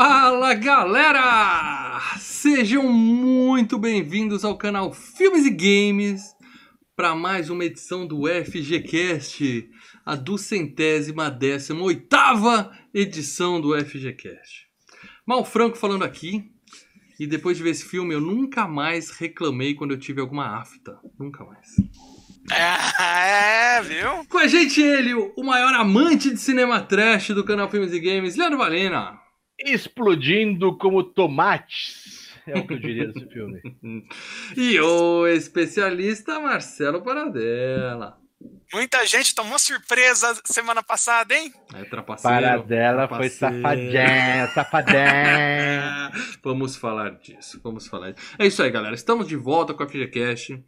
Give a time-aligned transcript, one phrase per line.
[0.00, 2.00] Fala galera!
[2.20, 6.22] Sejam muito bem-vindos ao canal Filmes e Games
[6.94, 9.68] para mais uma edição do FGCast,
[10.06, 14.68] a duzentésima décima oitava edição do FGCast.
[15.26, 16.48] Mal Franco falando aqui,
[17.18, 20.96] e depois de ver esse filme eu nunca mais reclamei quando eu tive alguma afta,
[21.18, 21.74] nunca mais.
[22.50, 24.24] É, viu?
[24.28, 28.36] Com a gente ele, o maior amante de cinema trash do canal Filmes e Games,
[28.36, 29.27] Leandro Valena.
[29.58, 32.28] Explodindo como tomates.
[32.46, 33.60] É o que eu diria desse filme.
[34.56, 38.18] e o especialista Marcelo Paradela.
[38.72, 41.52] Muita gente tomou surpresa semana passada, hein?
[41.74, 42.36] É trapaceiro.
[42.36, 46.12] Paradela foi safadinha, safadinha.
[46.42, 48.36] vamos falar disso, vamos falar disso.
[48.38, 48.94] É isso aí, galera.
[48.94, 50.62] Estamos de volta com a FGCast.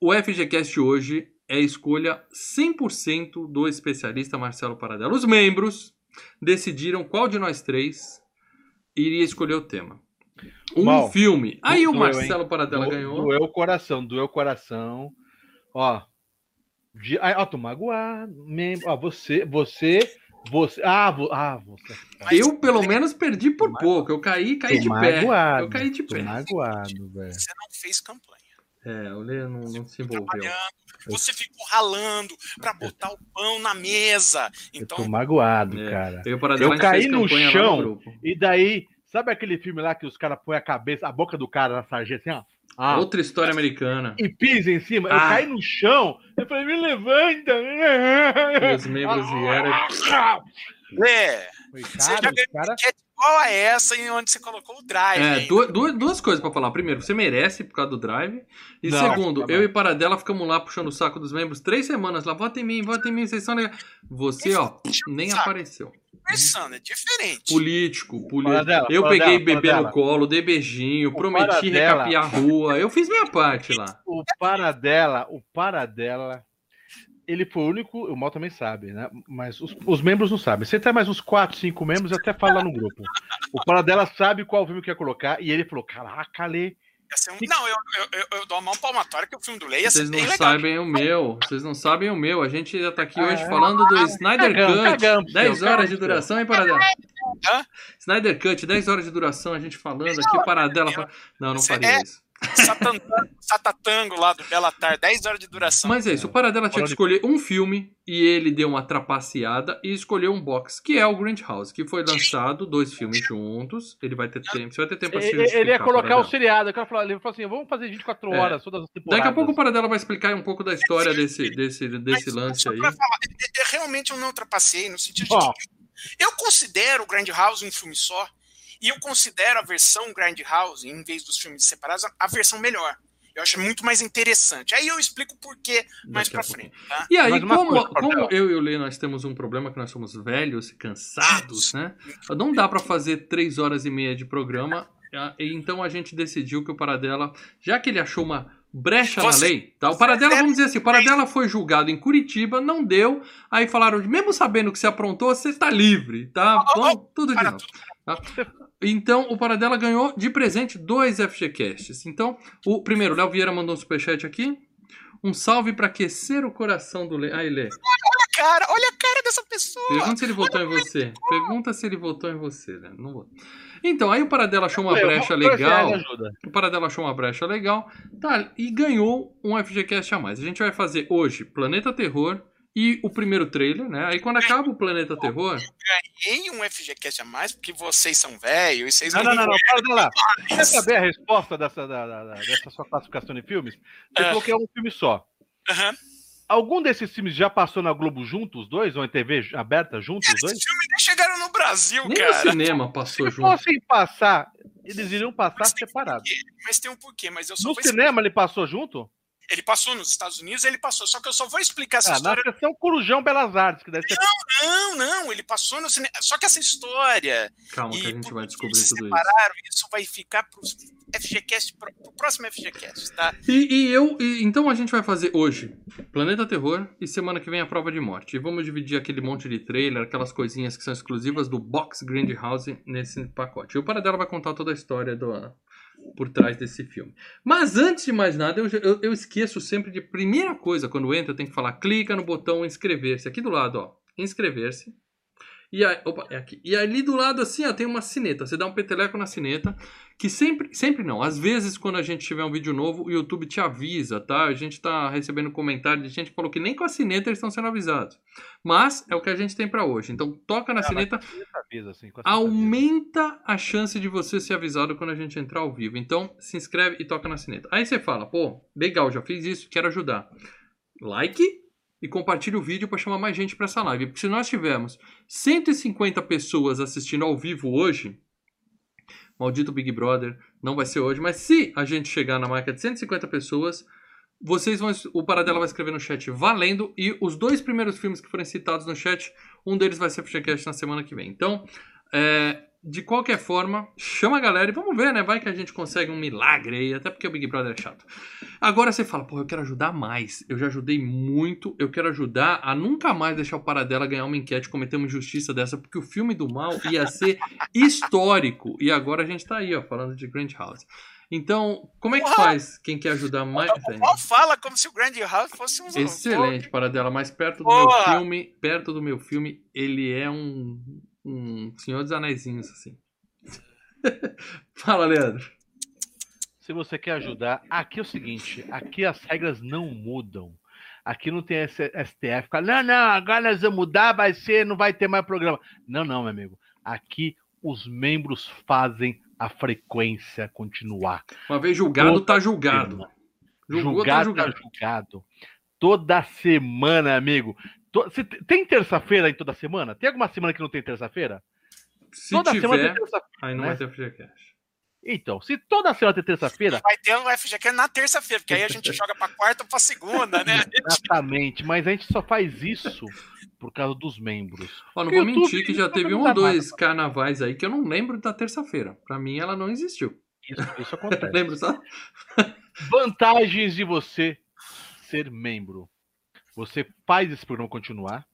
[0.00, 5.12] O FGCast hoje é a escolha 100% do especialista Marcelo Paradela.
[5.12, 5.94] Os membros
[6.40, 8.20] decidiram qual de nós três
[8.96, 10.00] iria escolher o tema.
[10.76, 11.58] Um Bom, filme.
[11.62, 12.48] Aí o doeu, Marcelo hein?
[12.48, 13.22] Paradela Do- ganhou.
[13.22, 15.10] Doeu o coração, doeu o coração.
[15.74, 16.00] Ó.
[16.94, 18.44] De, ah, ó, tô magoado.
[18.46, 20.00] Mem- Ó, você, você,
[20.50, 20.80] você.
[20.84, 21.94] Ah, vo, ah você.
[22.32, 24.12] Eu, pelo menos, perdi por pouco.
[24.12, 25.20] Eu caí, caí de pé.
[25.20, 25.64] magoado.
[25.64, 26.22] Eu caí de Tô pé.
[26.22, 27.32] magoado, velho.
[27.32, 28.47] Você não fez campanha.
[28.84, 30.50] É, o Lê não, não se envolveu.
[31.08, 34.50] Você ficou ralando pra botar o pão na mesa.
[34.72, 35.90] Eu Então, tô magoado, É.
[35.90, 36.22] cara.
[36.24, 37.78] Eu, Eu caí no chão.
[37.78, 38.12] grupo.
[38.22, 41.48] E daí, sabe aquele filme lá que os caras põem a cabeça, a boca do
[41.48, 42.42] cara na sarjeta assim, ó?
[42.76, 44.14] Ah, Outra história americana.
[44.18, 45.08] e pisa em cima.
[45.08, 45.28] Eu Ah.
[45.30, 46.16] caí no chão.
[46.36, 47.52] Eu falei, me levanta.
[47.52, 49.72] E os membros vieram.
[51.06, 52.76] é, Foi, você cara, já os ganhou cara-
[53.18, 55.22] igual a essa em onde você colocou o drive.
[55.22, 55.46] É, hein?
[55.48, 56.70] duas, duas, duas coisas pra falar.
[56.70, 58.42] Primeiro, você merece por causa do drive.
[58.82, 61.86] E Não, segundo, tá eu e Paradela ficamos lá puxando o saco dos membros três
[61.86, 62.32] semanas lá.
[62.34, 63.76] Vota em mim, vota em mim, vocês são legais.
[64.08, 64.74] Você, ó,
[65.08, 65.42] nem Saco.
[65.42, 65.92] apareceu.
[66.24, 67.52] Conversando, é diferente.
[67.52, 68.42] Político, político.
[68.52, 69.92] Paradela, Eu Paradela, peguei bebê no Paradela.
[69.92, 72.04] colo, dei beijinho, O prometi Paradela.
[72.04, 72.78] recapiar a rua.
[72.78, 73.98] Eu fiz minha parte lá.
[74.06, 76.44] O Paradela, o Paradela,
[77.28, 79.08] ele foi o único, o Mal também sabe, né?
[79.28, 80.66] Mas os, os membros não sabem.
[80.66, 83.02] Você tem mais uns 4, 5 membros, eu até falo lá no grupo.
[83.52, 86.74] O Paradela sabe qual filme que ia colocar e ele falou: Caraca, Lê.
[87.30, 89.80] Um- Não, eu, eu, eu, eu dou a mão palmatória que o filme do Lei
[89.82, 90.36] ia ser Vocês não legal.
[90.36, 91.38] sabem o meu.
[91.42, 92.42] Vocês não sabem o meu.
[92.42, 94.90] A gente já tá aqui hoje Ah, falando do Snyder cagamos, Cut.
[94.90, 96.78] cagamos, 10 seu, horas de duração, hein, Paradela?
[97.50, 97.64] Hã?
[97.98, 100.92] Snyder Cut, 10 horas de duração, a gente falando aqui, Paradela.
[100.92, 101.08] fala-
[101.40, 102.20] Não, não faria é- isso.
[102.54, 103.00] Satan-
[103.40, 105.88] Satatango lá do Belatar, 10 horas de duração.
[105.88, 109.80] Mas é isso, o Paradela tinha que escolher um filme e ele deu uma trapaceada
[109.82, 113.96] e escolheu um box, que é o Grindhouse, que foi lançado, dois filmes juntos.
[114.02, 116.24] Ele vai ter tempo, você vai ter tempo pra se Ele, ele ia colocar o
[116.24, 116.70] seriado.
[116.70, 118.38] O falou, ele falou assim: vamos fazer 24 É.
[118.38, 119.18] horas, todas as temporadas.
[119.24, 122.34] Daqui a pouco o Paradela vai explicar um pouco da história desse, desse, desse Mas,
[122.34, 122.78] lance só aí.
[122.78, 125.36] falar, eu- eu realmente eu não ultrapassei, no sentido de
[126.16, 128.28] que eu considero o Grindhouse um filme só,
[128.80, 132.96] e eu considero a versão Grindhouse, em vez dos filmes separados, a- versão melhor.
[133.34, 134.74] Eu acho muito mais interessante.
[134.74, 137.06] Aí eu explico por quê mais pra frente, tá?
[137.08, 139.90] E aí, como, coisa, como eu e o Lê, nós temos um problema que nós
[139.92, 141.94] somos velhos e cansados, né?
[142.30, 144.88] Não dá pra fazer três horas e meia de programa.
[145.38, 149.46] Então a gente decidiu que o Paradela, já que ele achou uma brecha na Você-
[149.48, 149.90] lei, tá?
[149.90, 153.22] O Paradela, vamos dizer assim, o Paradela foi julgado em Curitiba, não deu.
[153.50, 156.56] Aí falaram, mesmo sabendo que você aprontou, você está livre, tá?
[156.56, 157.64] Ó, ó, Vamos, tudo de Para novo.
[158.36, 158.68] tudo.
[158.80, 162.06] Então, o Paradela ganhou de presente dois FGCasts.
[162.06, 164.56] Então, o primeiro, o Léo Vieira mandou um superchat aqui.
[165.22, 167.32] Um salve pra aquecer o coração do Lê.
[167.32, 167.68] Aí, Lê.
[168.38, 169.86] Olha a cara, olha a cara dessa pessoa.
[169.88, 171.12] Pergunta se ele votou em você.
[171.28, 172.90] Pergunta se ele votou em você, né?
[172.96, 173.30] Não votou.
[173.82, 175.94] Então, aí o Paradela achou uma Eu, brecha vou- vou- legal.
[175.94, 176.30] ajuda.
[176.46, 177.90] O Paradela achou uma brecha legal.
[178.20, 180.40] Tá, e ganhou um FGCast a mais.
[180.40, 182.42] A gente vai fazer hoje Planeta Terror
[182.74, 184.06] e o primeiro trailer, né?
[184.06, 185.58] Aí quando acaba o Planeta Terror.
[186.24, 189.56] Ganhei um FGCast a mais, porque vocês são velhos e vocês Não, não, não, não,
[189.68, 190.10] Paradela.
[190.48, 190.68] Quer mais.
[190.68, 193.74] saber a resposta dessa, da- da- dessa sua classificação de filmes?
[194.16, 194.26] Você É.
[194.26, 195.24] falou que é um filme só.
[195.70, 195.94] Aham.
[196.48, 198.96] Algum desses filmes já passou na Globo juntos, os dois?
[198.96, 200.64] Ou em TV aberta juntos, os Esses dois?
[200.64, 202.44] filmes nem chegaram no Brasil, Nem cara.
[202.44, 203.50] no cinema passou Se junto.
[203.50, 204.50] fossem passar,
[204.84, 206.30] eles iriam passar separados.
[206.64, 209.10] Mas tem um porquê, mas eu só No cinema ele passou junto?
[209.50, 211.06] Ele passou nos Estados Unidos, ele passou.
[211.06, 212.52] Só que eu só vou explicar essa Ah, na história.
[212.52, 214.16] sessão Corujão Belas Artes, que deve ser.
[214.62, 216.12] Não, não, ele passou no cinema.
[216.20, 217.52] Só que essa história.
[217.72, 218.94] Calma que a e gente vai descobrir tudo isso.
[218.96, 220.60] separaram, isso vai ficar pro
[221.16, 223.34] FGCast, pro, pro próximo FGCast, tá?
[223.48, 225.74] E, e eu, e- então a gente vai fazer hoje
[226.12, 228.36] Planeta Terror e semana que vem a Prova de Morte.
[228.36, 232.78] E vamos dividir aquele monte de trailer, aquelas coisinhas que são exclusivas do Box Grindhouse
[232.86, 233.76] nesse pacote.
[233.76, 235.50] E o Paradela vai contar toda a história do,
[236.16, 237.14] por trás desse filme.
[237.44, 241.32] Mas antes de mais nada, eu, eu, eu esqueço sempre de primeira coisa quando entra,
[241.32, 243.28] eu tenho que falar clica no botão inscrever-se.
[243.28, 244.94] Aqui do lado, ó, inscrever-se.
[245.70, 246.58] E, aí, opa, é aqui.
[246.64, 248.46] e ali do lado, assim, ó, tem uma sineta.
[248.46, 249.76] Você dá um peteleco na sineta,
[250.18, 251.20] que sempre, sempre não.
[251.22, 254.44] Às vezes, quando a gente tiver um vídeo novo, o YouTube te avisa, tá?
[254.46, 257.36] A gente tá recebendo comentário de gente que falou que nem com a sineta eles
[257.38, 258.18] estão sendo avisados.
[258.64, 260.10] Mas é o que a gente tem para hoje.
[260.10, 262.34] Então, toca na Ah, sineta, avisa, assim, a sineta avisa.
[262.34, 265.98] aumenta a chance de você ser avisado quando a gente entrar ao vivo.
[265.98, 267.68] Então, se inscreve e toca na sineta.
[267.70, 270.30] Aí você fala, pô, legal, já fiz isso, quero ajudar.
[271.02, 271.42] Like
[272.00, 274.06] e compartilhe o vídeo para chamar mais gente para essa live.
[274.06, 278.18] Porque se nós tivermos 150 pessoas assistindo ao vivo hoje,
[279.38, 282.80] maldito Big Brother, não vai ser hoje, mas se a gente chegar na marca de
[282.80, 283.84] 150 pessoas,
[284.40, 288.30] vocês vão, o Paradela vai escrever no chat valendo e os dois primeiros filmes que
[288.30, 289.32] forem citados no chat,
[289.66, 291.28] um deles vai ser FGCast na semana que vem.
[291.28, 291.64] Então,
[292.12, 295.22] é, de qualquer forma, chama a galera e vamos ver, né?
[295.22, 298.04] Vai que a gente consegue um milagre aí, até porque o Big Brother é chato.
[298.60, 300.44] Agora você fala, pô, eu quero ajudar mais.
[300.48, 304.36] Eu já ajudei muito, eu quero ajudar a nunca mais deixar o Paradela ganhar uma
[304.36, 307.38] enquete, cometer uma injustiça dessa, porque o filme do mal ia ser
[307.74, 308.76] histórico.
[308.80, 310.86] E agora a gente tá aí, ó, falando de Grand House.
[311.30, 312.36] Então, como é que Porra!
[312.36, 313.70] faz quem quer ajudar mais?
[313.70, 317.64] O Paul fala como se o Grand House fosse um Excelente, Paradela, mas perto do
[317.64, 317.84] Boa!
[317.84, 320.80] meu filme, perto do meu filme, ele é um,
[321.28, 322.96] um Senhor dos Anéisinhos, assim.
[324.74, 325.50] Fala, Leandro.
[326.60, 330.54] Se você quer ajudar, aqui é o seguinte: aqui as regras não mudam.
[331.04, 332.48] Aqui não tem STF.
[332.62, 335.58] Não, não, agora nós vamos mudar, vai ser, não vai ter mais programa.
[335.86, 336.58] Não, não, meu amigo.
[336.84, 341.24] Aqui os membros fazem a frequência continuar.
[341.48, 343.06] Uma vez julgado, Toda tá julgado.
[343.68, 344.62] Julgou, tá julgado, tá julgado.
[344.62, 345.24] julgado.
[345.78, 347.56] Toda semana, amigo.
[348.46, 349.94] Tem terça-feira em toda semana?
[349.94, 351.42] Tem alguma semana que não tem terça-feira?
[352.12, 353.28] Se toda semana tiver, tem terça-feira.
[353.42, 353.68] aí não né?
[353.68, 354.48] vai ter FGCast.
[355.04, 358.68] Então, se toda semana tem terça-feira, Vai ter o FGQ na terça-feira, porque aí a
[358.68, 360.64] gente joga pra quarta ou pra segunda, né?
[360.74, 363.06] exatamente, mas a gente só faz isso
[363.58, 364.82] por causa dos membros.
[364.94, 367.70] Ó, não vou YouTube mentir que já teve um ou dois carnavais aí que eu
[367.70, 368.98] não lembro da terça-feira.
[369.06, 370.20] Pra mim, ela não existiu.
[370.48, 371.32] Isso, isso acontece.
[371.32, 371.80] Lembra só?
[372.90, 374.38] Vantagens de você
[375.02, 375.88] ser membro.
[376.58, 378.26] Você faz esse programa continuar.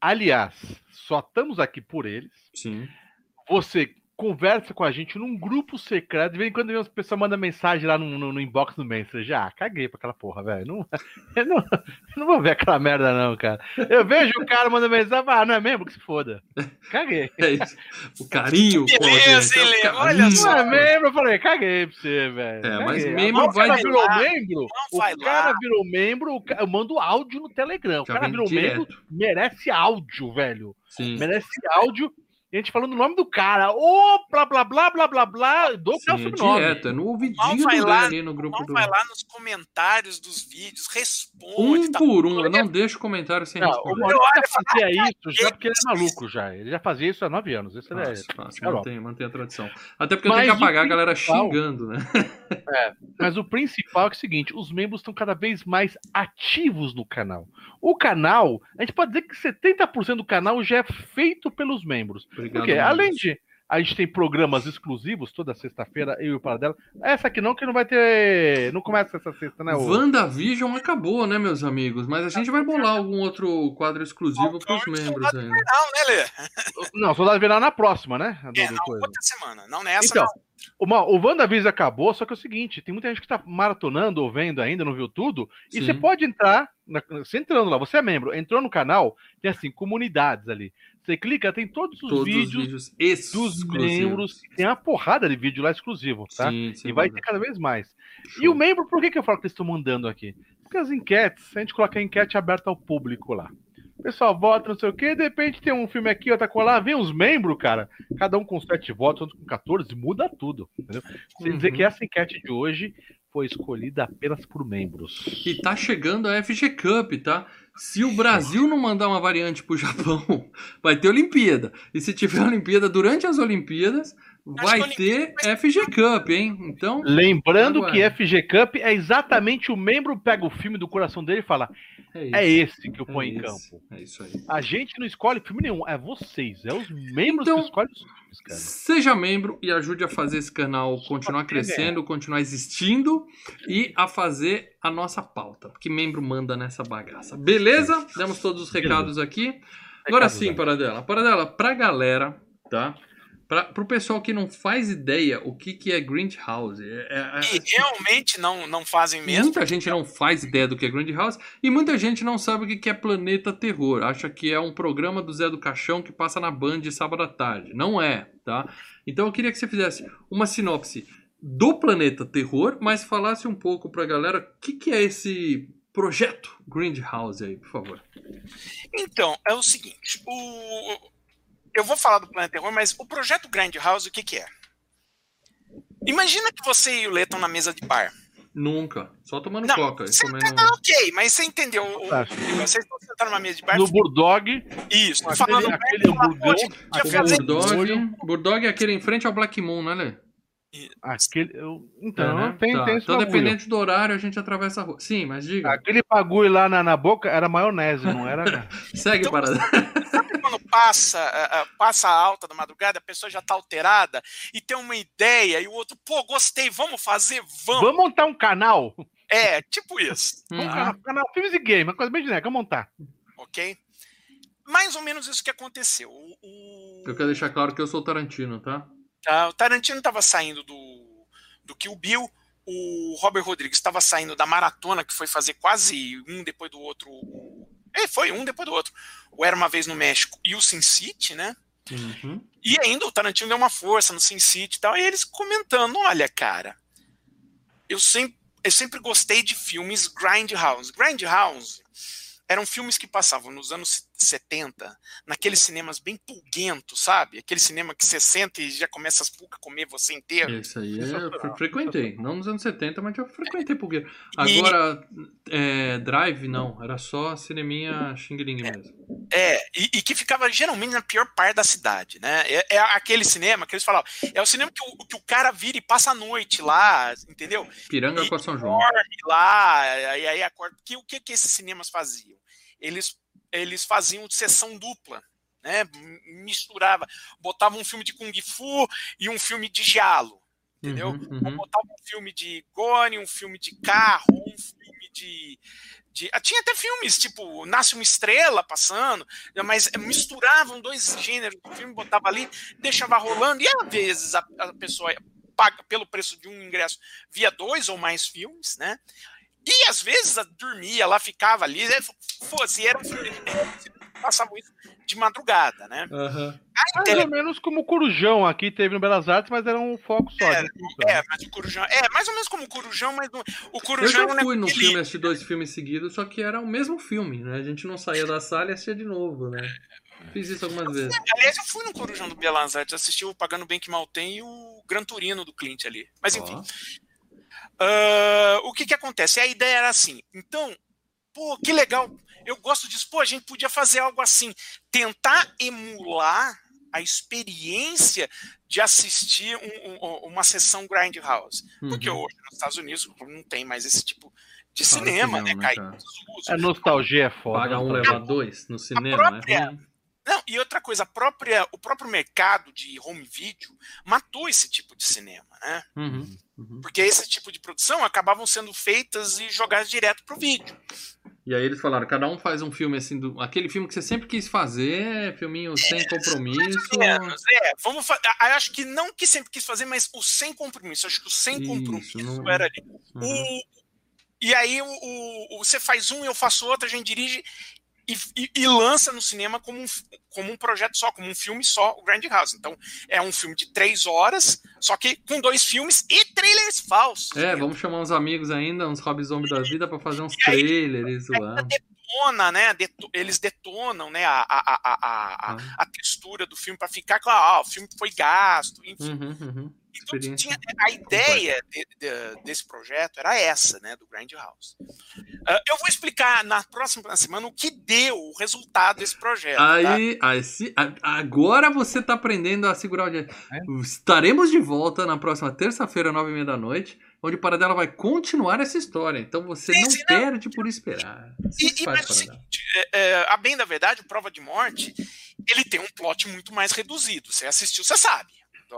[0.00, 0.54] Aliás,
[0.92, 2.30] só estamos aqui por eles.
[2.54, 2.86] Sim.
[3.48, 6.32] Você conversa com a gente num grupo secreto.
[6.32, 9.36] De vez em quando as pessoas mandam mensagem lá no, no- no inbox do Messenger.
[9.36, 10.66] Ah, caguei pra aquela porra, velho.
[10.66, 10.86] Não,
[11.34, 11.82] eu, não, eu
[12.16, 13.60] não vou ver aquela merda, não, cara.
[13.90, 15.84] Eu vejo o cara mandando mensagem, ah, não é mesmo?
[15.84, 16.42] Que se foda.
[16.90, 17.30] Caguei.
[17.38, 17.76] É isso.
[18.20, 19.80] O carinho, pô, é o hein, Lê?
[19.82, 20.00] carinho.
[20.00, 20.56] Olha Não só.
[20.56, 21.08] é membro?
[21.08, 22.66] Eu falei, caguei pra você, velho.
[22.66, 24.18] É, mas membro vai O cara virou lá.
[24.18, 24.60] membro.
[24.60, 25.54] Não O cara lá.
[25.60, 26.40] virou membro.
[26.40, 28.02] ca- Eu mando áudio no Telegram.
[28.02, 28.78] O Já cara virou direto.
[28.78, 30.76] membro, merece áudio, velho.
[30.88, 31.18] Sim.
[31.18, 32.12] Merece áudio.
[32.54, 33.72] E a gente falando o nome do cara.
[33.72, 35.72] Ô, blá, blá, blá, blá, blá, blá.
[35.72, 36.60] Dou o Sim, é sobrenome.
[36.60, 36.88] direto.
[36.88, 38.72] É no ouvidinho vai do lá, ali no grupo Então do...
[38.74, 41.56] vai lá nos comentários dos vídeos, responde.
[41.58, 42.44] Um tá por um.
[42.44, 44.00] Eu não deixo comentário sem Não, o responder.
[44.02, 46.54] Maurício já fazia isso já porque ele é maluco já.
[46.54, 47.74] Ele já fazia isso há nove anos.
[47.74, 48.14] Esse ele é...
[48.36, 48.60] Fácil.
[48.60, 48.76] Carol.
[48.76, 49.68] Mantém, mantém a tradição.
[49.98, 51.98] Até porque eu Mas tenho que o apagar a galera xingando, né?
[53.18, 57.48] Mas o principal é, o seguinte: os membros estão cada vez mais ativos no canal.
[57.80, 62.26] O canal, a gente pode dizer que 70% do canal já é feito pelos membros.
[62.48, 62.62] Obrigado.
[62.62, 62.90] Porque Marcos.
[62.90, 66.76] além de a gente tem programas exclusivos toda sexta-feira, eu e o Paradela.
[67.02, 68.72] Essa aqui não, que não vai ter.
[68.72, 69.74] Não começa essa sexta, né?
[69.74, 69.88] O...
[69.88, 72.06] WandaVision acabou, né, meus amigos?
[72.06, 75.48] Mas a gente vai bolar algum outro quadro exclusivo pros Soldado membros ainda.
[75.48, 76.24] Não, né, Lê?
[76.94, 78.38] Não, Soldado Invernal na próxima, né?
[78.54, 79.06] É, não, coisa.
[79.06, 79.64] outra semana.
[79.66, 80.26] Não nessa, Então,
[80.80, 81.08] não.
[81.08, 84.30] o, WandaVision acabou, só que é o seguinte: tem muita gente que tá maratonando ou
[84.30, 85.48] vendo ainda, não viu tudo.
[85.72, 85.86] E Sim.
[85.86, 89.70] você pode entrar, na- você entrando lá, você é membro, entrou no canal, tem assim,
[89.70, 90.70] comunidades ali.
[91.04, 94.40] Você clica, tem todos os Todos vídeos os vídeos dos membros.
[94.56, 96.50] Tem uma porrada de vídeo lá exclusivo, tá?
[96.50, 97.94] Sim, E vai ter cada vez mais.
[98.28, 98.44] Show.
[98.44, 100.34] E o membro, por que, que eu falo que eles estão mandando aqui?
[100.62, 103.50] Porque as enquetes, a gente coloca a enquete aberta ao público lá.
[103.98, 106.80] O pessoal vota, não sei o quê, de repente tem um filme aqui, outra colar,
[106.80, 110.68] vem os membros, cara, cada um com 7 votos, outro com 14, muda tudo.
[110.78, 111.02] Entendeu?
[111.40, 111.76] Sem dizer Uhum.
[111.76, 112.94] que essa enquete de hoje
[113.32, 115.42] foi escolhida apenas por membros.
[115.46, 117.46] E tá chegando a FG Cup, tá?
[117.76, 120.48] Se o Brasil não mandar uma variante pro Japão,
[120.82, 121.72] vai ter Olimpíada.
[121.92, 124.14] E se tiver Olimpíada durante as Olimpíadas,
[124.46, 126.56] vai ter FG Cup, hein?
[126.60, 127.92] Então, Lembrando Agora.
[127.92, 131.70] que FG Cup é exatamente o membro pega o filme do coração dele e fala:
[132.14, 133.84] é é esse que eu É ponho em esse, campo.
[133.90, 134.32] É isso aí.
[134.48, 138.02] A gente não escolhe filme nenhum, é vocês, é os membros Então, que escolhem os
[138.02, 138.60] filmes, cara.
[138.60, 143.26] Seja membro e ajude a fazer esse canal continuar que, crescendo, continuar existindo
[143.66, 145.70] e a fazer a nossa pauta.
[145.70, 147.36] Porque membro manda nessa bagaça.
[147.36, 148.06] Beleza?
[148.16, 149.60] Demos todos os recados aqui.
[150.06, 150.54] Agora sim.
[150.54, 151.02] Paradela.
[151.02, 152.36] Paradela, pra galera,
[152.70, 152.94] tá?
[153.46, 156.82] Para o pessoal que não faz ideia o que, que é Grindhouse.
[156.82, 159.44] É, é, E realmente não, não fazem mesmo.
[159.44, 162.66] Muita gente não faz ideia do que é Grindhouse e muita gente não sabe o
[162.66, 164.02] que que é Planeta Terror.
[164.02, 167.22] Acha que é um programa do Zé do Caixão que passa na Band de sábado
[167.22, 167.74] à tarde.
[167.74, 168.68] Não é, tá?
[169.06, 171.06] Então eu queria que você fizesse uma sinopse
[171.40, 176.56] do Planeta Terror, mas falasse um pouco pra galera o que, que é esse projeto
[176.66, 178.02] Grindhouse aí, por favor.
[178.92, 181.13] Então, é o seguinte, o...
[181.74, 184.46] eu vou falar do Planeta Terror, mas o projeto Grindhouse, o que que é?
[186.06, 188.12] Imagina que você e o Lê estão na mesa de bar.
[188.54, 189.10] Nunca.
[189.24, 190.06] Só tomando Não, coca.
[190.06, 190.54] Você comendo...
[190.54, 191.82] tá ok, mas você entendeu.
[191.84, 192.24] o- Tá.
[192.24, 193.76] Vocês estão sentados numa mesa de bar.
[193.78, 198.16] No Bulldog, Isso, aquele- falando aquele merda, falando, hamburgão, "Pô, gente, podia aquele Bulldog.
[198.26, 200.14] Bulldog é aquele em frente ao Black Moon, né, Lê?
[201.02, 201.50] aquele.
[201.56, 202.56] eu- então, É, né?
[202.60, 202.84] tem, Tá.
[202.84, 204.96] tem Então, dependente do horário, a gente atravessa a rua.
[205.00, 205.72] Sim, mas diga.
[205.72, 208.44] Aquele bagulho lá na, na boca era maionese, não era?
[208.44, 208.68] né?
[208.94, 209.58] Segue, Então, parada.
[210.60, 215.68] Passa, passa alta da madrugada, a pessoa já tá alterada e tem uma ideia e
[215.68, 217.82] o outro, pô, gostei, vamos fazer, vamos.
[217.82, 218.94] Vamos montar um canal?
[219.30, 220.68] É, tipo isso, Um Uhum.
[220.68, 222.90] canal, canal Filmes e Game, uma coisa bem genérica, vamos montar.
[223.38, 223.76] ok?
[224.66, 226.10] Mais ou menos isso que aconteceu.
[226.10, 228.86] O, o- Eu quero deixar claro que eu sou o Tarantino, tá?
[229.22, 231.26] tá, o Tarantino tava saindo do,
[231.64, 232.30] do Kill Bill,
[232.66, 237.10] o Robert Rodrigues estava saindo da maratona, que foi fazer quase um depois do outro.
[237.10, 238.92] o- É, foi um depois do outro.
[239.30, 241.56] O Era Uma Vez no México e o Sin City, né?
[241.90, 242.44] Uhum.
[242.62, 244.96] E ainda o Tarantino deu uma força no Sin City e tal.
[244.96, 246.76] E eles comentando: olha, cara,
[247.88, 250.92] eu sempre, eu sempre gostei de filmes Grindhouse.
[250.92, 251.82] Grindhouse
[252.48, 257.38] eram filmes que passavam nos anos 70, naqueles cinemas bem pulguentos, sabe?
[257.38, 260.54] Aquele cinema que você senta e já começa as pulgas a comer você inteiro.
[260.54, 262.16] Esse aí eu frequentei.
[262.16, 264.06] Não nos anos 70, mas já frequentei porque.
[264.36, 265.06] Agora,
[265.50, 269.28] é, Drive não, era só cineminha Xing Ling mesmo.
[269.32, 272.42] É, e, e que ficava geralmente na pior parte da cidade, né?
[272.46, 275.50] É, é aquele cinema que eles falavam, é o cinema que o, que o cara
[275.50, 277.68] vira e passa a noite lá, entendeu?
[277.88, 278.78] Piranga E com a São João.
[278.78, 280.76] dorme lá, e aí acorda.
[280.84, 282.38] Que, o que, que esses cinemas faziam?
[282.80, 283.16] Eles,
[283.54, 285.22] eles faziam sessão dupla,
[285.62, 285.84] né?
[286.26, 287.06] Misturava,
[287.40, 288.86] botava um filme de Kung Fu
[289.18, 290.40] e um filme de giallo,
[290.82, 291.10] entendeu?
[291.10, 291.56] Uhum, uhum.
[291.56, 295.58] botava um filme de Gone, um filme de carro, um filme de.
[296.12, 299.26] de- ah, tinha até filmes, tipo, Nasce uma Estrela passando,
[299.64, 304.74] mas misturavam dois gêneros do filme, botava ali, deixava rolando, e às vezes a, a
[304.74, 305.14] pessoa
[305.56, 306.98] paga pelo preço de um ingresso
[307.30, 308.98] via dois ou mais filmes, né?
[309.66, 311.96] E às vezes a- dormia lá, ficava ali, né,
[312.42, 313.30] fosse, era um filme
[314.20, 314.72] passavam isso
[315.06, 316.08] de madrugada, né?
[316.10, 316.58] Aham.
[316.96, 320.32] Mais ou menos como o Corujão aqui teve no Belas Artes, mas era um foco
[320.32, 320.44] só.
[320.50, 320.68] É, né?
[321.06, 321.84] É, mas o Corujão.
[321.84, 324.42] É, mais ou menos como o Corujão, mas não- o Eu Corujão já não é
[324.42, 327.58] fui num aquele- filme assistir dois filmes seguidos, só que era o mesmo filme, né?
[327.58, 329.60] A gente não saía da sala e assistia de novo, né?
[330.32, 331.12] Fiz isso algumas vezes.
[331.36, 334.38] Aliás, eu fui no Corujão do Belas Artes, assisti o Pagando Bem Que Mal Tem
[334.38, 336.08] e o Gran Turino do Clint ali.
[336.22, 336.54] Mas enfim.
[336.54, 336.62] Ó.
[337.78, 339.40] Ah, o que que acontece?
[339.40, 340.20] A ideia era assim.
[340.32, 340.74] Então,
[341.32, 342.10] pô, que legal.
[342.46, 343.08] Eu gosto disso.
[343.10, 344.54] Pô, a gente podia fazer algo assim.
[344.90, 346.58] Tentar emular
[346.92, 348.28] a experiência
[348.68, 351.64] de assistir um- um- uma sessão Grindhouse.
[351.80, 352.18] Porque Uhum.
[352.24, 354.32] hoje, nos Estados Unidos, não tem mais esse tipo
[354.72, 355.54] de Claro cinema, não, né?
[355.54, 355.74] né, Cai.
[356.48, 357.60] A nostalgia é foda.
[357.60, 358.12] Paga um, nostalgia.
[358.12, 359.86] leva dois no cinema, própria- é ruim.
[360.26, 364.96] Não, e outra coisa, a própria, o próprio mercado de home video matou esse tipo
[364.96, 365.82] de cinema, né?
[365.96, 366.80] Uhum, uhum.
[366.80, 370.74] Porque esse tipo de produção acabavam sendo feitas e jogadas direto pro vídeo.
[371.46, 373.38] E aí eles falaram, cada um faz um filme assim, do...
[373.38, 376.98] aquele filme que você sempre quis fazer, filminho sem compromisso.
[376.98, 380.54] Menos, é, vamos fa- Eu acho que não que sempre quis fazer, mas o sem
[380.54, 381.06] compromisso.
[381.06, 382.82] Acho que o sem Isso, compromisso não- era ali.
[383.14, 383.22] Uhum.
[383.58, 383.62] O-
[384.40, 387.44] e aí o, o- o- você faz um, eu faço outro, a gente dirige
[388.08, 389.86] e, e- e lança no cinema como um,
[390.30, 392.56] como um projeto só, como um filme só, o Grindhouse.
[392.56, 392.76] Então
[393.08, 397.36] é um filme de três horas, só que com dois filmes e trailers falsos.
[397.36, 400.62] É, vamos chamar uns amigos ainda, uns Rob Zombie da vida, pra fazer uns aí-
[400.62, 401.56] trailers lá.
[402.08, 402.74] Detona, né?
[402.74, 404.24] deto- eles detonam, né?
[404.24, 407.88] A, a, a, a, a, a textura do filme para ficar claro, ah, o filme
[407.98, 409.12] foi gasto, enfim.
[409.12, 409.74] Uhum, uhum.
[409.96, 413.94] Então, tinha, a ideia de- de- desse projeto era essa, né?
[413.94, 414.74] Do Grindhouse.
[415.46, 419.56] Ah, eu vou explicar na próxima semana o que deu o resultado desse projeto.
[419.58, 419.74] tá?
[419.74, 423.28] Aí, aí se- agora você tá aprendendo a segurar o dia.
[423.52, 423.58] É?
[423.80, 427.88] Estaremos de volta na próxima terça-feira, nove e meia da noite, onde o Paradela vai
[427.88, 429.18] continuar essa história.
[429.18, 430.06] Então você Sim, não sim, não.
[430.06, 431.34] perde por esperar.
[431.58, 432.12] E, e mas o Paradela.
[432.14, 432.62] seguinte,
[432.92, 434.94] é, é, a bem da verdade, o Prova de Morte,
[435.50, 437.32] ele tem um plot muito mais reduzido.
[437.32, 438.30] Você assistiu, você sabe.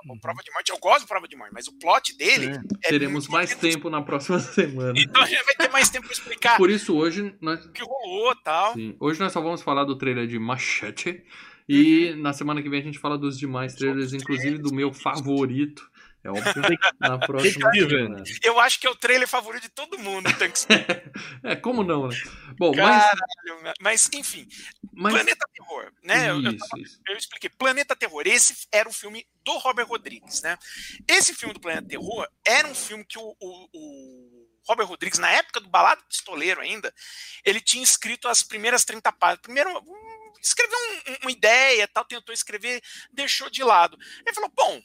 [0.05, 0.19] O Uhum.
[0.19, 2.49] Prova de Morte, eu gosto do Prova de Morte, mas o plot dele
[2.85, 3.75] é Teremos muito mais reduzido.
[3.77, 4.93] tempo na próxima semana.
[4.99, 7.83] Então a gente vai ter mais tempo para explicar Por isso hoje nós, o que
[7.83, 8.75] rolou tal.
[8.75, 11.25] sim, hoje nós só vamos falar do trailer de Machete
[11.67, 15.89] E na semana que vem a gente fala dos demais trailers, inclusive do meu favorito.
[16.27, 18.25] É óbvio, na próxima semana.
[18.43, 20.29] Eu acho que é o trailer favorito de todo mundo.
[21.45, 22.17] é, como não, né?
[22.59, 23.21] Bom, Caralho,
[23.63, 23.75] mas...
[23.81, 24.49] mas enfim.
[24.93, 25.15] Mas...
[25.15, 26.27] Planeta Terror, né?
[26.27, 27.51] Isso, eu, tava, eu expliquei.
[27.51, 30.59] Planeta Terror, esse era o filme do Robert Rodrigues, né?
[31.07, 35.31] Esse filme do Planeta Terror era um filme que o, o, o Robert Rodrigues, na
[35.31, 36.93] época do Balado Pistoleiro ainda,
[37.45, 39.43] ele tinha escrito as primeiras 30 páginas.
[39.43, 43.97] Primeiro, um, escreveu um, uma ideia, tal, tentou escrever, deixou de lado.
[44.27, 44.83] Ele falou, bom,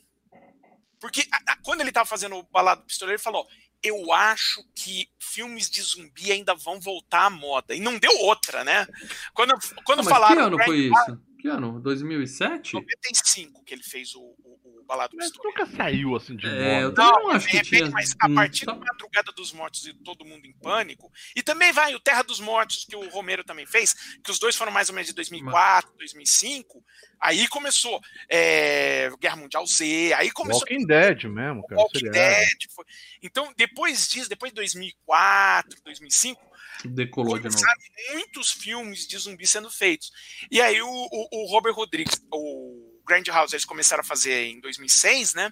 [1.02, 3.46] porque a, a, quando ele estava fazendo o Balado Pistoleiro, ele falou,
[3.84, 7.74] eu acho que filmes de zumbi ainda vão voltar à moda.
[7.74, 8.88] E não deu outra, né?
[9.34, 10.36] Quando, quando Ah, falaram...
[10.36, 11.22] que ano foi isso?
[11.42, 11.80] Que ano?
[11.82, 12.74] 2007?
[12.76, 15.60] 95 que ele fez o, o, o Balado Mas Pistoleiro.
[15.66, 17.02] nunca saiu assim de É, eu moda.
[17.04, 17.90] Não, não acho de repente, tinha.
[17.90, 21.42] mas a hum, partir só- da Madrugada dos Mortos e Todo Mundo em Pânico, e
[21.42, 23.94] também vai o Terra dos Mortos, que o Romero também fez,
[24.24, 26.84] que os dois foram mais ou menos de 2004, 2005,
[27.20, 31.82] aí começou é, Guerra Mundial Z, aí começou Walking Dead mesmo, cara.
[31.82, 32.12] Walking.
[32.12, 32.58] Dead.
[32.76, 32.86] foi-
[33.24, 36.42] Então, depois disso, depois de 2004, 2005,
[36.88, 37.64] Decolou de novo.
[38.14, 40.12] muitos filmes de zumbi sendo feitos.
[40.50, 44.60] E aí o, o, o Robert Rodrigues, o Grand House, eles começaram a fazer em
[44.62, 45.52] 2006, né?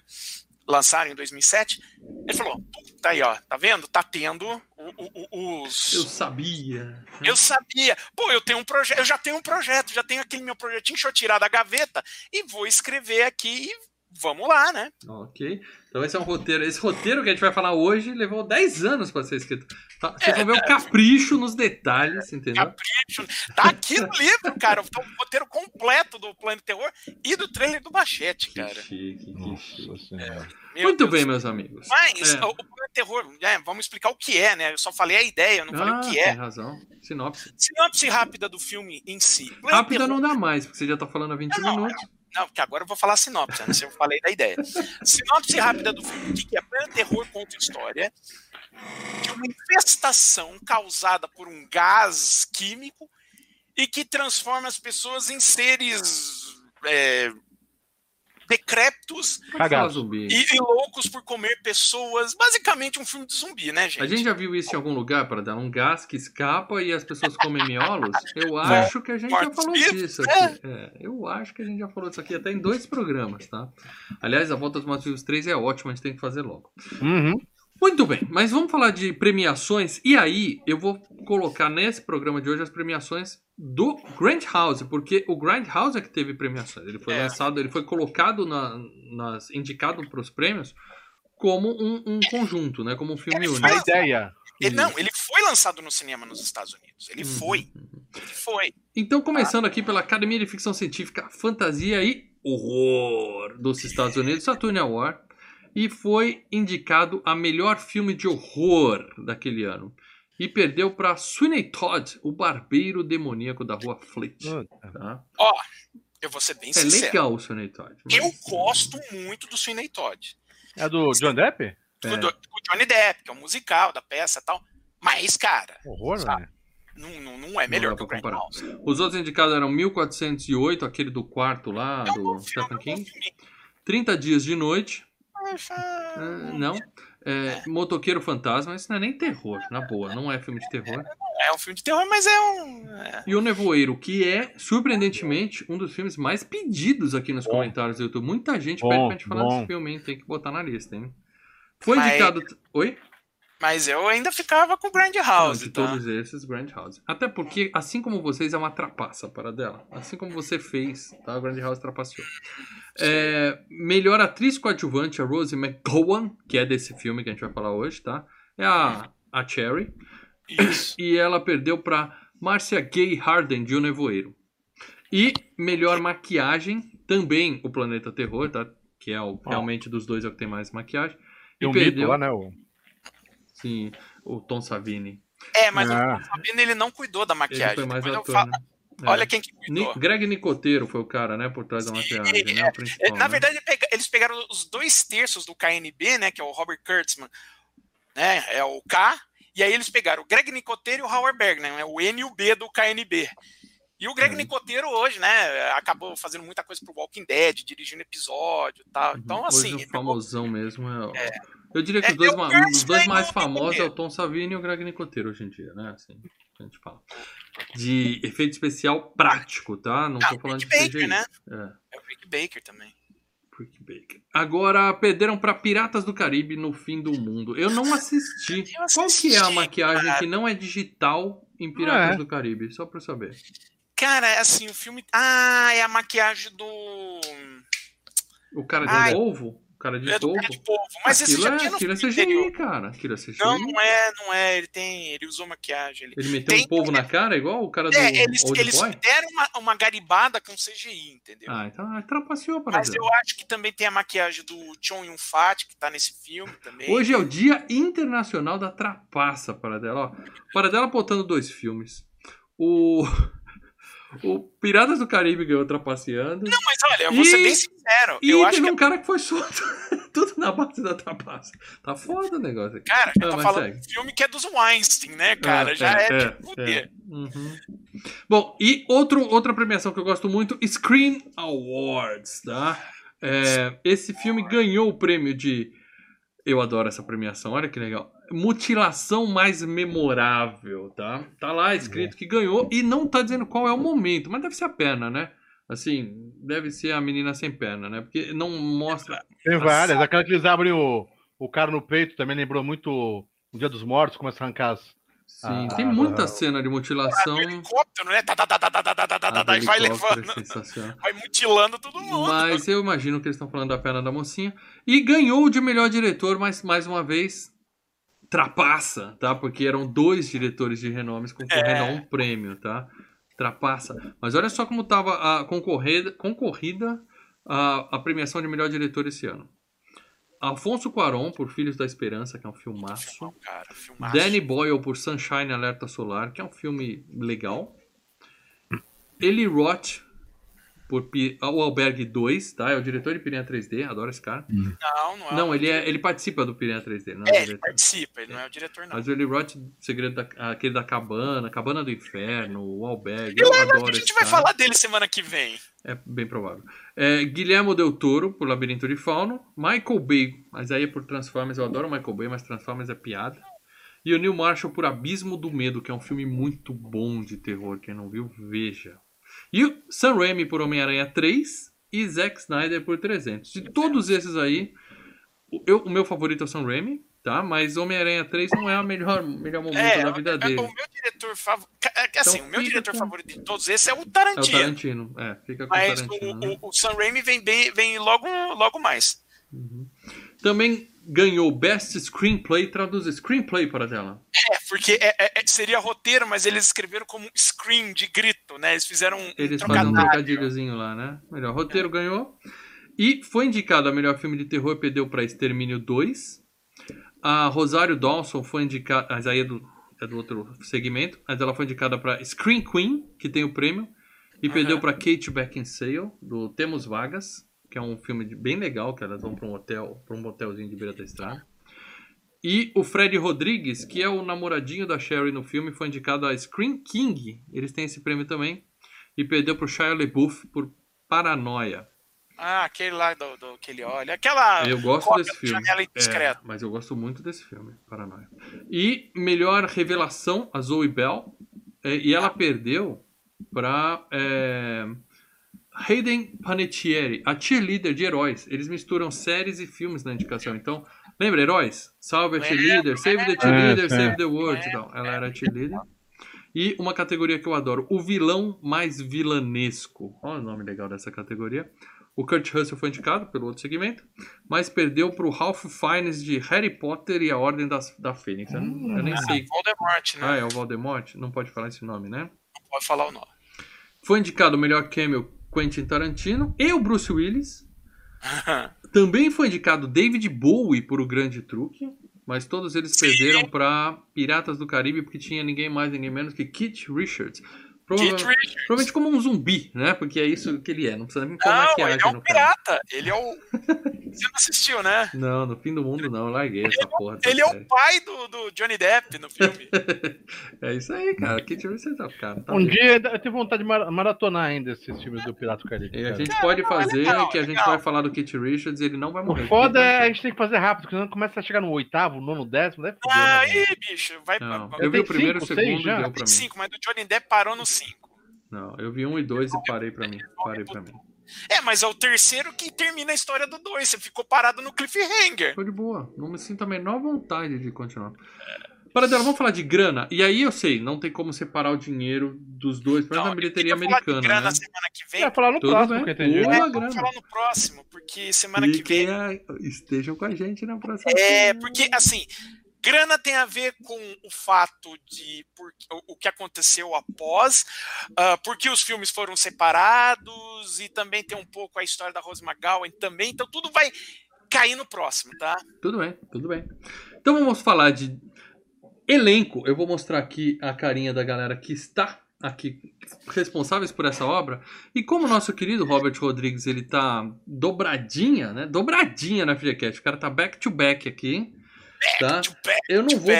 [0.68, 1.80] Lançaram em 2007.
[2.28, 2.62] Ele falou:
[3.02, 3.88] tá aí, ó, tá vendo?
[3.88, 4.46] Tá tendo
[4.76, 5.92] o- os.
[5.94, 7.04] Eu sabia.
[7.24, 7.96] Eu sabia.
[8.14, 10.94] Pô, eu tenho um projeto, eu já tenho um projeto, já tenho aquele meu projetinho,
[10.96, 13.89] deixa eu tirar da gaveta e vou escrever aqui e
[14.20, 14.90] vamos lá, né?
[15.08, 15.60] Ok.
[15.88, 16.62] Então esse é um roteiro.
[16.64, 19.66] Esse roteiro que a gente vai falar hoje levou 10 anos para ser escrito.
[20.00, 22.64] Tá, você vai ver o capricho nos detalhes, entendeu?
[22.64, 23.26] Capricho.
[23.54, 24.82] Tá aqui no livro, cara.
[24.84, 26.90] Tá o roteiro completo do Plano Terror
[27.24, 28.74] e do trailer do Machete, Que cara.
[28.82, 30.08] chique, que chique.
[30.08, 30.48] senhora.
[30.74, 31.10] Meu Muito Deus.
[31.10, 31.88] bem, meus amigos.
[31.88, 32.44] Mas É.
[32.44, 34.72] o, Plano Terror, né, vamos explicar o que é, né?
[34.72, 36.30] Eu só falei a ideia, eu não falei Ah, o que tem é.
[36.30, 36.78] razão.
[37.02, 37.52] Sinopse.
[37.56, 39.50] Sinopse rápida do filme em si.
[39.60, 41.76] Plano Rápida Terror- não dá mais, porque você já tá falando há 20 Não, não,
[41.82, 42.02] minutos.
[42.02, 44.56] Não, porque agora eu vou falar sinopse, antes eu falei da ideia.
[45.04, 46.30] Sinopse rápida do filme.
[46.30, 46.62] O que é?
[46.62, 48.12] Plano Terror conta história
[49.22, 53.08] de uma infestação causada por um gás químico
[53.76, 57.32] e que transforma as pessoas em seres é,
[58.50, 59.40] decrépitos
[59.90, 60.26] zumbi.
[60.28, 62.34] e, e loucos por comer pessoas.
[62.34, 64.02] Basicamente um filme de zumbi, né, gente?
[64.02, 66.92] A gente já viu isso em algum lugar para dar um gás que escapa e
[66.92, 68.10] as pessoas comem miolos?
[68.34, 68.80] Eu É.
[68.80, 70.60] acho que a gente já falou disso aqui.
[70.66, 73.68] É, eu acho que a gente já falou disso aqui até em dois programas, tá?
[74.20, 76.70] Aliás, a Volta dos Mortos Vivos 3 é ótima, a gente tem que fazer logo.
[77.00, 77.40] Uhum.
[77.80, 80.00] Muito bem, mas vamos falar de premiações.
[80.04, 85.24] E aí, eu vou colocar nesse programa de hoje as premiações do Grand House, porque
[85.28, 86.86] o Grand House é que teve premiações.
[86.86, 87.22] Ele foi É.
[87.22, 88.78] lançado, ele foi colocado na,
[89.12, 90.74] nas, indicado para os prêmios
[91.36, 92.94] como um, um conjunto, né?
[92.96, 93.66] Como um filme Ele único.
[93.66, 94.32] A ideia.
[94.60, 97.08] Ele, não, ele foi lançado no cinema nos Estados Unidos.
[97.08, 97.28] Ele Uhum.
[97.30, 97.58] foi.
[98.14, 98.74] Ele foi.
[98.94, 104.78] Então, começando aqui pela Academia de Ficção Científica, Fantasia e Horror dos Estados Unidos, Saturn
[104.78, 105.18] Award,
[105.74, 109.94] e foi indicado a melhor filme de horror daquele ano.
[110.38, 114.38] E perdeu para Sweeney Todd, o barbeiro demoníaco da rua Fleet.
[114.92, 115.22] Tá?
[115.38, 115.52] Ó,
[116.22, 117.02] eu vou ser bem É sincero.
[117.06, 117.94] legal o Sweeney Todd.
[118.04, 120.34] mas- Eu gosto muito do Sweeney Todd.
[120.76, 121.64] É do John Depp?
[121.64, 121.76] É.
[122.16, 122.34] Do, do
[122.70, 124.62] Johnny Depp, que é o musical da peça e tal.
[125.02, 126.42] Mas, cara, Horror, Sabe?
[126.42, 126.48] né?
[126.96, 128.22] não, não, não é melhor dá que o Grand.
[128.30, 128.62] House.
[128.86, 132.68] Os outros indicados eram 1408, aquele do quarto lá, É um do é Stephen um
[132.70, 133.04] bom King.
[133.04, 133.34] filme.
[133.84, 135.04] 30 Dias de Noite,
[135.70, 136.76] Ah, não.
[137.24, 141.04] É, Motoqueiro Fantasma, isso não é nem terror, na boa, não é filme de terror.
[141.42, 142.88] É um filme de terror, mas é um.
[142.96, 143.24] é.
[143.26, 147.52] E O Nevoeiro, que é, surpreendentemente, um dos filmes mais pedidos aqui nos Bom.
[147.52, 148.24] comentários do YouTube.
[148.24, 149.48] Muita gente Bom, pede pra gente falar bom.
[149.56, 150.00] desse filme, hein?
[150.00, 151.12] Tem que botar na lista, hein?
[151.78, 152.42] Foi Mas- indicado.
[152.72, 152.96] Oi?
[153.60, 155.60] Mas eu ainda ficava com o Grand Não, House.
[155.60, 155.86] de tá?
[155.86, 157.02] todos esses, Grand House.
[157.06, 159.86] Até porque, assim como vocês, é uma trapaça para dela.
[159.90, 161.36] Assim como você fez, tá?
[161.36, 162.26] O Grand House trapaceou.
[162.98, 167.52] É, melhor atriz coadjuvante, a Rosie McGowan, que é desse filme que a gente vai
[167.52, 168.24] falar hoje, tá?
[168.56, 169.92] É a, a Cherry.
[170.48, 170.96] Isso.
[170.98, 174.34] E ela perdeu para Marcia Gay Harden, de O Nevoeiro.
[175.12, 178.66] E melhor maquiagem, também o Planeta Terror, tá?
[178.98, 181.16] Que é o, realmente dos dois é o que tem mais maquiagem.
[181.58, 182.30] Tem E um perdeu, mito lá, né?
[182.30, 182.50] O...
[183.60, 183.90] sim,
[184.24, 185.20] o Tom Savini.
[185.54, 186.18] É, mas Ah.
[186.20, 187.74] o Fabino ele não cuidou da Ele maquiagem.
[187.76, 188.58] foi mais ator, falo- né?
[189.02, 189.08] É.
[189.08, 189.94] Olha quem que cuidou.
[189.94, 192.60] Greg Nicoteiro foi o cara, né, por trás da maquiagem, né?
[192.60, 193.28] É, principal, Na né?
[193.28, 196.30] verdade, ele eles pegaram os dois terços do KNB, né?
[196.30, 197.30] Que é o Robert Kurtzman,
[198.14, 198.44] né?
[198.50, 199.18] É o K.
[199.56, 202.24] E aí eles pegaram o Greg Nicoteiro e o Howard Bergman, né, o N e
[202.24, 203.28] o B do KNB.
[203.98, 204.36] E o Greg Uhum.
[204.38, 205.70] Nicoteiro hoje, né?
[205.72, 209.16] Acabou fazendo muita coisa pro Walking Dead, dirigindo episódio e tal.
[209.16, 209.46] Então, Uhum.
[209.46, 209.74] assim.
[209.74, 211.06] Hoje o famosão mesmo é.
[211.06, 211.12] o-
[211.74, 213.90] Eu diria que É, os dois, é ma- Kurtzman os dois mais famosos é o.
[213.90, 215.90] Tom Savini e o Greg Nicoteiro hoje em dia, né?
[215.94, 216.20] Assim,
[216.58, 217.00] a gente fala.
[217.76, 220.08] de efeito especial prático, tá?
[220.08, 220.92] Não Ah, tô falando de Rick CGI.
[220.92, 221.24] Baker, né?
[221.50, 221.96] É.
[221.96, 222.94] É o Rick Baker também.
[223.58, 224.22] Rick Baker.
[224.32, 227.56] Agora, perderam pra Piratas do Caribe no fim do mundo.
[227.58, 228.64] Eu não assisti.
[228.74, 230.18] Eu Qual que é a assisti, maquiagem cara.
[230.18, 232.16] que não é digital em Piratas É.
[232.18, 232.72] do Caribe?
[232.72, 233.36] Só pra eu saber.
[233.94, 235.04] Cara, é assim, o filme.
[235.12, 237.20] Ah, é a maquiagem do.
[238.54, 239.12] O cara de Ai.
[239.12, 239.62] polvo?
[239.80, 240.36] O cara de É do polvo?
[240.42, 240.82] cara de povo.
[241.06, 242.52] Mas esse aquilo já é, tinha no aquilo é CGI, anterior.
[242.52, 242.88] cara.
[242.88, 243.38] Aquilo é CGI.
[243.38, 244.58] Não, não é, não é.
[244.58, 245.08] Ele tem.
[245.08, 246.08] Ele usou maquiagem.
[246.08, 248.60] Ele, Ele meteu Tem- um polvo na cara, igual o cara do é, eles, Old
[248.60, 248.94] eles Boy?
[248.96, 251.48] deram uma, uma garibada com CGI, entendeu?
[251.50, 255.02] Ah, então ah, trapaceou para Mas eu acho que também tem a maquiagem do Chon
[255.06, 256.90] Yun Fat, que tá nesse filme também.
[256.90, 260.12] Hoje é o Dia Internacional da Trapaça, Paradela.
[260.14, 262.04] Ó, Paradela botando dois filmes.
[262.58, 263.04] O...
[264.24, 266.44] o Piratas do Caribe ganhou Trapaceando.
[266.50, 268.18] Não, mas olha, eu vou ser E- bem sincero.
[268.22, 268.70] e eu acho que.
[268.70, 269.62] um cara que foi solto.
[270.12, 271.52] Tudo na base da trapaça.
[271.82, 272.86] Tá foda o negócio aqui.
[272.90, 273.80] Cara, Ah, tá falando segue.
[273.86, 275.74] de filme que é dos Weinstein, né, cara?
[275.74, 276.90] Já é, de fuder.
[277.08, 277.56] Uhum.
[278.28, 282.78] Bom, e outro, outra premiação que eu gosto muito, Screen Awards, tá?
[283.22, 285.70] É, esse filme ganhou o prêmio de.
[286.44, 288.12] Eu adoro essa premiação, olha que legal.
[288.30, 291.24] Mutilação mais memorável, tá?
[291.38, 294.54] Tá lá escrito que ganhou e não tá dizendo qual é o momento, mas deve
[294.54, 295.30] ser a perna, né?
[295.68, 298.00] Assim, deve ser a menina sem perna, né?
[298.00, 299.22] Porque não mostra.
[299.44, 300.00] Tem várias.
[300.00, 301.06] Aquela que eles abrem o,
[301.38, 304.96] o cara no peito também lembrou muito o Dia dos Mortos, começa a arrancar as.
[305.40, 307.40] Sim, ah, tem muita ah, cena de mutilação.
[307.40, 308.20] Helicóptero, né?
[308.20, 310.22] Tá, tá, tá, tá, tá, tá, tá, tá, tá, tá e vai levando.
[311.00, 312.28] Vai mutilando todo mundo.
[312.28, 314.54] Mas eu imagino que eles estão falando da perna da mocinha.
[314.86, 317.50] E ganhou de melhor diretor, mas mais uma vez,
[318.28, 319.34] trapaça, tá?
[319.34, 321.80] Porque eram dois diretores de renomes concorrendo é.
[321.80, 322.86] a um prêmio, tá?
[323.36, 323.96] Trapaça.
[324.20, 327.02] Mas olha só como tava a concorrida, concorrida
[327.46, 329.48] a, a premiação de melhor diretor esse ano.
[330.40, 333.10] Alfonso Cuarón por Filhos da Esperança, que é um filmaço.
[333.10, 334.16] Filmão, cara, filmaço.
[334.16, 337.76] Danny Boyle por Sunshine Alerta Solar, que é um filme legal.
[339.20, 340.00] Eli Roth
[340.90, 342.70] por Pi- O Albergue 2, tá?
[342.72, 344.44] É o diretor de Piranha 3D, adoro esse cara.
[344.48, 345.34] Não, não é.
[345.34, 348.32] Não, o ele, é, ele participa do Piranha 3D, não é, É, ele participa, ele
[348.32, 348.96] não é o diretor, não.
[348.96, 353.42] Mas o Eli Roth, Segredo da, aquele da Cabana, Cabana do Inferno, o Albergue, E
[353.42, 354.36] eu lembra adoro que a esse gente vai cara.
[354.36, 355.56] falar dele semana que vem.
[355.84, 356.62] É bem provável.
[356.96, 359.40] É, Guilhermo Del Toro, por Labirinto de Fauno.
[359.56, 361.56] Michael Bay, mas aí é por Transformers.
[361.56, 363.40] Eu adoro Michael Bay, mas Transformers é piada.
[364.04, 367.36] E o Neil Marshall por Abismo do Medo, que é um filme muito bom de
[367.36, 367.78] terror.
[367.78, 368.96] Quem não viu, veja.
[369.52, 373.50] E o Sam Raimi por Homem-Aranha 3 e Zack Snyder por 300.
[373.52, 374.72] De todos esses aí,
[375.50, 377.42] o, eu- o meu favorito é o Sam Raimi, tá?
[377.42, 380.54] Mas Homem-Aranha 3 não é o melhor, melhor momento É, da vida é, dele.
[380.60, 381.70] o meu diretor favorito.
[382.18, 384.58] Assim, Então o meu diretor com- favorito de todos esses é o É o Tarantino.
[384.58, 385.14] Tarantino.
[385.18, 386.30] É, fica com o mas Tarantino.
[386.32, 386.58] o, né?
[386.62, 389.20] o, o Sam Raimi vem, bem, vem logo, logo mais.
[390.42, 394.22] Também ganhou Best Screenplay, traduz Screenplay para tela.
[394.52, 398.72] É, porque é- é- é- seria roteiro, mas eles escreveram como screen de grito, né?
[398.72, 399.94] Eles fizeram um Eles fazem um trocadilho.
[400.10, 401.20] trocadilhozinho lá, né?
[401.30, 402.38] Melhor roteiro ganhou.
[402.98, 406.40] E foi indicado a melhor filme de terror, perdeu para Extermínio 2.
[407.22, 409.60] A Rosário Dawson foi indicada, mas aí é do,
[410.00, 413.88] é do outro segmento, mas ela foi indicada para Screen Queen, que tem o prêmio,
[414.42, 418.94] e perdeu para Kate Beckinsale, do Temos Vagas, que é um filme de- bem legal,
[418.94, 421.46] que elas vão para um hotel, para um motelzinho de beira da estrada.
[422.42, 426.36] E o Fred Rodrigues, que é o namoradinho da Sherry no filme, foi indicado a
[426.36, 427.42] Screen King.
[427.52, 428.64] Eles têm esse prêmio também.
[429.16, 430.72] E perdeu pro Shia LaBeouf por
[431.06, 431.86] Paranoia.
[432.38, 434.14] Ah, aquele lá do, do que ele olha.
[434.14, 434.66] Aquela.
[434.66, 435.62] Eu gosto desse filme.
[435.68, 438.26] É, mas eu gosto muito desse filme, Paranoia.
[438.70, 441.36] E melhor revelação, a Zoe Bell.
[441.84, 443.04] É, e ela perdeu
[443.52, 444.86] pra é,
[445.72, 448.46] Hayden Panettiere, a cheerleader de heróis.
[448.48, 450.54] Eles misturam séries e filmes na indicação.
[450.56, 450.84] Então,
[451.18, 451.90] lembra, heróis?
[452.00, 454.16] Salve a cheerleader, save the cheerleader, É, save é.
[454.16, 454.66] the world.
[454.66, 454.90] e tal.
[454.94, 455.78] Ela era a cheerleader.
[456.54, 460.18] E uma categoria que eu adoro, o vilão mais vilanesco.
[460.22, 461.70] Olha o nome legal dessa categoria.
[462.16, 464.02] O Kurt Russell foi indicado pelo outro segmento,
[464.48, 468.52] mas perdeu para o Ralph Fiennes de Harry Potter e a Ordem das, da Fênix.
[468.52, 469.46] Eu, não- eu nem sei.
[469.46, 470.20] Voldemort, né?
[470.22, 471.14] Ah, é o Voldemort?
[471.14, 472.24] Não pode falar esse nome, né?
[472.24, 473.26] Não pode falar o nome.
[474.02, 477.68] Foi indicado o melhor cameo Quentin Tarantino e o Bruce Willis.
[478.92, 481.88] Também foi indicado David Bowie por O Grande Truque,
[482.26, 486.44] mas todos eles perderam para Piratas do Caribe porque tinha ninguém mais, ninguém menos que
[486.44, 487.42] Kit Richards.
[487.96, 488.66] Kit Provavelmente, Richards.
[488.66, 489.94] provavelmente como um zumbi, né?
[489.94, 490.96] Porque é isso que ele é.
[490.96, 492.80] Não precisa nem pôr Não, maquiagem ele é um pirata.
[492.92, 493.36] Ele é o.
[494.10, 495.08] Você não assistiu, né?
[495.14, 497.16] Não, no fim do mundo não, eu larguei essa porra.
[497.16, 497.60] dessa Ele é série.
[497.62, 499.68] o pai do, do Johnny Depp no filme.
[500.62, 501.40] É isso aí, cara.
[501.40, 502.40] Kit Richards é o cara.
[502.42, 502.68] Tá Um bem.
[502.68, 505.96] dia eu tenho vontade de mar- maratonar ainda esses filmes do Pirata Caribe.
[505.96, 506.16] E a cara.
[506.16, 507.66] gente pode fazer legal, que a gente legal.
[507.66, 509.44] vai falar do Kit Richards e ele não vai morrer.
[509.44, 511.70] O foda é a gente tem que fazer rápido, porque senão começa a chegar no
[511.70, 513.38] oitavo, nono, décimo, daí fudeu, né?
[513.40, 514.84] Aí, bicho, vai Não, pra.
[514.84, 516.00] eu vi o primeiro e o segundo e já?
[516.02, 516.26] deu pra mim.
[516.26, 518.10] cinco, mas do Johnny Depp parou no 5.
[518.50, 520.18] Não, eu vi um e dois e parei pra mim.
[520.44, 520.92] Parei pra mim.
[521.48, 523.88] É, mas é o terceiro que termina a história do 2.
[523.88, 525.54] Você ficou parado no cliffhanger.
[525.54, 526.12] Foi de boa.
[526.18, 528.12] Não me sinto a menor vontade de continuar.
[528.92, 530.08] Para dela, vamos falar de grana.
[530.10, 533.34] E aí eu sei, não tem como separar o dinheiro dos dois, mas Não, na
[533.36, 534.50] bilheteria americana, grana né?
[534.50, 535.20] semana que vem.
[535.20, 536.04] Vai falar no Tudo próximo, bem.
[536.04, 536.38] que entendi.
[536.40, 536.92] É, vamos grana.
[536.92, 539.14] falar no próximo, porque semana que Fiquem vem.
[539.14, 541.12] a- Estejam com a gente na próxima.
[541.16, 542.26] É, porque assim,
[542.82, 545.72] grana tem a ver com o fato de por,
[546.06, 547.64] o, que aconteceu após,
[548.16, 552.44] ah, porque os filmes foram separados e também tem um pouco a história da Rose
[552.44, 553.90] McGowan também, então tudo vai
[554.50, 555.56] cair no próximo, tá?
[555.80, 556.68] Tudo bem, tudo bem.
[557.20, 558.18] Então vamos falar de
[559.06, 559.62] elenco.
[559.66, 562.94] Eu vou mostrar aqui a carinha da galera que está aqui
[563.28, 564.62] responsáveis por essa obra.
[564.94, 568.66] E como o nosso querido Robert Rodrigues, ele tá dobradinha, né?
[568.66, 570.00] Dobradinha na FGCast.
[570.00, 571.54] O cara tá back to back aqui,
[572.18, 572.40] tá?
[572.88, 573.34] Eu não vou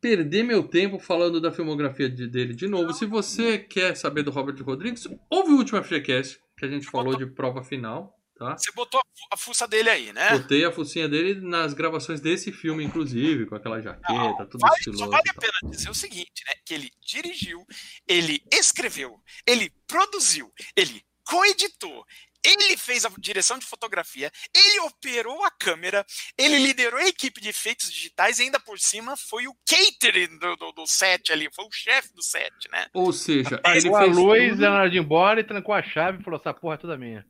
[0.00, 2.92] perder meu tempo falando da filmografia de- dele de novo.
[2.92, 7.16] Se você quer saber do Robert Rodrigues, ouve o último FGCast que a gente falou
[7.16, 8.56] de prova final, tá?
[8.58, 10.30] Você botou a, fu- a fuça dele aí, né?
[10.38, 15.04] Botei a focinha dele nas gravações desse filme, inclusive, com aquela jaqueta, tudo Vale- estiloso.
[15.04, 16.54] só vale a pena dizer o seguinte, né?
[16.64, 17.64] Que ele dirigiu,
[18.08, 22.04] ele escreveu, ele produziu, ele coeditou,
[22.44, 26.04] ele fez a direção de fotografia, ele operou a câmera,
[26.36, 30.56] ele liderou a equipe de efeitos digitais e ainda por cima foi o catering do,
[30.56, 32.86] do, do set ali, foi o chefe do set, né?
[32.92, 35.82] Ou seja, Ele ele a fez luz, tudo, ela de ir embora e trancou a
[35.82, 37.24] chave e falou: essa porra é toda minha.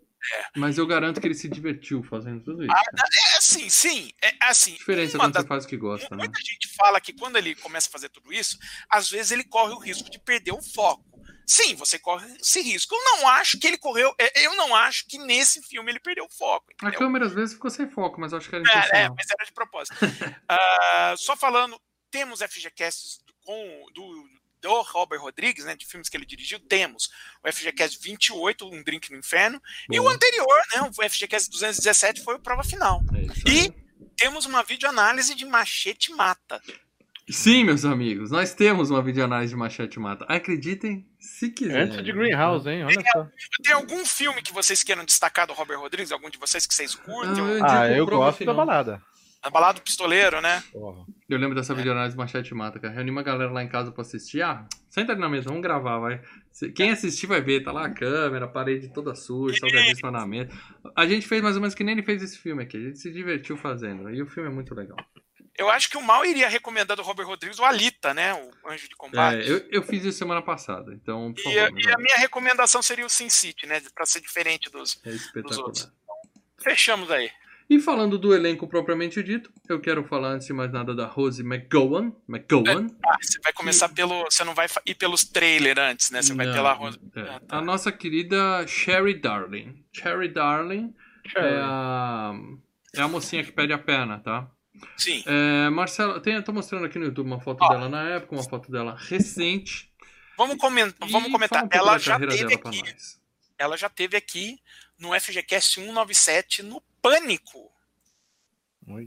[0.57, 2.73] mas eu garanto que ele se divertiu fazendo tudo isso.
[2.73, 3.09] cara.
[3.35, 4.75] É assim, sim, é assim.
[4.75, 6.25] A diferença é quando das você faz o que gosta, né?
[6.25, 9.73] Muita gente fala que quando ele começa a fazer tudo isso, às vezes ele corre
[9.73, 11.12] o risco de perder o foco.
[11.47, 12.95] Sim, você corre esse risco.
[12.95, 14.15] Eu não acho que ele correu.
[14.19, 16.67] é, Eu não acho que nesse filme ele perdeu o foco.
[16.71, 16.99] A Entendeu?
[16.99, 19.15] câmera às vezes ficou sem foco, mas acho que era É, é, intencional.
[19.17, 19.97] mas era de propósito.
[20.49, 24.29] Ah, só falando, temos FGCasts com, do,
[24.61, 25.75] do Robert Rodrigues, né?
[25.75, 27.09] De filmes que ele dirigiu, temos
[27.45, 30.83] o FGCast 28, Um Drink no Inferno, e o anterior, né?
[30.97, 33.01] O FGCast 217 foi o Prova Final.
[33.15, 33.75] É E
[34.17, 36.63] temos uma videoanálise de Machete Mata.
[37.31, 40.25] Sim, meus amigos, nós temos uma videoanálise de Machete Mata.
[40.29, 41.83] Acreditem se quiser.
[41.83, 42.85] Antes de Greenhouse, hein?
[42.85, 43.27] Olha só.
[43.63, 46.13] Tem algum filme que vocês queiram destacar do Robert Rodrigues?
[46.13, 47.43] Algum de vocês que vocês curtem?
[47.43, 49.03] Ah, eu Ah, eu gosto da balada.
[49.43, 50.63] A Balada do Pistoleiro, né?
[50.73, 51.05] Porra.
[51.29, 52.95] Eu lembro dessa videoanálise de Machete Mata, cara.
[52.95, 54.41] Reuni uma galera lá em casa pra assistir.
[54.41, 56.21] Ah, senta ali na mesa, vamos gravar, vai.
[56.77, 60.51] Quem assistir vai ver, tá lá a câmera, a parede toda suja, salgadíssima na mesa.
[60.95, 62.77] A gente fez mais ou menos que nem ele fez esse filme aqui.
[62.77, 64.11] A gente se divertiu fazendo.
[64.11, 64.97] E o filme é muito legal.
[65.59, 68.33] Eu acho que o mal iria recomendar do Robert Rodrigues o Alita, né?
[68.35, 69.43] O Anjo de Combate.
[69.43, 72.81] É, eu, eu fiz isso semana passada, então, por E, favor, e a minha recomendação
[72.83, 73.81] seria o Sin City, né?
[73.95, 74.99] Pra ser diferente dos.
[75.05, 75.67] é espetacular.
[75.67, 75.93] outros.
[76.63, 77.31] Fechamos aí.
[77.69, 81.43] E falando do elenco propriamente dito, eu quero falar antes de mais nada da Rose
[81.43, 82.13] McGowan.
[82.29, 82.89] McGowan.
[83.07, 84.25] Ah, você vai começar pelo.
[84.25, 86.21] Você não vai ir pelos trailers antes, né?
[86.23, 86.99] Você vai Não, pela Rosa.
[87.17, 87.21] é.
[87.21, 87.57] Ah, tá.
[87.59, 89.83] A nossa querida Sherry Darling.
[89.93, 90.95] Sherry Darling
[91.37, 92.33] é a,
[92.97, 94.51] é a mocinha que pede a perna, tá?
[94.97, 95.23] Sim.
[95.27, 97.69] É, Marcelo, tem, eu tô mostrando aqui no YouTube uma foto Ó.
[97.69, 99.93] dela na época, uma foto dela recente.
[100.37, 101.65] Vamos, comen- E vamos comentar.
[101.65, 102.83] um Ela já teve aqui.
[103.59, 104.61] Ela já teve aqui
[104.99, 107.71] no FGCast 197 no Pânico.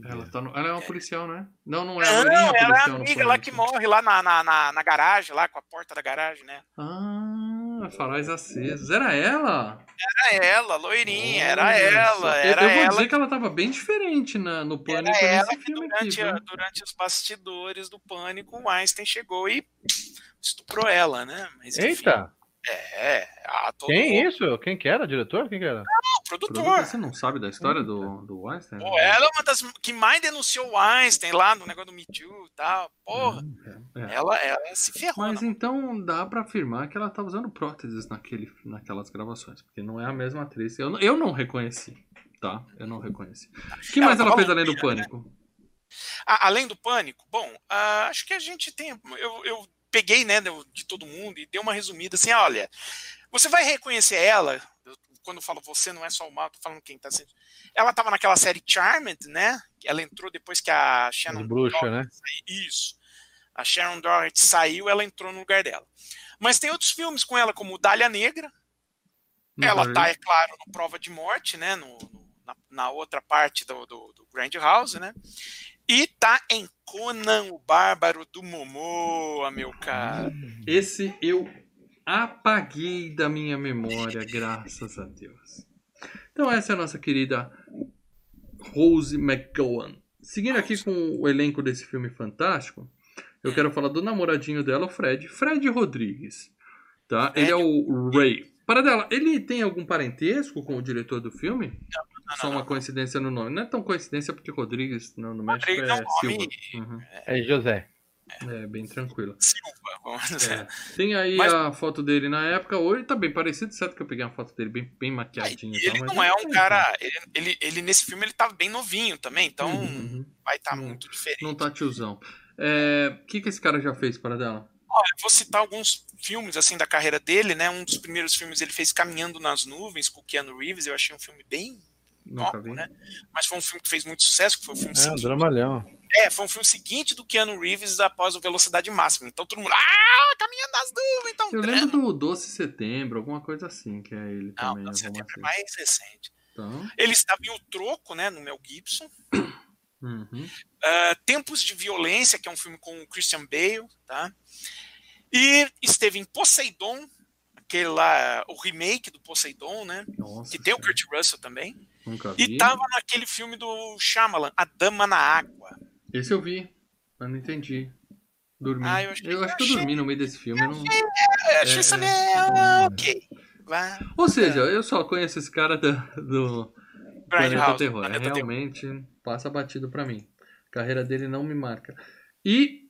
[0.08, 1.46] Ela, tá no- ela é uma policial, né?
[1.64, 4.22] Não, não é a Não, ela é a no amiga lá que morre lá na,
[4.22, 6.62] na, na, na garagem, lá com a porta da garagem, né?
[6.78, 7.55] Ah,
[7.90, 8.90] faróis acesos.
[8.90, 9.78] Era ela?
[10.30, 12.26] Era ela, loirinha, era ela, só.
[12.28, 12.88] Eu- era eu vou ela.
[12.90, 16.44] dizer que ela tava bem diferente na, no Pânico Era ela que durante, aqui.
[16.44, 19.66] durante os bastidores do Pânico, o Einstein chegou e
[20.42, 21.48] estuprou ela, né?
[21.58, 22.30] Mas, Eita!
[22.68, 24.58] É, a todo Quem isso?
[24.58, 25.06] Quem que era?
[25.06, 25.48] Diretor?
[25.48, 25.82] Quem que era?
[25.82, 26.84] o produtor.
[26.84, 28.80] Você não sabe da história do, do Einstein?
[28.80, 32.04] Pô, ela é uma das que mais denunciou o Einstein lá no negócio do Me
[32.06, 32.90] Too e tal.
[33.04, 33.42] Porra,
[33.94, 34.14] É, é.
[34.14, 35.14] ela, ela se ferrou.
[35.18, 35.48] Mas né?
[35.48, 40.06] então dá pra afirmar que ela tá usando próteses naquele, naquelas gravações, porque não é
[40.06, 40.76] a mesma atriz.
[40.78, 41.96] Eu, não- eu não reconheci,
[42.40, 42.64] tá?
[42.78, 43.48] Eu não reconheci.
[43.48, 44.80] O que Ela mais ela tava fez além do né?
[44.80, 45.32] Pânico?
[46.26, 48.90] A- além do Pânico, bom, ah, acho que a gente tem.
[49.18, 50.40] Eu, eu peguei, né,
[50.72, 52.68] de todo mundo e dei uma resumida assim: olha,
[53.30, 54.60] você vai reconhecer ela.
[55.22, 57.32] Quando eu falo você, não é só o mal, tô falando quem tá sendo.
[57.74, 59.60] Ela tava naquela série Charmed, né?
[59.84, 61.40] Ela entrou depois que a Shannon.
[61.46, 62.02] Doherty né?
[62.12, 62.94] saiu- Isso.
[63.54, 65.84] A Sharon Doherty saiu, ela entrou no lugar dela.
[66.38, 68.52] Mas tem outros filmes com ela, como Dália Negra.
[69.56, 71.74] Não ela tá é claro, no Prova de Morte, né?
[71.74, 75.12] No, no- na, na outra parte do, do, do Grand House, né?
[75.88, 80.32] E tá em Conan, o Bárbaro do Momoa, meu cara.
[80.66, 81.48] Esse eu
[82.04, 85.64] apaguei da minha memória, graças a Deus.
[86.32, 87.52] Então essa é a nossa querida
[88.74, 89.94] Rose McGowan.
[90.20, 92.90] Seguindo aqui com o elenco desse filme fantástico,
[93.44, 95.28] eu quero falar do namoradinho dela, o Fred.
[95.28, 96.50] Fred Rodrigues.
[97.06, 97.32] Tá?
[97.36, 98.52] Ele é o Ray.
[98.66, 101.68] Para dela, ele tem algum parentesco com o diretor do filme?
[101.68, 102.66] Não, Só não, uma não.
[102.66, 103.50] coincidência no nome.
[103.50, 106.02] Não é tão coincidência porque Rodrigues no, no México Rodrigues é um é
[106.38, 106.94] nome- Silva.
[106.94, 107.02] Uhum.
[107.26, 107.88] É José.
[108.42, 109.36] É bem tranquilo.
[109.38, 110.52] Silva, vamos dizer.
[110.62, 110.66] É.
[110.96, 112.76] Tem aí Mas- a foto dele na época.
[112.76, 115.72] Hoje tá bem parecido, certo que eu peguei uma foto dele bem, bem maquiadinho.
[115.74, 116.96] Tal, ele mas não é um tem, cara.
[117.00, 120.26] Ele, ele, ele, nesse filme ele tava bem novinho também, então Uhum, uhum.
[120.44, 121.42] vai estar Não- muito diferente.
[121.44, 122.18] Não tá tiozão.
[122.58, 124.68] É, O que, que esse cara já fez para dela?
[124.90, 127.68] Olha, eu vou citar alguns filmes assim da carreira dele, né?
[127.70, 130.86] Um dos primeiros filmes ele fez Caminhando nas Nuvens com o Keanu Reeves.
[130.86, 131.78] Eu achei um filme bem
[132.26, 132.70] Nunca vi.
[132.72, 132.88] né?
[133.32, 135.22] Mas foi um filme que fez muito sucesso, que foi o filme É, um seguinte.
[135.22, 135.84] dramalhão.
[136.16, 139.28] É, foi um filme seguinte do Keanu Reeves após o Velocidade Máxima.
[139.28, 141.50] Então todo mundo, ah, Caminhando nas Nuvens, então.
[141.52, 144.84] Eu lembro do Doce Setembro, alguma coisa assim, que é ele Não, também.
[144.84, 146.32] não, alguma setembro é mais recente.
[146.52, 149.10] Então, Ele estava em O Troco, né, no Mel Gibson.
[150.02, 150.48] uhum.
[150.84, 154.32] Ah, Tempos de Violência, que é um filme com o Christian Bale, tá?
[155.32, 157.08] E esteve em Poseidon,
[157.56, 160.04] aquele lá, o remake do Poseidon, né?
[160.16, 161.76] Nossa, Que tem o senhora, Kurt Russell também.
[162.06, 162.44] Nunca vi.
[162.44, 165.76] E tava naquele filme do Shyamalan, A Dama na Água.
[166.12, 166.68] Esse eu vi,
[167.18, 167.90] mas não entendi.
[168.60, 168.84] Dormi.
[168.86, 170.62] Ah, eu eu acho que eu achei- dormi no meio desse filme.
[170.62, 170.84] eu não-
[171.50, 172.34] É, achei É, isso é.
[172.36, 173.22] ah, ok.
[173.64, 173.98] Vai.
[174.16, 176.72] Ou seja, eu só conheço esse cara da- do
[177.28, 177.98] Planeta Grindhouse, Terror.
[178.04, 178.36] É, Planeta Terror.
[178.36, 180.26] realmente passa batido pra mim.
[180.68, 181.94] A carreira dele não me marca.
[182.44, 182.85] E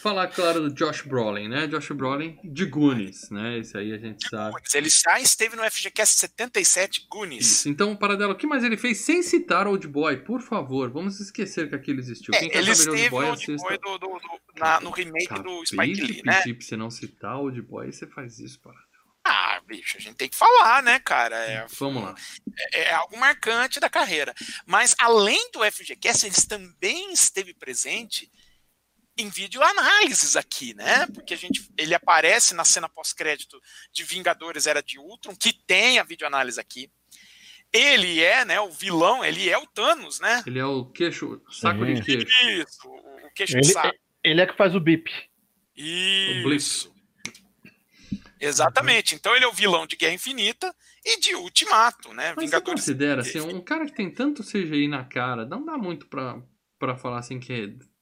[0.00, 1.66] falar, claro, do Josh Brolin, né?
[1.66, 3.58] Josh Brolin de Goonies, né?
[3.58, 4.56] Esse aí a gente sabe.
[4.74, 7.46] Ele já esteve no FGCast 77, Goonies.
[7.46, 7.68] Isso.
[7.68, 10.16] Então, Paradelo, o que mais ele fez sem citar Old Boy?
[10.18, 12.34] Por favor, vamos esquecer que aquilo existiu.
[12.34, 13.68] É, Quem quer ele saber de Old esteve Boy, assista.
[13.68, 16.42] Boy do, do- do- na- no remake do Acabei Spike Lee, né?
[16.60, 18.86] você não citar Old Boy, você faz isso, Paradelo.
[19.28, 21.36] Ah, bicho, a gente tem que falar, né, cara?
[21.36, 22.14] É, Vamos lá.
[22.72, 24.32] é, é algo marcante da carreira.
[24.64, 28.30] Mas além do FGCast, ele também esteve presente
[29.16, 31.06] em videoanálises aqui, né?
[31.06, 33.60] Porque a gente, ele aparece na cena pós-crédito
[33.92, 36.90] de Vingadores Era de Ultron, que tem a videoanálise aqui.
[37.72, 40.42] Ele é, né, o vilão, ele é o Thanos, né?
[40.46, 41.94] Ele é o queixo, saco Sim.
[41.94, 42.26] de queixo.
[42.48, 43.96] Isso, o, o queixo Ele, de saco.
[44.22, 45.10] ele é que faz o bip.
[45.76, 46.94] Isso.
[48.40, 49.14] Exatamente.
[49.14, 50.74] Então ele é o vilão de Guerra Infinita
[51.04, 52.32] e de Ultimato, né?
[52.36, 52.84] Mas Vingadores.
[52.84, 56.40] você considera, assim, um cara que tem tanto CGI na cara, não dá muito pra,
[56.78, 57.95] pra falar assim que é...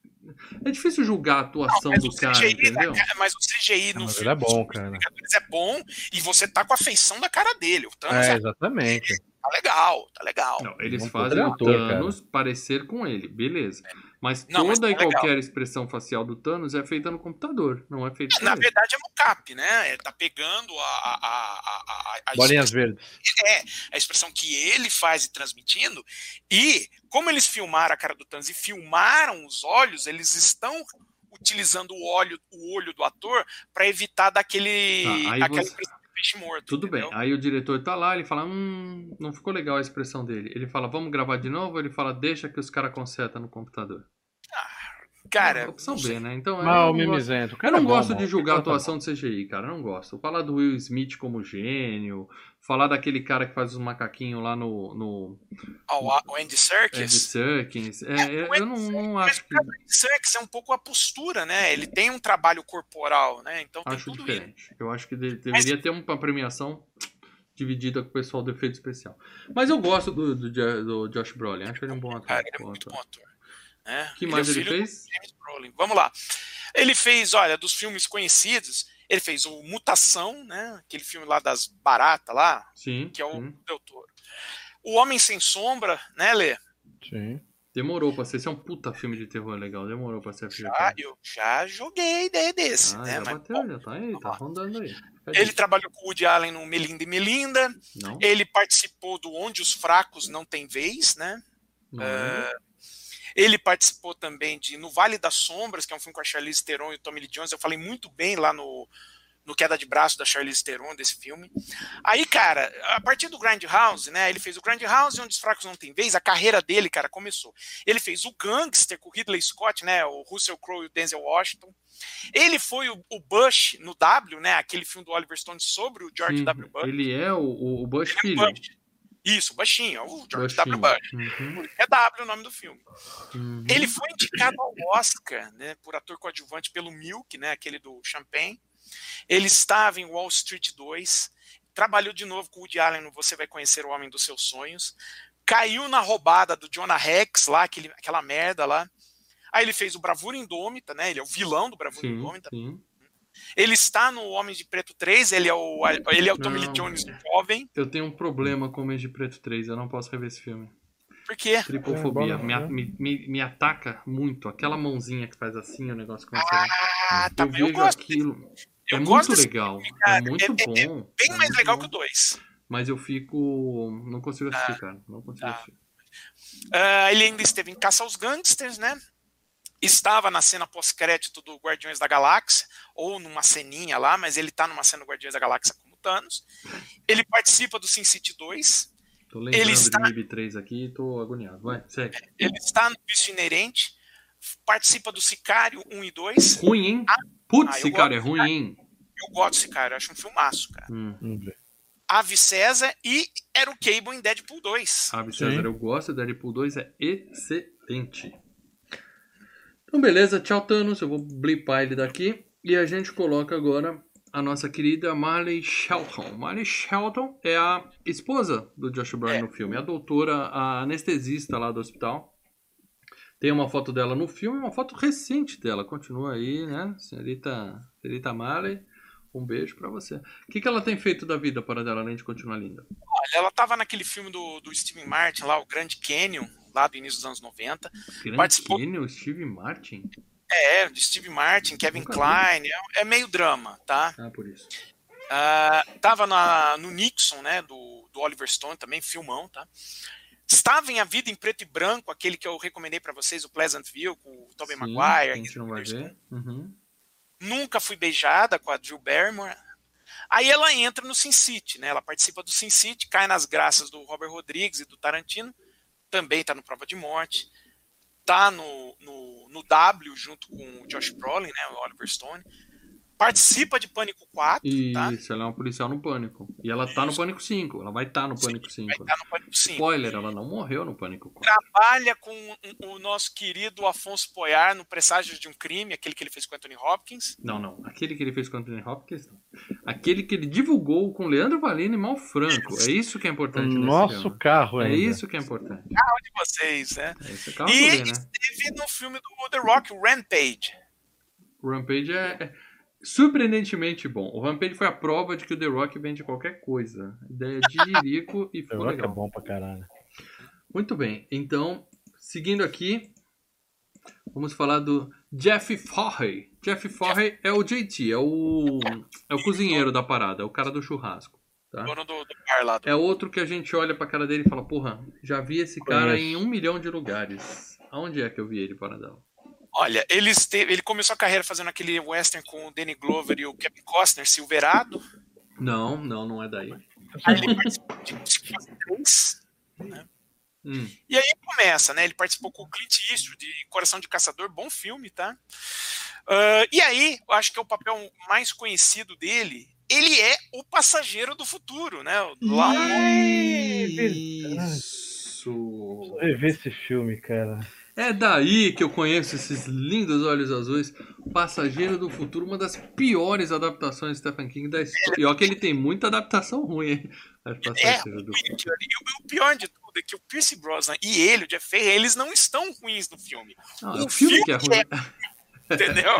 [0.65, 2.93] É difícil julgar a atuação Mas do o cara, CGI da entendeu?
[3.17, 4.97] mas o CGI no Mas filme ele é bom, cara.
[5.33, 5.81] É bom
[6.13, 7.87] e você tá com a feição da cara dele.
[7.87, 9.15] O Thanos É, é, exatamente.
[9.41, 10.57] tá legal, tá legal.
[10.63, 13.83] Não, eles Não fazem o ator, Thanos parecer com ele, beleza.
[14.21, 15.21] Mas Não, mas toda e tá legal.
[15.21, 18.63] qualquer expressão facial do Thanos é feita no computador, não é feita Na por ele.
[18.63, 19.89] verdade é mocap, né?
[19.93, 23.03] É, Tá pegando a, a, a, a, a, Bolinhas verdes.
[23.91, 26.03] a expressão que ele faz e transmitindo.
[26.51, 30.83] E como eles filmaram a cara do Thanos e filmaram os olhos, eles estão
[31.31, 35.97] utilizando o olho, o olho do ator para evitar daquele Tá, aquela você- impressão
[36.33, 36.65] morto.
[36.65, 37.01] Tudo bem.
[37.01, 37.17] entendeu?
[37.19, 40.51] Aí o diretor tá lá, ele fala, hum, não ficou legal a expressão dele.
[40.55, 41.77] Ele fala, vamos gravar de novo?
[41.79, 44.05] Ele fala, deixa que os caras consertam no computador.
[45.31, 46.35] Cara, É opção não B, né?
[46.35, 47.55] Então, eu Mal, não gosto- mimizento.
[47.55, 49.67] O Eu não é bom, gosto de julgar a tá atuação do CGI, cara.
[49.67, 50.19] Eu não gosto.
[50.19, 52.29] Falar do Will Smith como gênio,
[52.65, 55.39] falar daquele cara que faz os macaquinhos lá no, no
[55.89, 57.11] Ó, o- o Andy Andy Serkis.
[57.13, 58.01] Serkins.
[58.03, 59.55] É, eu, eu não, não Mas acho o que.
[59.55, 61.71] do Andy Serkis é um pouco a postura, né?
[61.73, 63.61] Ele tem um trabalho corporal, né?
[63.61, 64.25] Então Acho tudo isso.
[64.25, 64.75] diferente.
[64.79, 66.83] Eu acho que de- deveria ter uma premiação
[67.55, 69.17] dividida com o pessoal do efeito especial.
[69.55, 71.65] Mas eu gosto do, do, do Josh Brolin.
[71.69, 72.27] Acho ele um bom ator.
[72.27, 72.93] Cara, ele é muito ator.
[72.93, 73.23] bom ator.
[73.85, 74.11] Né?
[74.11, 75.05] O que Ele mais é ele, do fez?
[75.77, 76.11] Vamos lá.
[76.73, 80.81] Ele fez, olha, dos filmes conhecidos, ele fez o Mutação, né?
[80.85, 83.09] Aquele filme lá das baratas lá, Sim.
[83.13, 83.57] que é o sim.
[83.67, 84.07] Del Toro.
[84.83, 86.57] O Homem Sem Sombra, né, Lê?
[87.09, 87.41] Sim.
[87.73, 88.37] Demorou pra ser.
[88.37, 89.85] Esse é um puta filme de terror legal.
[89.85, 93.11] Demorou pra ser Já, eu já joguei ideia desse, Ah, né?
[93.15, 94.95] já Mas, bateu, bom, já tá aí, tá rondando aí.
[95.33, 97.67] Ele trabalhou com o Woody Allen no Melinda e Melinda.
[97.95, 98.17] Não?
[98.21, 101.41] Ele participou do Onde os Fracos Não Têm Vez, né?
[101.91, 102.59] Não lembro.
[103.35, 106.63] Ele participou também de No Vale das Sombras, que é um filme com a Charlize
[106.63, 107.51] Theron e o Tommy Lee Jones.
[107.51, 108.87] Eu falei muito bem lá no,
[109.45, 111.51] no Queda de Braço da Charlize Theron desse filme.
[112.03, 114.29] Aí, cara, a partir do Grindhouse, né?
[114.29, 116.15] Ele fez o Grindhouse, Onde os Fracos Não Têm Vez.
[116.15, 117.53] A carreira dele, cara, começou.
[117.85, 120.05] Ele fez o Gangster com o Ridley Scott, né?
[120.05, 121.73] O Russell Crowe e o Denzel Washington.
[122.33, 124.53] Ele foi o, o Bush no W, né?
[124.53, 126.69] Aquele filme do Oliver Stone sobre o George Sim, W.
[126.69, 126.83] Bush.
[126.87, 128.41] Ele é o, o- Bush Ele é filho.
[128.41, 128.84] o Bush.
[129.25, 130.77] Isso, baixinho, é o George Baixinho.
[130.77, 130.99] W.
[130.99, 131.13] Bush.
[131.39, 132.79] Uhum, É W o nome do filme.
[133.33, 133.65] uhum.
[133.67, 138.61] Ele foi indicado ao Oscar, né, por ator coadjuvante pelo Milk, né, aquele do Champagne.
[139.27, 141.31] Ele estava em Wall Street 2,
[141.73, 144.43] trabalhou de novo com o Woody Allen no Você Vai Conhecer o Homem dos Seus
[144.43, 144.95] Sonhos,
[145.43, 148.87] caiu na roubada do Jonah Rex lá, aquele, aquela merda lá.
[149.51, 152.49] Aí ele fez o Bravura Indômita, né, ele é o vilão do Bravura Sim, Indômita.
[152.51, 152.79] sim.
[153.55, 155.81] Ele está no Homem de Preto 3, ele é o,
[156.11, 156.67] ele é o Tommy Lee.
[156.73, 157.69] Jones jovem.
[157.75, 160.41] Eu tenho um problema com o Homem de Preto 3, eu não posso rever esse
[160.41, 160.69] filme.
[161.27, 161.63] Por quê?
[161.63, 162.33] Tripofobia.
[162.33, 162.93] É, bom, me, né?
[162.99, 164.47] me, me, ataca muito.
[164.47, 166.65] Aquela mãozinha que faz assim, o negócio começa a...
[167.25, 167.99] Ah, tá, eu eu, vejo gosto.
[168.01, 168.51] aquilo.
[168.91, 169.79] Eu é gosto muito legal.
[169.81, 171.01] filme, É muito É- é- bom.
[171.17, 171.81] Bem é mais muito legal bom.
[171.81, 172.39] que o 2.
[172.69, 173.89] Mas eu fico.
[174.05, 175.01] Não consigo assistir, cara.
[175.07, 175.51] Não consigo Ah.
[175.51, 175.73] assistir.
[176.71, 178.95] Ah, ele ainda esteve em Caça aos Gangsters, né?
[179.81, 182.65] Estava na cena pós-crédito do Guardiões da Galáxia,
[182.95, 186.43] ou numa ceninha lá, mas ele tá numa cena do Guardiões da Galáxia como Thanos.
[187.07, 188.93] Ele participa do Sin City 2.
[189.29, 191.59] Tô lembrando Ele está- de MIB 3 aqui e tô agoniado.
[191.61, 192.17] Vai, segue.
[192.39, 193.93] Ele está no Vício Inerente.
[194.65, 196.57] Participa do Sicário 1 e 2.
[196.57, 197.05] Ruim, hein?
[197.47, 198.77] Putz, ah, eu esse cara é ruim, hein?
[199.17, 200.87] Eu gosto do Sicário, eu acho um filmaço, cara.
[200.91, 201.39] Hum.
[202.07, 205.09] Ave César e era o Cable em Deadpool 2.
[205.13, 205.37] Ave Sim.
[205.49, 206.13] César, eu gosto.
[206.13, 208.31] Deadpool 2 é excelente.
[209.95, 210.41] Então, beleza.
[210.41, 210.99] Tchau, Thanos.
[210.99, 212.43] Eu vou blipar ele daqui.
[212.61, 216.33] E a gente coloca agora a nossa querida Marley Shelton.
[216.37, 219.41] Marley Shelton é a esposa do Josh Brolin É.
[219.43, 219.77] no filme.
[219.77, 222.37] A doutora, a anestesista lá do hospital.
[223.39, 225.85] Tem uma foto dela no filme, uma foto recente dela.
[225.85, 226.93] Continua aí, né?
[226.97, 228.81] Senhorita, senhorita Marley.
[229.33, 230.15] Um beijo pra você.
[230.15, 230.21] O
[230.51, 232.85] que, que ela tem feito da vida para dela, além de continuar linda?
[232.91, 236.97] Olha, ela tava naquele filme do, do Steven Martin lá, o Grande Canyon, lá do
[236.97, 237.89] início dos anos 90.
[238.21, 240.09] Grande Participou- Canyon, Steve Martin?
[240.51, 242.13] É, Steve Martin, Kevin Nunca.
[242.13, 244.13] Klein, é, é meio drama, tá?
[244.17, 244.67] Ah, por isso.
[245.29, 249.67] Ah, tava na, no Nixon, né, do, do Oliver Stone também, filmão, tá?
[250.47, 253.49] Estava em A Vida em Preto e Branco, aquele que eu recomendei pra vocês, o
[253.49, 255.31] Pleasantville, com o Tobey Maguire.
[255.31, 256.15] A gente não vai ver.
[256.29, 256.71] Uhum.
[257.41, 259.55] Nunca fui beijada com a Drew Barrymore.
[260.29, 261.87] Aí ela entra no Sin City, né?
[261.87, 265.53] Ela participa do Sin City, cai nas graças do Robert Rodrigues e do Tarantino.
[266.09, 267.49] Também tá no Prova de Morte.
[268.25, 271.67] Tá no, no, no W junto com o Josh Brolin, né?
[271.71, 272.43] O Oliver Stone.
[273.17, 275.13] Participa de Pânico 4, tá?
[275.13, 276.53] Isso, ela é uma policial no Pânico.
[276.61, 277.21] E ela tá no Isso.
[277.21, 277.81] Pânico 5.
[277.81, 278.87] Ela vai estar no Pânico 5.
[278.87, 279.73] Vai estar no Pânico 5.
[279.75, 281.49] Spoiler, ela não morreu no Pânico 4.
[281.71, 282.31] Trabalha com
[282.83, 286.45] o- o nosso querido Afonso Poyar no Presságios de um Crime, aquele que ele fez
[286.45, 287.37] com Anthony Hopkins.
[287.41, 287.81] Não, não.
[287.85, 289.39] Aquele que ele fez com Anthony Hopkins, não.
[289.85, 292.77] Aquele que ele divulgou com Leandro Valino e Mal Franco.
[292.81, 294.37] É isso que é importante Nosso filme.
[294.39, 294.97] carro É ainda.
[294.97, 295.87] isso que é importante.
[295.93, 297.13] Carro de vocês, né?
[297.23, 298.11] É esse carro E vi, né?
[298.11, 300.73] esteve no filme do The Rock, o Rampage.
[301.61, 302.53] O Rampage é, é
[303.05, 304.29] surpreendentemente bom.
[304.33, 307.17] O Rampage foi a prova de que o The Rock vende qualquer coisa.
[307.29, 309.15] Ideia de jirico e ficou acho que é legal.
[309.15, 309.85] bom pra caralho.
[310.73, 311.87] Muito bem, então,
[312.17, 313.09] seguindo aqui,
[314.33, 316.51] vamos falar do Jeff Forrey.
[316.61, 318.79] Jeff Forrey é o JT, é o,
[319.29, 321.39] é o cozinheiro da parada, é o cara do churrasco.
[321.71, 321.83] Tá?
[321.83, 322.77] Dono do, do bar lá.
[322.77, 322.89] Do...
[322.89, 325.79] É outro que a gente olha pra cara dele e fala, porra, já vi esse
[325.79, 326.23] cara Conheço.
[326.23, 327.77] em um milhão de lugares.
[327.91, 329.21] Aonde é que eu vi ele, Paradão?
[329.77, 333.45] Olha, ele, esteve, ele começou a carreira fazendo aquele western com o Danny Glover e
[333.45, 335.03] o Kevin Costner, Silverado.
[335.59, 336.71] Não, não, não é daí.
[337.25, 338.19] Aí ele participou de
[338.87, 339.41] 3.
[340.63, 342.05] Hum, E aí começa, né?
[342.05, 345.37] Ele participou com o Clint Eastwood de Coração de Caçador, bom filme, tá?
[346.27, 349.67] Ah, e aí, eu acho que é o papel mais conhecido dele.
[349.87, 352.15] Ele é o passageiro do futuro, né?
[352.41, 352.73] Lá
[354.65, 355.51] Isso.
[355.53, 357.59] Vou rever esse filme, cara.
[357.95, 360.93] É daí que eu conheço esses lindos olhos azuis.
[361.33, 365.21] Passageiro do Futuro, uma das piores adaptações de Stephen King da história.
[365.21, 367.09] E olha que ele tem muita adaptação ruim, hein?
[367.43, 371.21] Mas É, do o, e o pior de tudo é que o Pierce Brosnan e
[371.21, 373.55] ele, o Jeff Ferrer, eles não estão ruins no filme.
[373.81, 374.85] Não, é o o filme que é filme ruim.
[375.71, 376.11] Entendeu?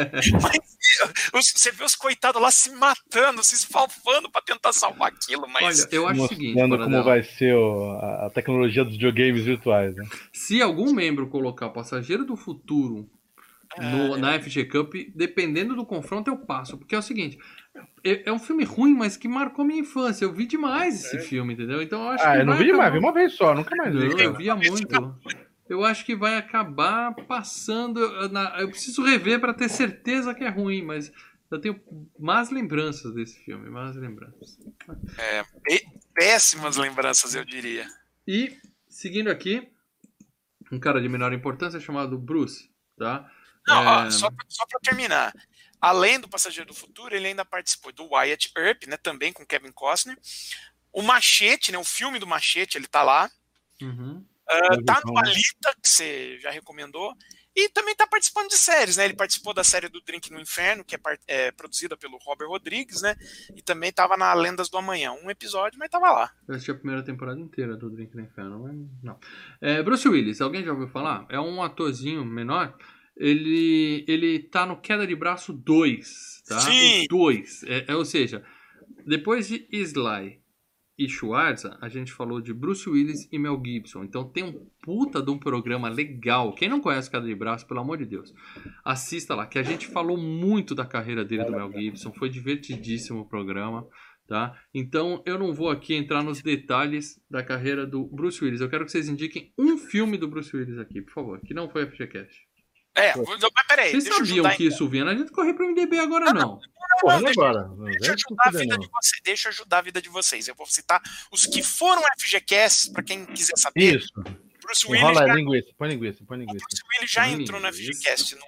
[1.33, 5.81] mas você vê os coitados lá se matando, se esfalfando pra tentar salvar aquilo, mas.
[5.81, 7.91] Olha, eu acho o seguinte, Mostrando como vai ser o-
[8.25, 10.03] a, tecnologia dos videogames virtuais, né?
[10.33, 13.09] se algum membro colocar Passageiro do Futuro
[13.77, 16.77] no- Ah, na FG Cup, dependendo do confronto, eu passo.
[16.77, 17.37] Porque é o seguinte,
[18.03, 20.23] é, é um filme ruim, mas que marcou minha infância.
[20.23, 21.81] Eu vi demais esse filme, entendeu?
[21.81, 23.93] Então eu acho que Ah, eu não vi demais, vi uma vez só, nunca mais
[23.93, 24.09] vi.
[24.11, 24.23] Cara.
[24.23, 25.15] eu via muito.
[25.67, 28.29] Eu acho que vai acabar passando.
[28.29, 31.11] na- Eu preciso rever para ter certeza que é ruim, mas
[31.49, 31.81] eu tenho
[32.19, 34.57] más lembranças desse filme, más lembranças.
[35.15, 35.45] Pé-
[36.13, 37.87] Péssimas lembranças, eu diria.
[38.27, 38.57] E
[38.87, 39.67] seguindo aqui,
[40.71, 43.29] um cara de menor importância chamado Bruce, tá?
[43.67, 45.33] Não, É, ó, só, só pra terminar.
[45.81, 49.71] Além do Passageiro do Futuro, ele ainda participou do Wyatt Earp, né, também com Kevin
[49.71, 50.17] Costner.
[50.93, 51.77] O Machete, né?
[51.77, 53.29] O filme do Machete, ele tá lá.
[53.81, 54.23] Uhum.
[54.47, 57.15] Uh, tá no Alita, que você já recomendou.
[57.55, 59.05] E também está participando de séries, né?
[59.05, 63.01] Ele participou da série do Drink no Inferno, que é, é produzida pelo Robert Rodrigues,
[63.01, 63.15] né?
[63.55, 65.13] E também estava na Lendas do Amanhã.
[65.13, 66.31] Um episódio, mas estava lá.
[66.49, 69.17] Eu assisti a primeira temporada inteira do Drink no Inferno, mas não.
[69.61, 71.25] É, Bruce Willis, alguém já ouviu falar?
[71.29, 72.77] É um atorzinho menor.
[73.15, 76.59] Ele, ele tá no Queda de Braço 2, tá?
[76.59, 77.05] Sim.
[77.07, 77.63] 2.
[77.63, 78.43] É, é, ou seja,
[79.05, 80.41] depois de Sly
[80.97, 84.03] e Schwarza, a gente falou de Bruce Willis e Mel Gibson.
[84.03, 86.53] Então tem um puta de um programa legal.
[86.53, 88.33] Quem não conhece Cada de Braço, pelo amor de Deus,
[88.83, 92.13] assista lá, que a gente falou muito da carreira dele do Mel Gibson.
[92.13, 93.87] Foi divertidíssimo o programa.
[94.27, 94.59] Tá?
[94.73, 98.59] Então eu não vou aqui entrar nos detalhes da carreira do Bruce Willis.
[98.59, 101.69] Eu quero que vocês indiquem um filme do Bruce Willis aqui, por favor, que não
[101.69, 102.47] foi FGCast.
[102.95, 103.91] É, mas peraí.
[103.91, 105.03] Vocês sabiam que isso vinha?
[105.05, 106.61] A gente correr para o MDB agora, não.
[107.01, 107.69] Porra, deixa, agora.
[107.99, 110.47] Deixa, ajudar a vida de vocês, deixa ajudar a vida de vocês.
[110.47, 113.97] Eu vou citar os que foram FGCast, para quem quiser saber.
[113.97, 114.13] Isso.
[114.61, 115.03] Bruce Willis.
[115.03, 116.65] Rola já, linguiça, põe linguiça, põe linguiça.
[116.65, 118.45] Bruce Willis já entrou no FGCast, no,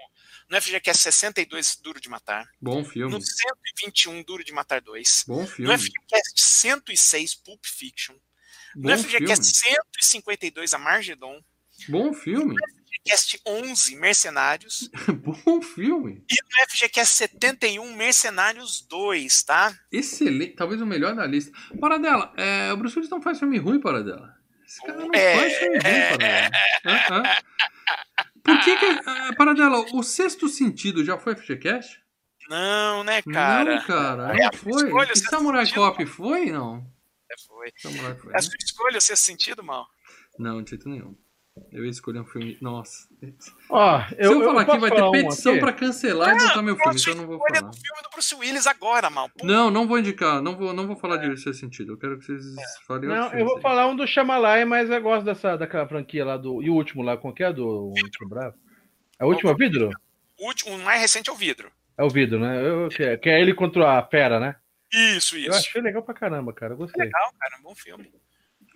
[0.50, 2.50] no FGCast 62, Duro de Matar.
[2.62, 3.12] Bom filme.
[3.12, 5.26] No 121, Duro de Matar 2.
[5.28, 5.72] Bom filme.
[5.72, 8.16] No FGCast 106, Pulp Fiction.
[8.76, 11.42] Bom no FGCast 152, Amargedon.
[11.90, 12.56] Bom filme.
[12.56, 14.90] No FGCast 11, Mercenários.
[15.46, 16.24] Bom filme.
[16.30, 19.74] E no FGCast 71, Mercenários 2, tá?
[19.92, 21.52] Excelente, talvez o melhor da lista.
[21.80, 24.36] Paradela, é, o Bruce Willis não faz filme ruim, Paradela.
[24.66, 26.50] Esse cara não É, faz filme ruim, Paradela.
[26.86, 27.42] Ah, ah.
[28.44, 32.02] Por que que, é, Paradela, o Sexto Sentido já foi FGCast?
[32.50, 33.76] Não, né, cara?
[33.76, 34.86] Não, cara, É, não foi.
[34.86, 36.90] escolha, E Sexto Samurai Sentido, Cop foi, não?
[37.30, 37.74] É, foi.
[37.78, 38.38] Samurai foi, É né?
[38.38, 39.86] a sua escolha, o seu sentido, mal.
[40.40, 41.14] Não, de jeito nenhum.
[41.72, 42.58] Eu ia escolher um filme.
[42.62, 43.08] Nossa.
[43.70, 45.60] Ó, Se eu, falar aqui, posso vai ter um petição aqui?
[45.62, 47.72] pra cancelar e botar meu a filme, então eu não vou escolha falar.
[47.72, 49.30] do filme do Bruce Willis agora, mal?
[49.30, 51.94] Pô, Não, não vou indicar, não vou, não vou falar de seu sentido.
[51.94, 52.44] Eu quero que vocês
[52.86, 53.62] falem Não, eu vou aí.
[53.62, 56.62] falar um do Shyamalan, mas eu gosto dessa, daquela franquia lá do.
[56.64, 57.52] E o último lá, qual que é?
[57.54, 58.56] Do Último Bravo?
[59.20, 59.90] É o último é o vidro?
[60.40, 61.72] O último, o mais recente é o vidro.
[61.98, 62.62] É o vidro, né?
[62.64, 64.56] Eu, que, é, que é ele contra a fera, né?
[64.94, 65.54] Isso, Eu isso.
[65.58, 66.74] achei legal pra caramba, cara.
[66.74, 67.04] Eu gostei.
[67.06, 68.10] Legal, cara, um bom filme.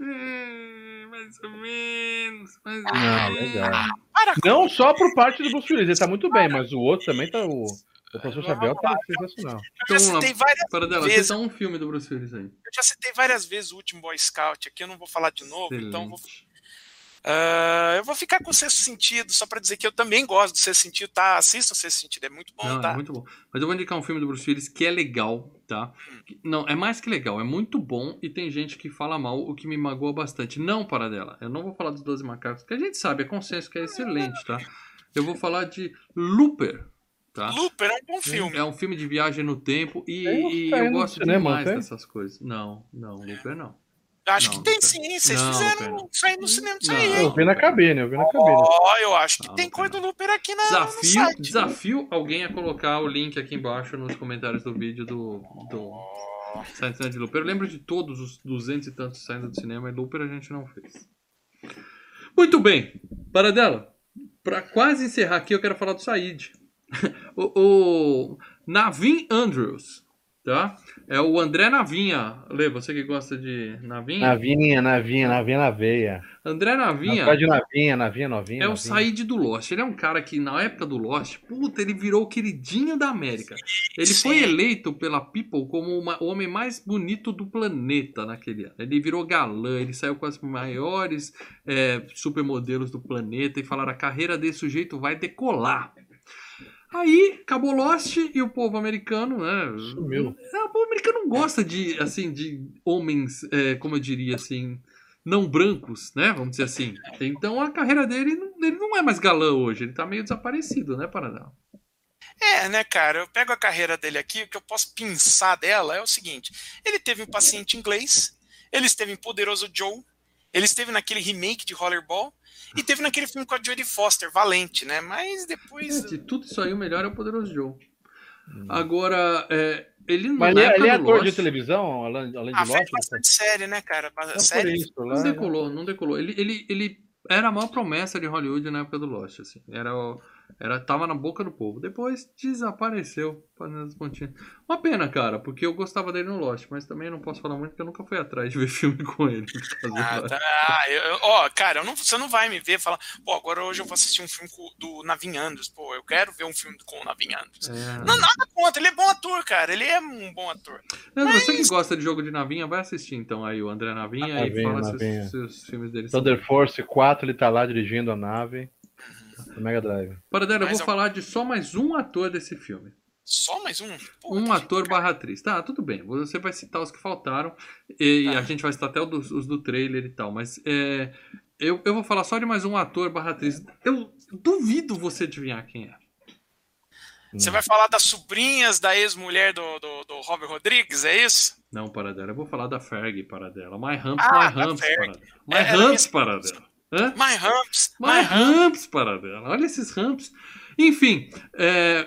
[0.01, 3.53] Hum, mais ou menos, mais ou Não, menos.
[3.53, 3.71] legal.
[4.13, 7.05] Para Não só por parte do Bruce Willis, ele tá muito bem, mas o outro
[7.05, 7.45] também tá.
[7.45, 9.57] O, o professor Xavier tá sensacional.
[9.57, 11.27] Eu Então já citei várias Para dela, vezes.
[11.27, 12.43] cita um filme do Bruce Willis aí.
[12.45, 15.45] Eu já citei várias vezes o último Boy Scout aqui, eu não vou falar de
[15.45, 16.17] novo, então vou,
[17.23, 20.53] Ah, eu vou ficar com o sexto sentido, só pra dizer que eu também gosto
[20.53, 21.37] do sexto sentido, tá?
[21.37, 22.91] Assista o sexto sentido, é muito bom, Não, tá?
[22.91, 23.23] é muito bom.
[23.53, 25.93] Mas eu vou indicar um filme do Bruce Willis que é legal, tá?
[26.25, 29.39] Que- Não, é mais que legal, é muito bom e tem gente que fala mal,
[29.39, 30.59] o que me magoa bastante.
[30.59, 31.37] Não para dela.
[31.39, 33.83] Eu não vou falar dos 12 macacos, que a gente sabe, é consenso que é
[33.83, 34.57] excelente, tá?
[35.13, 36.85] Eu vou falar de Looper,
[37.33, 37.51] tá?
[37.51, 38.57] Looper é um bom filme.
[38.57, 41.75] É um filme de viagem no tempo e, um e eu gosto cinema, demais tem?
[41.75, 42.39] dessas coisas.
[42.39, 43.75] Não, não, Looper não.
[44.35, 46.07] Acho não, que tem sim, vocês Não, fizeram pera.
[46.11, 46.99] isso aí no cinema, isso Não.
[46.99, 48.55] aí, Eu vi na cabine, eu vi na cabine.
[48.55, 51.41] Ó, eu acho que Não, tem não coisa do Looper aqui na, no Desafio, site.
[51.41, 55.91] desafio alguém a colocar o link aqui embaixo nos comentários do vídeo do, do
[56.73, 57.41] Cinema de Looper.
[57.41, 60.51] Eu lembro de todos os 200 e tantos saindo do cinema e Looper a gente
[60.51, 61.07] não fez.
[62.35, 62.99] Muito bem,
[63.31, 63.93] para dela.
[64.43, 66.51] Para quase encerrar aqui, eu quero falar do Said.
[67.35, 67.51] o,
[68.33, 70.03] o Navin Andrews,
[70.43, 70.75] tá?
[71.11, 72.37] É o André Navinha.
[72.49, 74.27] Lê, você que gosta de Navinha?
[74.27, 76.23] Navinha, navinha, navinha na veia.
[76.45, 77.25] André Navinha.
[77.25, 78.63] Navinha, de navinha, navinha novinha.
[78.63, 78.77] É o navinha.
[78.77, 79.69] Said do Lost.
[79.73, 83.09] Ele é um cara que, na época do Lost, puta, ele virou o queridinho da
[83.09, 83.55] América.
[83.97, 84.29] Ele Sim.
[84.29, 88.75] foi eleito pela People como uma- o homem mais bonito do planeta naquele ano.
[88.79, 91.33] Ele virou galã, ele saiu com as maiores
[91.67, 95.93] é, supermodelos do planeta e falaram: a carreira desse sujeito vai decolar.
[96.93, 99.79] Aí acabou Lost e o povo americano, né?
[99.91, 100.35] Sumiu.
[100.53, 104.77] É, o povo americano gosta de, assim, de homens, é, como eu diria assim,
[105.23, 106.33] não brancos, né?
[106.33, 106.95] Vamos dizer assim.
[107.19, 110.97] Então a carreira dele, não- ele não é mais galã hoje, ele tá meio desaparecido,
[110.97, 111.49] né, Paraná?
[112.39, 113.19] É, né, cara?
[113.19, 116.51] Eu pego a carreira dele aqui, o que eu posso pensar dela é o seguinte:
[116.85, 118.37] ele teve um paciente inglês,
[118.71, 120.03] ele esteve em Poderoso Joe,
[120.53, 122.33] ele esteve naquele remake de Rollerball
[122.75, 125.01] e teve naquele filme com a Jodie Foster, Valente, né?
[125.01, 126.05] Mas depois.
[126.05, 127.73] De tudo isso aí, o melhor é o Poderoso Joe.
[128.67, 132.53] Agora, é, ele não Mas é- ele é do ator de Lost, televisão, além, além
[132.55, 132.91] Ah, de Lost?
[132.91, 134.11] bastante série, né, cara?
[134.17, 134.73] Não Série.
[134.73, 136.17] isso, lá, Não decolou, não decolou.
[136.19, 136.99] Ele, ele, ele
[137.29, 139.61] era a maior promessa de Hollywood na época do Lost, assim.
[139.71, 140.21] Era o-
[140.59, 141.79] Era, tava na boca do povo.
[141.79, 144.31] Depois desapareceu, fazendo as pontinhas.
[144.67, 147.71] Uma pena, cara, porque eu gostava dele no Lost, mas também não posso falar muito
[147.71, 149.45] porque eu nunca fui atrás de ver filme com ele.
[149.97, 150.39] Ah, tá.
[150.67, 153.81] Ah, eu- Ó, cara, eu não- você não vai me ver falar, pô, agora hoje
[153.81, 155.69] eu vou assistir um filme com- do Navin Andrews.
[155.69, 157.69] Pô, eu quero ver um filme com o Navin Andrews.
[157.69, 157.97] É.
[157.99, 159.71] Não, nada contra, ele é bom ator, cara.
[159.73, 160.81] Ele é um bom ator.
[161.15, 164.45] Mas você que gosta de jogo de navinha, vai assistir então aí o André Navinha
[164.45, 165.23] e Navinha, fala se Navinha.
[165.23, 166.19] os, se os filmes dele são.
[166.19, 168.69] Thunder Force 4, ele tá lá dirigindo a nave.
[169.55, 170.17] Do Mega Drive.
[170.29, 172.91] Paradela, eu vou falar de só mais um ator desse filme.
[173.23, 173.87] Só mais um?
[174.21, 175.41] Pô, Um ator barra atriz.
[175.41, 176.03] Tá, tudo bem.
[176.03, 177.55] Você vai citar os que faltaram.
[177.99, 178.39] E Tá.
[178.39, 180.31] a gente vai citar até os do, os do trailer e tal.
[180.31, 181.13] Mas é,
[181.59, 183.63] eu, eu vou falar só de mais um ator barra atriz.
[183.85, 185.95] Eu duvido você adivinhar quem é.
[187.33, 191.55] Você vai falar das sobrinhas da ex-mulher do, do, do Robert Rodrigues, é isso?
[191.71, 192.31] Não, Paradela.
[192.31, 193.77] Eu vou falar da Ferg, Paradela.
[193.77, 194.81] My Humps, Ah, My Humps.
[194.81, 195.19] Paradela.
[195.47, 196.70] My É, Humps, Paradela.
[196.91, 197.13] Hã?
[197.15, 199.49] My Humps, My My Humps, Humps, Paradela.
[199.49, 200.31] Olha esses Humps.
[200.77, 202.03] Enfim, é...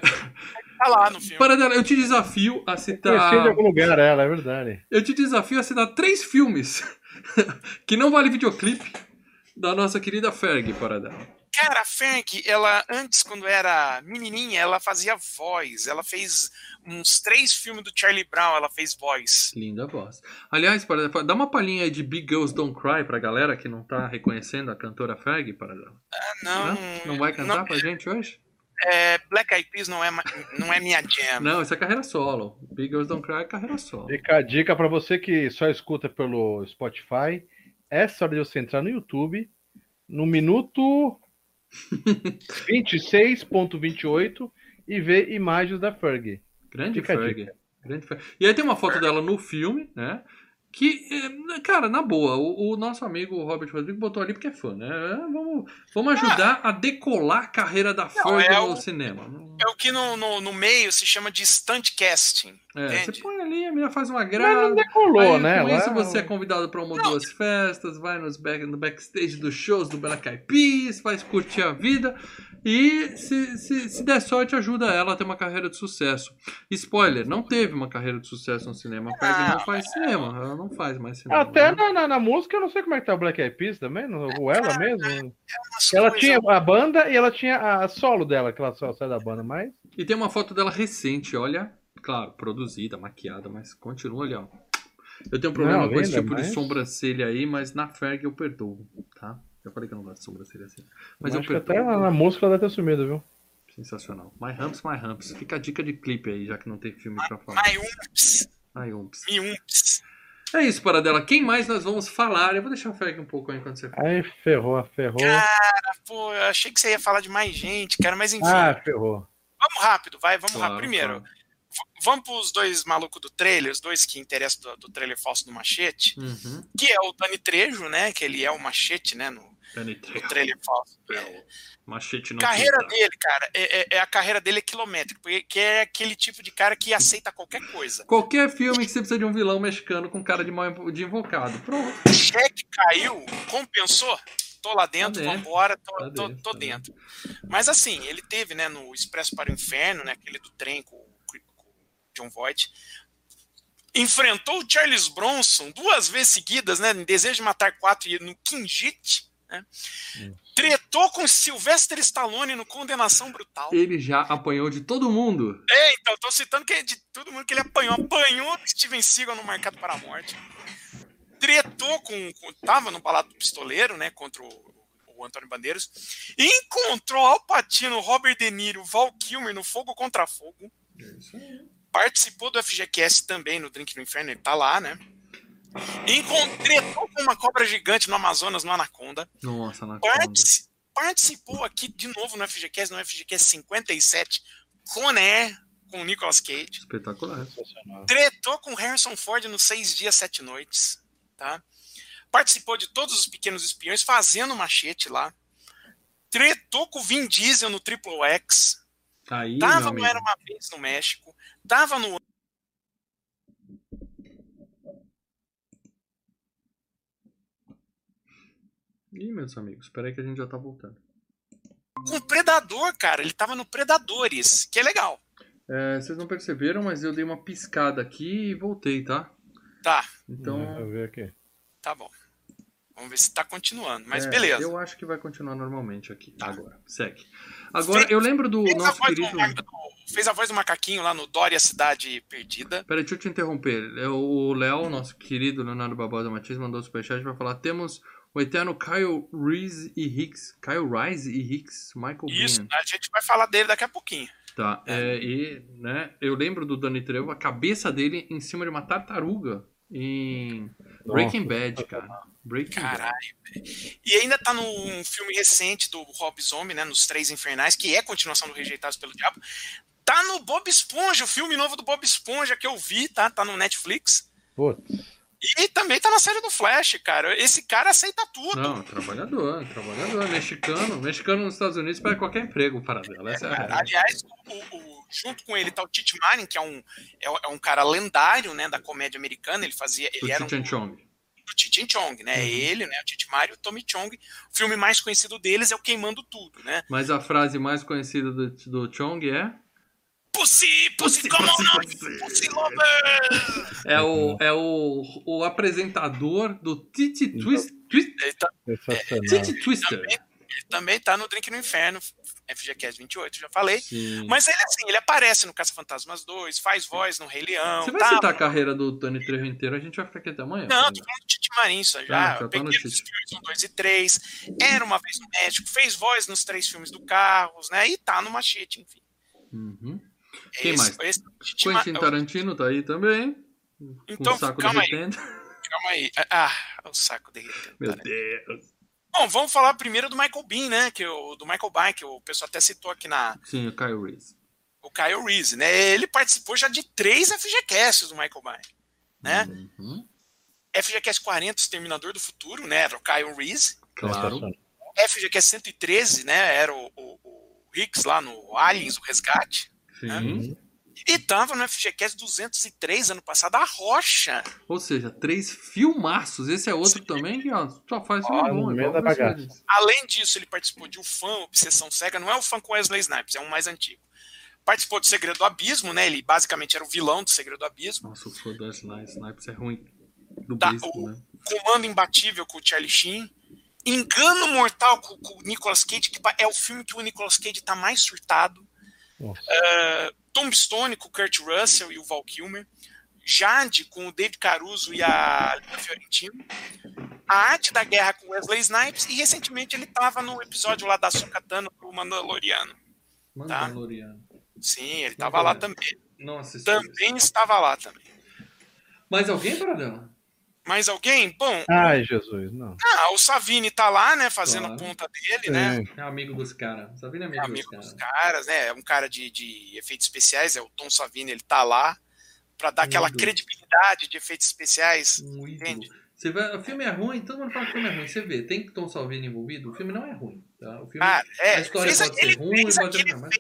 [0.79, 1.39] tá lá no filme.
[1.39, 3.49] Paradela, eu te desafio a Conheci de citar...
[3.49, 4.83] algum lugar ela, é verdade.
[4.91, 6.83] Eu te desafio a citar três filmes
[7.87, 8.93] que não vale videoclipe
[9.57, 11.15] da nossa querida Ferg, Paradela.
[11.59, 15.87] Cara, a Ferg, ela antes, quando era menininha, ela fazia voz.
[15.87, 16.51] Ela fez
[16.87, 19.53] uns três filmes do Charlie Brown, ela fez voz.
[19.55, 20.21] Linda voz.
[20.51, 23.83] Aliás, Paradela, dá uma palhinha aí de Big Girls Don't Cry pra galera que não
[23.83, 25.95] tá reconhecendo a cantora Ferg, Paradela.
[26.13, 26.77] Ah, não, Hã?
[27.07, 28.41] Não vai cantar não, pra gente hoje?
[28.87, 30.11] é, Black Eyed Peas não é,
[30.59, 31.41] não é minha jam.
[31.41, 32.59] Não, isso é carreira solo.
[32.73, 34.09] Big Girls Don't Cry é carreira solo.
[34.09, 37.45] Fica a dica pra você que só escuta pelo Spotify.
[37.89, 39.49] Essa hora de você entrar no YouTube,
[40.09, 41.19] no minuto
[43.13, 44.51] 26.28
[44.87, 46.41] e ver imagens da Ferg.
[46.71, 47.49] Grande Fica Ferg.
[47.85, 48.23] Grande Ferg.
[48.39, 50.23] E aí tem uma foto dela no filme, né?
[50.73, 51.07] Que,
[51.55, 54.75] é, cara, na boa, o, o nosso amigo Robert Rodrigues botou ali porque é fã,
[54.75, 54.89] né?
[54.89, 59.23] É, Vamos, vamos ajudar a decolar a carreira da Ferg é no o- cinema.
[59.65, 62.59] É o que no, no, no meio se chama de stunt casting.
[62.77, 64.69] É, você põe ali, a menina faz uma Mas graça.
[64.69, 65.63] não decolou, Aí, né?
[65.63, 69.37] Com isso você é convidado para uma ou duas festas, vai nos back, no backstage
[69.37, 72.17] dos shows do Black Eyed Peas, faz curtir a vida
[72.65, 76.35] e se, se, se der sorte ajuda ela a ter uma carreira de sucesso.
[76.71, 79.11] Spoiler, não teve uma carreira de sucesso no cinema.
[79.15, 81.43] A Ferg não faz cinema, ela não faz mais cinema.
[81.43, 81.77] Até né?
[81.77, 83.79] na, na, na música, eu não sei como é que tá o Black Eyed Peas
[83.79, 84.99] também, não- ou ela mesmo.
[85.07, 88.93] Umas Ela coisas- tinha a banda e ela tinha a solo dela, que ela só
[88.95, 89.71] sai da banda, mas.
[89.97, 91.71] E tem uma foto dela recente, olha,
[92.05, 94.47] claro, produzida, maquiada, mas continua ali, ó.
[95.33, 98.33] Eu tenho um problema Não, com esse tipo de sobrancelha aí, mas na Ferg eu
[98.33, 98.87] perdoo,
[99.19, 99.39] tá?
[99.65, 100.85] Eu falei que eu não gosto de sobrancelha assim.
[101.19, 101.77] Mas eu acho que perdoo.
[101.77, 103.25] até na, na música ela deve ter sumido, viu?
[103.75, 104.33] Sensacional.
[104.41, 105.33] My Humps, My Humps.
[105.33, 107.63] Fica a dica de clipe aí, já que não tem filme pra falar.
[107.63, 109.23] My Umps, My Humps.
[109.29, 110.03] Me Umps.
[110.55, 111.25] É isso, Paradela.
[111.25, 112.55] Quem mais nós vamos falar?
[112.55, 114.07] Eu vou deixar o Ferg um pouco aí enquanto você fala.
[114.07, 115.21] Aí ferrou, ferrou.
[116.07, 118.47] Pô, eu achei que você ia falar de mais gente, cara, mas enfim.
[118.47, 119.27] Ah, ferrou.
[119.61, 120.81] Vamos rápido, vai, vamos Claro, rápido.
[120.81, 121.34] Primeiro, claro.
[122.05, 125.53] Vamos pros dois malucos do trailer, os dois que interessam do, do trailer falso do
[125.53, 126.63] Machete, Uhum.
[126.79, 129.43] que é o Dani Trejo, né, que ele é o Machete, né, no,
[129.77, 130.99] no trailer falso.
[131.87, 132.95] Machete não carreira pinta.
[132.95, 136.43] dele, cara, é, é- é a carreira dele é quilométrica, porque que é aquele tipo
[136.43, 138.05] de cara que aceita qualquer coisa.
[138.07, 141.59] Qualquer filme que você precisa de um vilão mexicano com cara de, mal, de invocado.
[141.61, 141.95] Pronto.
[142.15, 144.19] Cheque caiu, compensou?
[144.63, 145.45] Tô lá dentro, Tá dentro.
[145.45, 146.95] vambora, tô, Tá tô- dentro, tô tá dentro.
[147.47, 150.97] Mas assim, ele teve, né, no Expresso para o Inferno, né, aquele do trem com,
[150.97, 151.14] com o
[152.15, 152.71] John Voight,
[153.95, 158.35] enfrentou o Charles Bronson duas vezes seguidas, né, em Desejo de Matar Quatro e no
[158.37, 159.65] Kinjit, né,
[160.19, 160.35] Hum.
[160.55, 163.71] tretou com Sylvester Stallone no Condenação Brutal.
[163.73, 165.63] Ele já apanhou de todo mundo.
[165.71, 167.95] É, então, tô citando que é de todo mundo que ele apanhou.
[167.95, 170.37] Apanhou do Steven Seagal no Marcado para a Morte.
[171.39, 172.53] Tretou com, com.
[172.65, 174.11] Tava no Balado do Pistoleiro, né?
[174.11, 174.75] Contra o,
[175.17, 175.91] o Antônio Bandeiros.
[176.39, 180.73] Encontrou Al Pacino, Robert De Niro, Val Kilmer no Fogo Contra Fogo.
[181.95, 184.99] Participou do FGCast também no Drink no Inferno, ele tá lá, né?
[186.09, 189.31] Encontrou com uma cobra gigante no Amazonas, no Anaconda.
[189.41, 194.43] Nossa, na Partici- participou aqui de novo no FGCast, no FGCast 57,
[194.89, 195.57] com Air,
[195.89, 196.81] com o Nicolas Cage.
[196.81, 197.47] Espetacular.
[198.09, 200.99] Tretou com Harrison Ford nos Seis Dias, Sete Noites.
[201.37, 201.63] Tá?
[202.29, 205.33] Participou de todos os Pequenos Espiões, fazendo machete lá.
[206.29, 208.79] Tretou com o Vin Diesel no Triple X.
[209.31, 210.05] Aí, Tava amigo.
[210.05, 211.35] Era Uma Vez no México.
[211.69, 212.19] Tava no
[219.13, 220.97] Ih, meus amigos, espera aí que a gente já tá voltando.
[221.95, 223.23] com o Predador, cara.
[223.23, 225.21] Ele tava no Predadores, que é legal.
[225.69, 229.31] É, vocês não perceberam, mas eu dei uma piscada aqui e voltei, tá?
[229.83, 231.33] Tá, Então, Vou ver aqui.
[231.81, 232.11] tá bom.
[232.97, 234.07] Vamos ver se tá continuando.
[234.09, 234.63] Mas É, beleza.
[234.63, 236.31] Eu acho que vai continuar normalmente aqui.
[236.33, 236.47] Tá.
[236.47, 237.25] Agora, segue.
[237.73, 239.29] Agora, eu lembro do nosso querido.
[239.55, 242.85] do- fez a voz do macaquinho lá no Dory, a Cidade Perdida.
[242.85, 243.93] Peraí, deixa eu te interromper.
[243.99, 248.01] É, O Léo, nosso querido Leonardo Barbosa Matias, mandou o superchat pra falar: temos
[248.35, 250.59] o eterno Kyle Reese e Hicks.
[250.61, 252.69] Kyle Rice e Hicks, Michael Isso, Biehn.
[252.73, 254.29] a gente vai falar dele daqui a pouquinho.
[254.57, 258.71] Tá, é, e, né, eu lembro do Danny Trejo, a cabeça dele em cima de
[258.71, 260.71] uma tartaruga em
[261.05, 262.09] Breaking Bad, cara.
[262.45, 262.97] Breaking Bad.
[262.99, 263.37] Caralho.
[263.53, 263.67] velho.
[264.05, 266.85] E ainda tá num filme recente do Rob Zombie, né?
[266.85, 269.41] Nos Três Infernais, que é continuação do Rejeitados pelo Diabo.
[270.05, 273.31] Tá no Bob Esponja, o filme novo do Bob Esponja que eu vi, tá?
[273.31, 274.31] Tá no Netflix.
[274.55, 274.81] Putz.
[275.59, 277.37] E também tá na série do Flash, cara.
[277.39, 278.57] Esse cara aceita tudo.
[278.63, 280.97] Não, trabalhador, trabalhador, mexicano.
[281.03, 283.31] Mexicano nos Estados Unidos pega qualquer emprego para dela.
[283.33, 283.77] Essa é regra.
[283.79, 286.83] aliás, o- o- junto com ele tá o Tite Marin, que é um,
[287.21, 289.65] é, é um cara lendário, né, da comédia americana.
[289.65, 290.97] Ele fazia, Do ele era um Chong.
[291.47, 292.37] do Tite Chong, né?
[292.37, 292.43] Uhum.
[292.47, 294.17] Ele, né, o Tite Marin e o Tommy Chong.
[294.51, 296.83] O filme mais conhecido deles é o Queimando Tudo, né?
[296.89, 299.53] Mas a frase mais conhecida do, do Chong é.
[300.35, 301.81] Pussy, pussy, come on, now,
[302.21, 303.83] pussy lover!
[303.87, 309.43] É o, é o, o apresentador do Titi Twist, Twist, Ele, tá- Sensacional.
[309.45, 309.89] Titi Twister.
[310.01, 310.15] também,
[310.51, 312.01] ele também tá no Drink no Inferno,
[312.49, 313.81] FGCast 28, já falei.
[313.81, 314.27] Sim.
[314.29, 317.85] Mas ele, assim, ele aparece no Caça-Fantasmas 2, faz voz no Rei Leão.
[317.85, 318.09] Você vai tá?
[318.11, 320.67] citar a carreira do Tony Trejo inteiro, a gente vai ficar aqui até amanhã.
[320.69, 322.19] Não, tô falando do Tite Marin, isso já.
[322.19, 323.03] Ah, já tá Peguei no os Tite.
[323.05, 324.21] filmes 1, 2 e 3.
[324.61, 327.89] Era uma vez no México, fez voz nos três filmes do Carros, né?
[327.89, 329.01] E tá no Machete, enfim.
[329.53, 330.01] Uhum.
[330.53, 330.97] Quem mais?
[331.01, 333.37] esse Tite Ma- Quentin Tarantino tá aí também.
[334.09, 336.11] Então, o saco calma aí, calma aí.
[336.31, 337.77] Ah, o saco derretendo.
[337.81, 337.95] Meu.
[337.97, 338.75] Deus.
[339.13, 340.91] Bom, vamos falar primeiro do Michael Bean, né?
[340.91, 344.01] Que o, do Michael Bay, que o pessoal até citou aqui na, Sim, o Kyle
[344.03, 344.37] Reese.
[344.83, 345.73] o Kyle Reese, né?
[345.73, 348.61] Ele participou já de três FGCasts do Michael Bay,
[349.23, 349.45] né?
[349.79, 350.07] Uhum.
[350.77, 352.79] FGCast 40, Exterminador do Futuro, né?
[352.79, 353.77] Era o Kyle Reese.
[353.95, 354.41] Claro.
[355.09, 356.57] FGCast 113, né?
[356.57, 359.71] Era o, o, o Hicks lá no Aliens, o Resgate.
[360.01, 360.57] Sim.
[361.09, 364.45] E tava no FGCast 203 ano passado, a Rocha.
[364.69, 366.49] Ou seja, três filmaços.
[366.49, 368.67] Esse é outro também que ó, só faz filme bom.
[368.69, 369.63] Willis.
[369.67, 372.21] Além disso, ele participou de O Fã, Obsessão Cega.
[372.21, 374.01] Não é o fã com Wesley Snipes, é um mais antigo.
[374.65, 376.07] Participou do Segredo do Abismo, né?
[376.07, 378.09] Ele basicamente era o vilão do Segredo do Abismo.
[378.11, 379.85] Nossa, o fã do Wesley Snipes é ruim.
[380.47, 381.21] Do Tá, Bispo, o- né?
[381.45, 383.29] Comando Imbatível com o Charlie Sheen.
[383.85, 387.61] Engano Mortal com, com o Nicolas Cage, que é o filme que o Nicolas Cage
[387.63, 388.67] tá mais surtado.
[389.25, 389.41] Nossa.
[389.41, 392.67] Uh, Tombstone com o Kurt Russell e o Val Kilmer.
[393.25, 396.45] Jade com o David Caruso e a Lina Fiorentino.
[397.27, 399.07] A Arte da Guerra com Wesley Snipes.
[399.07, 402.75] E recentemente ele tava no episódio lá da Sokatano do Mandaloriano.
[402.75, 403.63] Tá.
[403.63, 404.23] Mandaloriano.
[404.61, 405.99] Sim, ele tava lá também.
[406.19, 406.65] Não assisti.
[406.65, 408.05] Também estava lá também.
[409.11, 410.14] Mais alguém, Paradela?
[410.67, 411.31] Mais alguém?
[411.39, 412.77] Bom, Ai, Jesus, não.
[412.83, 414.31] ah, o Savini tá lá, né?
[414.31, 414.79] Fazendo Claro.
[414.79, 415.85] ponta dele, né?
[415.97, 416.01] É.
[416.01, 416.99] Amigo dos caras.
[416.99, 418.23] Sabina é É amigo, amigo dos dos caras.
[418.23, 418.67] caras, né?
[418.69, 421.97] É um cara de, de efeitos especiais, é o Tom Savini, ele tá lá
[422.57, 423.21] pra dar aquela Ídolo.
[423.23, 425.21] credibilidade de efeitos especiais.
[425.21, 425.47] Um.
[425.47, 425.89] Entende?
[426.17, 428.07] Você vai, o filme é ruim, todo mundo fala que o filme é ruim.
[428.07, 430.43] Você vê, tem Tom Salvini envolvido, o filme não é ruim.
[430.59, 430.81] Tá?
[430.81, 433.35] O filme, Ah, é, a história fez pode ser ruim, fez pode ser mas...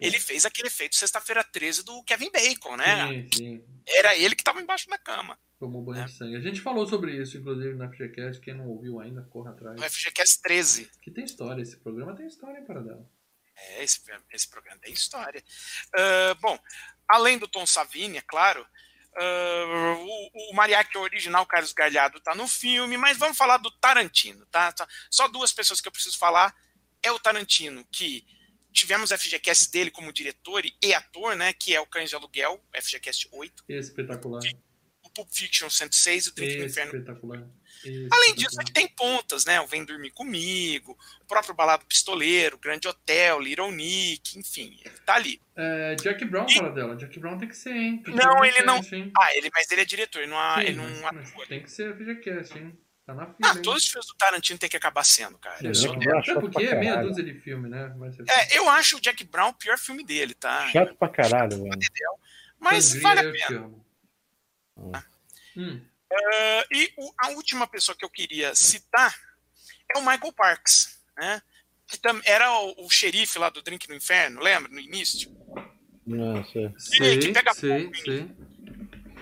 [0.00, 3.06] Ele fez aquele efeito sexta-feira 13 do Kevin Bacon, né?
[3.08, 3.64] Sim, sim.
[3.86, 5.38] Era ele que tava embaixo da cama.
[5.64, 6.04] Tomou banho É.
[6.04, 6.36] de sangue.
[6.36, 8.38] A gente falou sobre isso, inclusive, na FGCast.
[8.42, 9.80] Quem não ouviu ainda, corra atrás.
[9.80, 10.90] No FGCast 13.
[11.00, 13.08] Que tem história, esse programa tem história, hein, Paradela?
[13.56, 14.00] É, esse,
[14.30, 15.42] esse programa tem história.
[15.96, 16.58] Ah, bom,
[17.08, 18.66] além do Tom Savini, é claro,
[19.16, 24.44] ah, o, o mariachi original, Carlos Galhardo, tá no filme, mas vamos falar do Tarantino,
[24.46, 24.74] tá?
[25.10, 26.54] Só duas pessoas que eu preciso falar.
[27.02, 28.22] É o Tarantino, que
[28.70, 31.52] tivemos FGCast dele como diretor e ator, né?
[31.54, 34.40] Que é o Cães de Aluguel, FGCast 8, Espetacular.
[34.42, 34.73] o
[35.14, 37.38] Pulp Fiction 106 e o Drink no Inferno Espetacular.
[37.84, 38.62] Além disso, Espetacular.
[38.64, 39.60] ele tem pontas, né?
[39.60, 45.14] O Vem Dormir Comigo, o próprio Balado Pistoleiro, Grande Hotel, Little Nick, enfim, ele tá
[45.14, 45.40] ali.
[45.56, 46.96] É, Jack Brown, E- Paradela.
[46.96, 48.02] Jack Brown tem que ser, hein?
[48.02, 49.12] Que Não, ser ele não- hein?
[49.18, 51.46] Ah, ele, mas ele é diretor, ele não, Sim, ele não mas- mas atua.
[51.46, 52.78] tem que ser FGCast, hein?
[53.06, 55.58] Tá na fila, Ah, todos os filmes do Tarantino tem que acabar sendo, cara.
[55.58, 56.04] Sim, Eu sou- Jack não.
[56.06, 57.94] Brown é Até chato porque é meia dúzia de filme, né?
[58.26, 60.70] É, eu acho o Jack Brown o pior filme dele, tá?
[60.72, 61.78] Chato pra caralho, velho.
[62.58, 63.70] Mas vale a eu te pena.
[64.76, 65.04] Ah.
[65.56, 65.80] Hum.
[66.12, 69.14] Ah, e o- a última pessoa que eu queria citar
[69.94, 71.42] é o Michael Parks, né?
[71.86, 74.70] Que tam- era o, o xerife lá do Drink no Inferno, lembra?
[74.72, 75.30] No início.
[76.06, 76.72] Não, sei.
[76.78, 78.30] Sei, que pega sei, fogo, sei.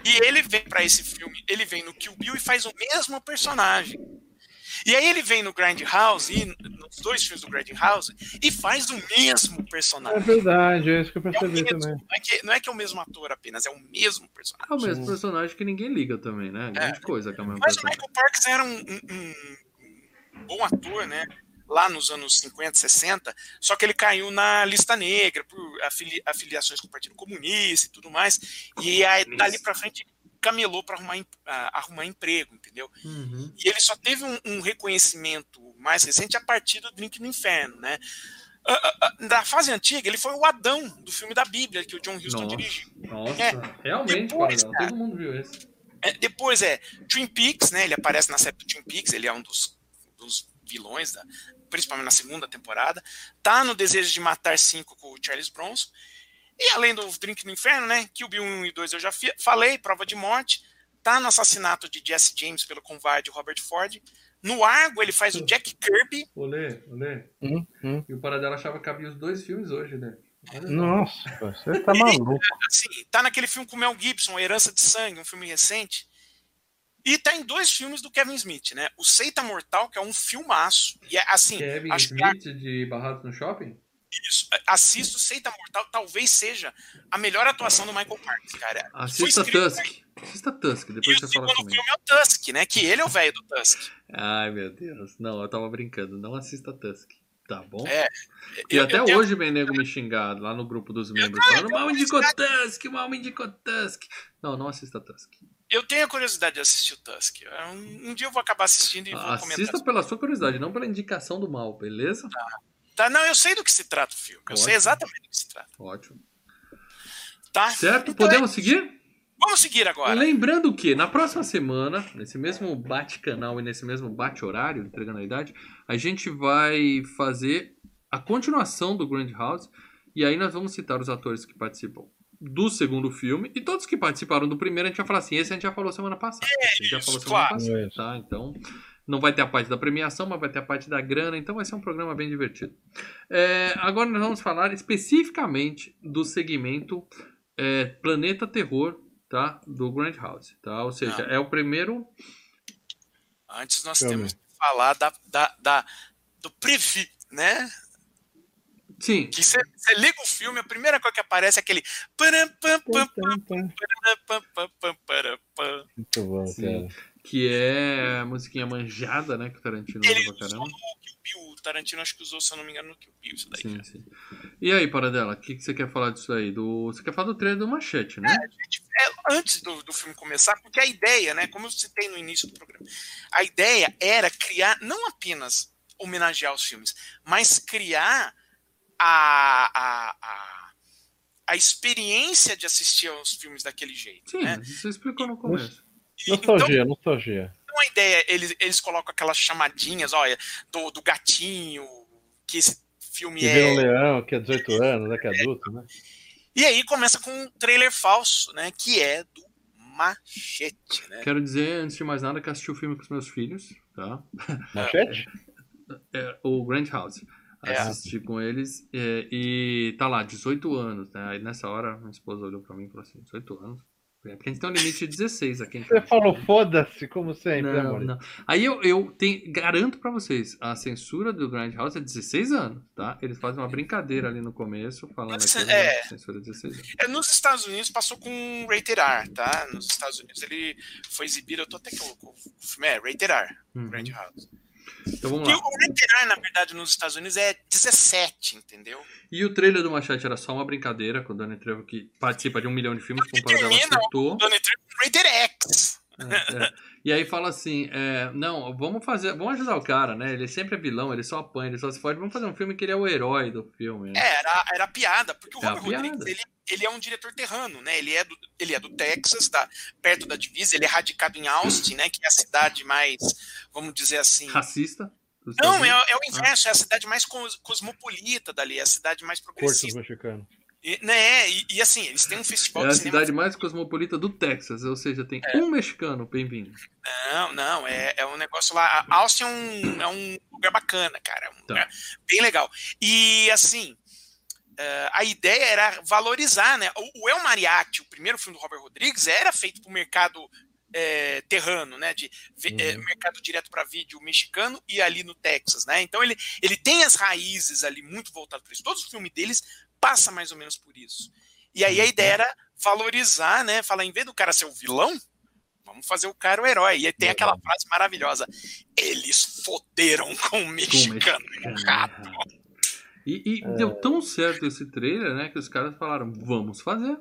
[0.04, 3.20] E ele vem pra esse filme, ele vem no Kill Bill e faz o mesmo
[3.20, 3.98] personagem.
[4.86, 8.96] E aí ele vem no Grindhouse, e nos dois filmes do Grindhouse, e faz o
[9.18, 10.20] mesmo É personagem.
[10.20, 11.96] verdade, é isso que eu É o percebi mesmo, também.
[11.96, 14.72] não é, que, não é que é o mesmo ator apenas, é o mesmo personagem.
[14.72, 16.70] É o mesmo personagem que ninguém liga também, né?
[16.72, 17.98] Grande coisa que é o mesmo Mas o personagem.
[18.00, 18.80] Michael Parks era um,
[19.16, 21.26] um- um bom ator, né?
[21.68, 26.78] lá nos anos 50, 60, só que ele caiu na lista negra por afili afiliações
[26.78, 28.38] com o Partido Comunista e tudo mais.
[28.82, 30.06] E aí, dali para frente,
[30.42, 32.90] camelou para arrumar, arrumar emprego, entendeu?
[33.04, 33.54] Uhum.
[33.56, 37.76] E ele só teve um, um, reconhecimento mais recente a partir do Drink no Inferno,
[37.80, 37.98] né?
[39.28, 42.42] Da fase antiga, ele foi o Adão do filme da Bíblia que o John Huston
[42.42, 42.88] nossa, dirigiu.
[42.96, 45.68] Nossa, é, realmente, depois, cara, todo mundo viu esse.
[46.02, 46.78] É, depois é
[47.08, 47.84] Twin Peaks, né?
[47.84, 49.78] Ele aparece na série do Twin Peaks, ele é um dos,
[50.18, 51.24] dos vilões, da,
[51.70, 53.02] principalmente na segunda temporada.
[53.42, 55.88] Tá no Desejo de Matar 5 com o Charles Bronson.
[56.58, 58.08] E além do Drink no Inferno, né?
[58.12, 60.62] Que o Bill 1 e 2 eu já falei, Prova de Morte.
[61.02, 64.00] Tá no assassinato de Jesse James pelo covarde Robert Ford.
[64.42, 66.28] No Argo, ele faz o Jack Kirby.
[66.34, 67.24] Olê, olê.
[67.40, 68.04] Hum, hum.
[68.08, 70.16] E o Paradela achava que cabia os dois filmes hoje, né?
[70.68, 72.36] Nossa, você tá maluco.
[72.68, 76.08] assim, tá naquele filme com o Mel Gibson, Herança de Sangue, um filme recente.
[77.04, 78.88] E tá em dois filmes do Kevin Smith, né?
[78.96, 80.98] O Seita Mortal, que é um filmaço.
[81.10, 81.58] E é assim.
[81.58, 82.54] Kevin Smith que...
[82.54, 83.76] de Barrados no Shopping?
[84.28, 84.48] Isso.
[84.66, 86.72] Assisto Seita Mortal, talvez seja
[87.10, 88.90] a melhor atuação do Michael Parks, cara.
[88.92, 90.02] Assista Tusk.
[90.22, 91.70] Assista Tusk, depois você fala comigo.
[91.70, 92.66] O filme é o Tusk, né?
[92.66, 93.90] Que ele é o velho do Tusk.
[94.12, 95.16] Ai, meu Deus.
[95.18, 96.18] Não, eu tava brincando.
[96.18, 97.10] Não assista Tusk.
[97.48, 97.86] Tá bom?
[97.86, 98.06] É.
[98.70, 101.44] E eu, até eu hoje vem nego me xingar lá no grupo dos membros.
[101.44, 104.04] Falando, mal indicou Tusk, mal me indicou Tusk.
[104.40, 105.30] Não, não assista Tusk.
[105.68, 107.38] Eu tenho a curiosidade de assistir o Tusk.
[107.72, 109.64] Um, um dia eu vou acabar assistindo e vou Assista comentar.
[109.64, 112.28] Assista pela sua curiosidade, não pela indicação do mal, beleza?
[112.28, 112.58] Tá.
[112.94, 113.10] Tá.
[113.10, 114.42] Não, eu sei do que se trata o filme.
[114.48, 114.64] Eu Ótimo.
[114.64, 115.70] sei exatamente do que se trata.
[115.78, 116.20] Ótimo.
[117.52, 117.70] Tá?
[117.70, 118.10] Certo?
[118.10, 118.54] Então, Podemos é...
[118.54, 119.02] seguir?
[119.38, 120.14] Vamos seguir agora.
[120.14, 125.52] Lembrando que na próxima semana, nesse mesmo bate-canal e nesse mesmo bate-horário, entregando a idade,
[125.86, 127.74] a gente vai fazer
[128.10, 129.68] a continuação do Grand House.
[130.14, 132.04] E aí nós vamos citar os atores que participam
[132.40, 133.50] do segundo filme.
[133.54, 135.72] E todos que participaram do primeiro, a gente vai falar assim: esse a gente já
[135.72, 136.46] falou semana passada.
[136.60, 137.54] É, a gente já falou semana claro.
[137.54, 138.16] passada, tá?
[138.16, 138.54] Então.
[139.06, 141.56] Não vai ter a parte da premiação, mas vai ter a parte da grana, então
[141.56, 142.74] vai ser um programa bem divertido.
[143.28, 147.06] É, agora nós vamos falar especificamente do segmento
[147.56, 149.60] é, Planeta Terror, tá?
[149.66, 150.84] Do Grand House, tá?
[150.84, 152.06] Ou seja, é o primeiro.
[153.48, 155.86] Antes nós temos que falar da, da, da
[156.40, 157.68] do preview, né?
[159.00, 159.26] Sim.
[159.26, 159.58] Que você
[159.96, 161.82] liga o filme, a primeira coisa que aparece é aquele.
[165.96, 166.88] Muito bom, cara.
[167.22, 169.48] Que é a musiquinha manjada, né?
[169.48, 170.70] Que o Tarantino usa pra caramba.
[171.36, 173.62] O Tarantino acho que usou, se eu não me engano, no Kill Bill, isso daí.
[173.62, 174.04] Sim, sim.
[174.60, 176.50] E aí, Paradela, o que, que você quer falar disso aí?
[176.50, 176.86] Do...
[176.86, 178.28] Você quer falar do trailer do Machete, né?
[178.28, 181.46] É, gente, é, antes do, do filme começar, porque a ideia, né?
[181.46, 182.84] Como eu citei no início do programa,
[183.30, 186.94] a ideia era criar, não apenas homenagear os filmes,
[187.24, 188.34] mas criar
[188.98, 190.72] a, a, a,
[191.46, 194.30] a experiência de assistir aos filmes daquele jeito.
[194.30, 194.60] Sim, né?
[194.62, 195.84] você explicou no começo.
[196.28, 197.54] Nostalgia, então, nostalgia.
[197.64, 200.36] Então a ideia, eles, eles colocam aquelas chamadinhas, olha,
[200.70, 201.86] do, do gatinho,
[202.46, 203.72] que esse filme que é.
[203.72, 205.84] um leão, que é 18 anos, né, que é adulto, né?
[206.54, 208.70] E aí começa com um trailer falso, né?
[208.76, 209.42] Que é do
[209.96, 211.22] Machete, né?
[211.22, 214.22] Quero dizer, antes de mais nada, que assisti o filme com os meus filhos, tá?
[214.74, 215.26] Machete?
[216.14, 217.24] É, o Grand House
[217.64, 217.76] é.
[217.76, 221.24] assisti com eles é, e tá lá, 18 anos, né?
[221.28, 223.80] Aí nessa hora minha esposa olhou pra mim e falou assim, 18 anos?
[224.24, 225.80] É, porque a gente tem um limite de 16 aqui.
[225.80, 228.18] Você falou foda-se, como sempre, não, não.
[228.46, 232.84] Aí eu, eu tenho, garanto pra vocês, a censura do Grand House é 16 anos,
[232.94, 233.18] tá?
[233.20, 236.94] Eles fazem uma brincadeira ali no começo, falando Mas, aqui, é, censura 16 anos.
[237.00, 239.68] É, nos Estados Unidos passou com Rated R, tá?
[239.72, 240.76] Nos Estados Unidos ele
[241.10, 243.90] foi exibido, eu tô até que o filme é Rated R, uhum.
[243.90, 244.48] Grand House.
[245.06, 245.56] Então vamos lá.
[245.56, 249.00] o veteran, na verdade, nos Estados Unidos é 17, entendeu?
[249.30, 252.60] E o trailer do Machete era só uma brincadeira com o Donnie Trevo, que participa
[252.60, 254.34] de um milhão de filmes, com o dela acertou.
[254.34, 256.00] O Donnie Trevo Rated X.
[256.18, 256.72] É, é.
[257.04, 260.32] E aí fala assim, é, não, vamos fazer, vamos ajudar o cara, né?
[260.32, 262.18] Ele sempre é vilão, ele só apanha, ele só se fode.
[262.18, 264.10] Vamos fazer um filme que ele é o herói do filme.
[264.10, 264.20] Né?
[264.20, 266.40] É, era, era piada, porque o é Robert Rodrigues, ele,
[266.72, 267.98] ele é um diretor terrano, né?
[267.98, 269.68] Ele é do, ele é do Texas, tá
[270.00, 272.08] perto da divisa, ele é radicado em Austin, né?
[272.08, 273.18] Que é a cidade mais,
[273.72, 274.48] vamos dizer assim...
[274.48, 275.12] Racista?
[275.60, 276.70] Não, é, é, o inverso, ah.
[276.70, 277.24] é a cidade mais
[277.62, 279.98] cosmopolita dali, é a cidade mais progressista.
[279.98, 280.46] mexicano.
[280.84, 282.88] E, né, e, e, assim, eles têm um festival é.
[282.88, 285.58] É a cidade mais cosmopolita do Texas, ou seja, tem é.
[285.58, 286.72] um mexicano, bem-vindo.
[287.32, 289.06] Não, não, é, é um negócio lá.
[289.08, 291.46] Austin é um, é um lugar bacana, cara.
[291.46, 291.74] É um tá.
[291.74, 291.88] lugar
[292.28, 292.68] bem legal.
[293.00, 293.96] E assim,
[294.72, 296.90] uh, a ideia era valorizar, né?
[296.96, 300.48] O, o El Mariachi, o primeiro filme do Robert Rodrigues, era feito para o mercado
[300.94, 302.30] é, terrano, né, de
[302.78, 306.02] é, mercado direto para vídeo mexicano e ali no Texas, né?
[306.02, 308.82] Então ele, ele tem as raízes ali muito voltado para isso.
[308.82, 309.62] Todos os filmes deles
[309.98, 311.32] passa mais ou menos por isso.
[311.74, 312.10] E aí a uhum.
[312.10, 313.82] ideia era valorizar, né?
[313.82, 315.18] Falar em vez do cara ser o vilão,
[315.84, 317.00] Vamos fazer o cara o herói.
[317.00, 318.46] E aí tem aquela frase maravilhosa:
[318.96, 321.44] eles foderam com o mexicano.
[321.50, 322.61] mexicano.
[323.26, 323.68] E, e é.
[323.76, 325.48] deu tão certo esse trailer, né?
[325.48, 327.18] Que os caras falaram, vamos fazer.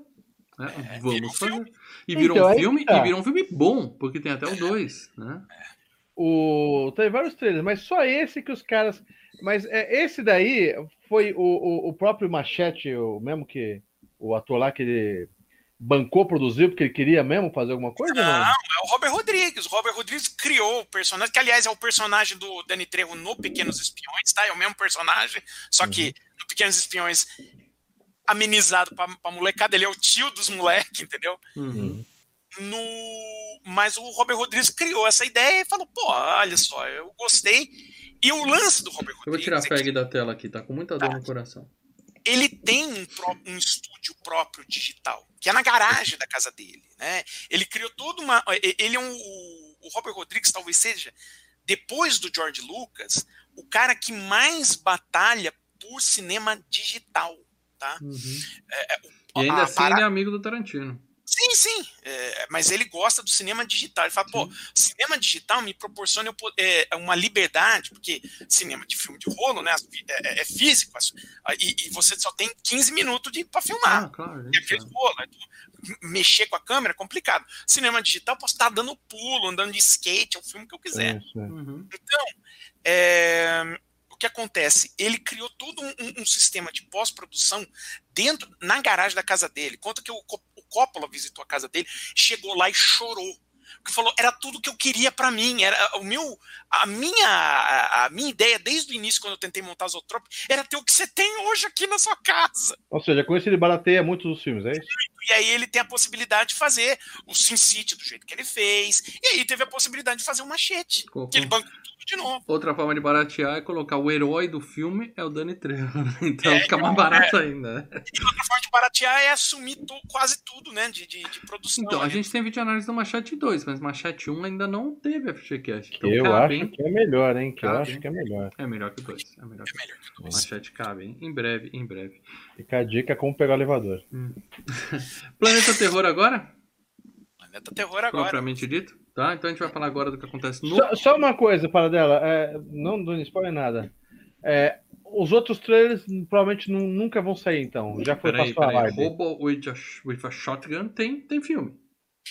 [0.57, 0.73] Né?
[0.93, 1.71] É, vamos fazer.
[2.07, 2.97] E virou então, um filme, tá.
[2.97, 5.41] e virou um filme bom, porque tem até o 2, né?
[6.15, 6.91] O...
[6.95, 9.03] Tem vários trailers, mas só esse que os caras.
[9.41, 10.75] Mas é, esse daí
[11.07, 13.81] foi o, o, o próprio Machete, o mesmo que
[14.19, 15.29] o ator lá que ele
[15.83, 18.13] bancou, produziu, porque ele queria mesmo fazer alguma coisa?
[18.13, 18.45] Não, não?
[18.45, 19.65] é o Robert Rodrigues.
[19.65, 23.35] O Robert Rodrigues criou o personagem, que aliás é o personagem do Danny Trejo no
[23.35, 24.45] Pequenos Espiões, tá?
[24.45, 26.13] É o mesmo personagem, só que uhum.
[26.39, 27.25] no Pequenos Espiões
[28.27, 31.35] amenizado pra, pra molecada, ele é o tio dos moleques, entendeu?
[31.55, 32.05] Uhum.
[32.59, 33.61] No...
[33.65, 37.69] Mas o Robert Rodrigues criou essa ideia e falou, pô, olha só, eu gostei.
[38.21, 39.27] E o lance do Robert Rodrigues...
[39.27, 41.17] Eu vou tirar a fag é da tela aqui, tá com muita dor tá.
[41.17, 41.67] no coração
[42.25, 43.05] ele tem um,
[43.47, 46.87] um, estúdio próprio digital, que é na garagem da casa dele.
[46.97, 47.23] Né?
[47.49, 48.43] Ele criou toda uma.
[48.77, 49.11] Ele é um.
[49.81, 51.11] O Robert Rodrigues talvez seja,
[51.65, 53.25] depois do George Lucas,
[53.55, 57.35] o cara que mais batalha por cinema digital.
[57.79, 57.97] Tá?
[57.99, 58.39] Uhum.
[58.71, 59.01] É, é
[59.37, 59.95] e ainda assim para...
[59.95, 61.01] ele é amigo do Tarantino.
[61.33, 64.03] Sim, sim, é, mas ele gosta do cinema digital.
[64.03, 64.31] Ele fala, sim.
[64.33, 69.73] pô, cinema digital me proporciona é, uma liberdade, porque cinema de filme de rolo, né,
[70.09, 70.91] é, é, é físico,
[71.57, 74.03] e, e, você só tem 15 minutos para filmar.
[74.03, 75.15] Ah, claro, é aquele rolo,
[76.03, 77.45] mexer com a câmera é complicado.
[77.65, 81.21] Cinema digital, posso estar dando pulo, andando de skate, é o filme que eu quiser.
[81.33, 81.87] Uhum.
[81.93, 82.25] Então,
[82.83, 83.79] é,
[84.21, 84.93] que acontece?
[84.99, 87.65] Ele criou todo um, um sistema de pós-produção
[88.13, 89.77] dentro, na garagem da casa dele.
[89.77, 93.37] Conta que o, o Coppola visitou a casa dele, chegou lá e chorou.
[93.85, 96.37] Que falou era tudo que eu queria para mim era o meu
[96.69, 100.63] a minha a, a, minha ideia desde o início quando eu tentei montar Zotrop era
[100.65, 102.77] ter o que você tem hoje aqui na sua casa.
[102.89, 104.87] Ou seja com isso ele barateia muitos dos filmes é isso?
[105.29, 108.43] E aí ele tem a possibilidade de fazer o Sin City do jeito que ele
[108.43, 111.71] fez e aí teve a possibilidade de fazer um machete que ele bancou
[112.11, 112.43] de novo.
[112.45, 115.87] Outra forma de baratear é colocar o herói do filme é o Danny Trejo.
[116.21, 117.43] Então é, fica mais barato é.
[117.43, 117.73] ainda.
[117.73, 117.87] Né?
[117.91, 120.89] E outra forma de baratear é assumir tu, quase tudo, né?
[120.89, 121.83] De, de, de produção.
[121.83, 122.05] Então, né?
[122.05, 125.97] a gente tem vídeo análise do Machete 2, mas Machete 1 ainda não teve FGCast.
[125.97, 126.67] Então, eu acho bem...
[126.67, 127.53] que é melhor, hein?
[127.53, 128.51] Que eu acho que é melhor.
[128.57, 129.23] É melhor que o 2.
[129.37, 130.35] É melhor, é melhor que o 2.
[130.35, 131.17] Machete cabe, hein?
[131.21, 132.21] Em breve, em breve.
[132.55, 134.03] Fica a dica como pegar o elevador.
[134.13, 134.33] Hum.
[135.39, 136.51] Planeta Terror agora?
[137.37, 138.11] Planeta Terror agora.
[138.11, 139.00] Propriamente dito?
[139.13, 139.33] Tá?
[139.33, 140.75] Então a gente vai falar agora do que acontece no.
[140.75, 143.93] Só, só uma coisa, para dela, é, não dando spoiler nada.
[144.43, 147.97] É, os outros trailers provavelmente nunca vão sair, então.
[148.05, 149.73] Já foi peraí, passar a Robo with a,
[150.05, 151.77] with a Shotgun tem, tem filme.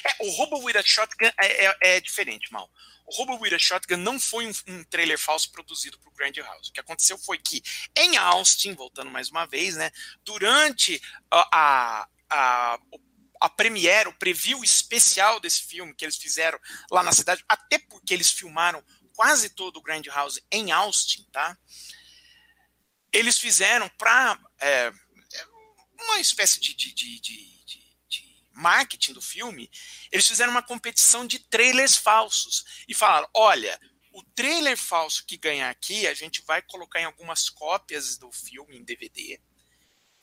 [0.07, 2.71] É, o Robo with a Shotgun é, é, é, diferente, mal.
[3.07, 6.33] O Robo with a Shotgun não foi um, um trailer falso produzido para o Grand
[6.43, 6.69] House.
[6.69, 7.61] O que aconteceu foi que
[7.97, 9.91] em Austin, voltando mais uma vez, né,
[10.25, 11.01] durante
[11.31, 12.99] a, a, a o
[13.41, 16.61] a premiere, o preview especial desse filme que eles fizeram
[16.91, 18.85] lá na cidade, até porque eles filmaram
[19.15, 21.57] quase todo o Grand House em Austin, tá?
[23.13, 24.93] Eles fizeram para é,
[25.99, 27.61] uma espécie de, de, de, de,
[28.53, 29.71] marketing do filme,
[30.13, 33.81] eles fizeram uma competição de trailers falsos e falaram: olha,
[34.13, 38.77] o trailer falso que ganhar aqui, a gente vai colocar em algumas cópias do filme
[38.77, 39.41] em DVD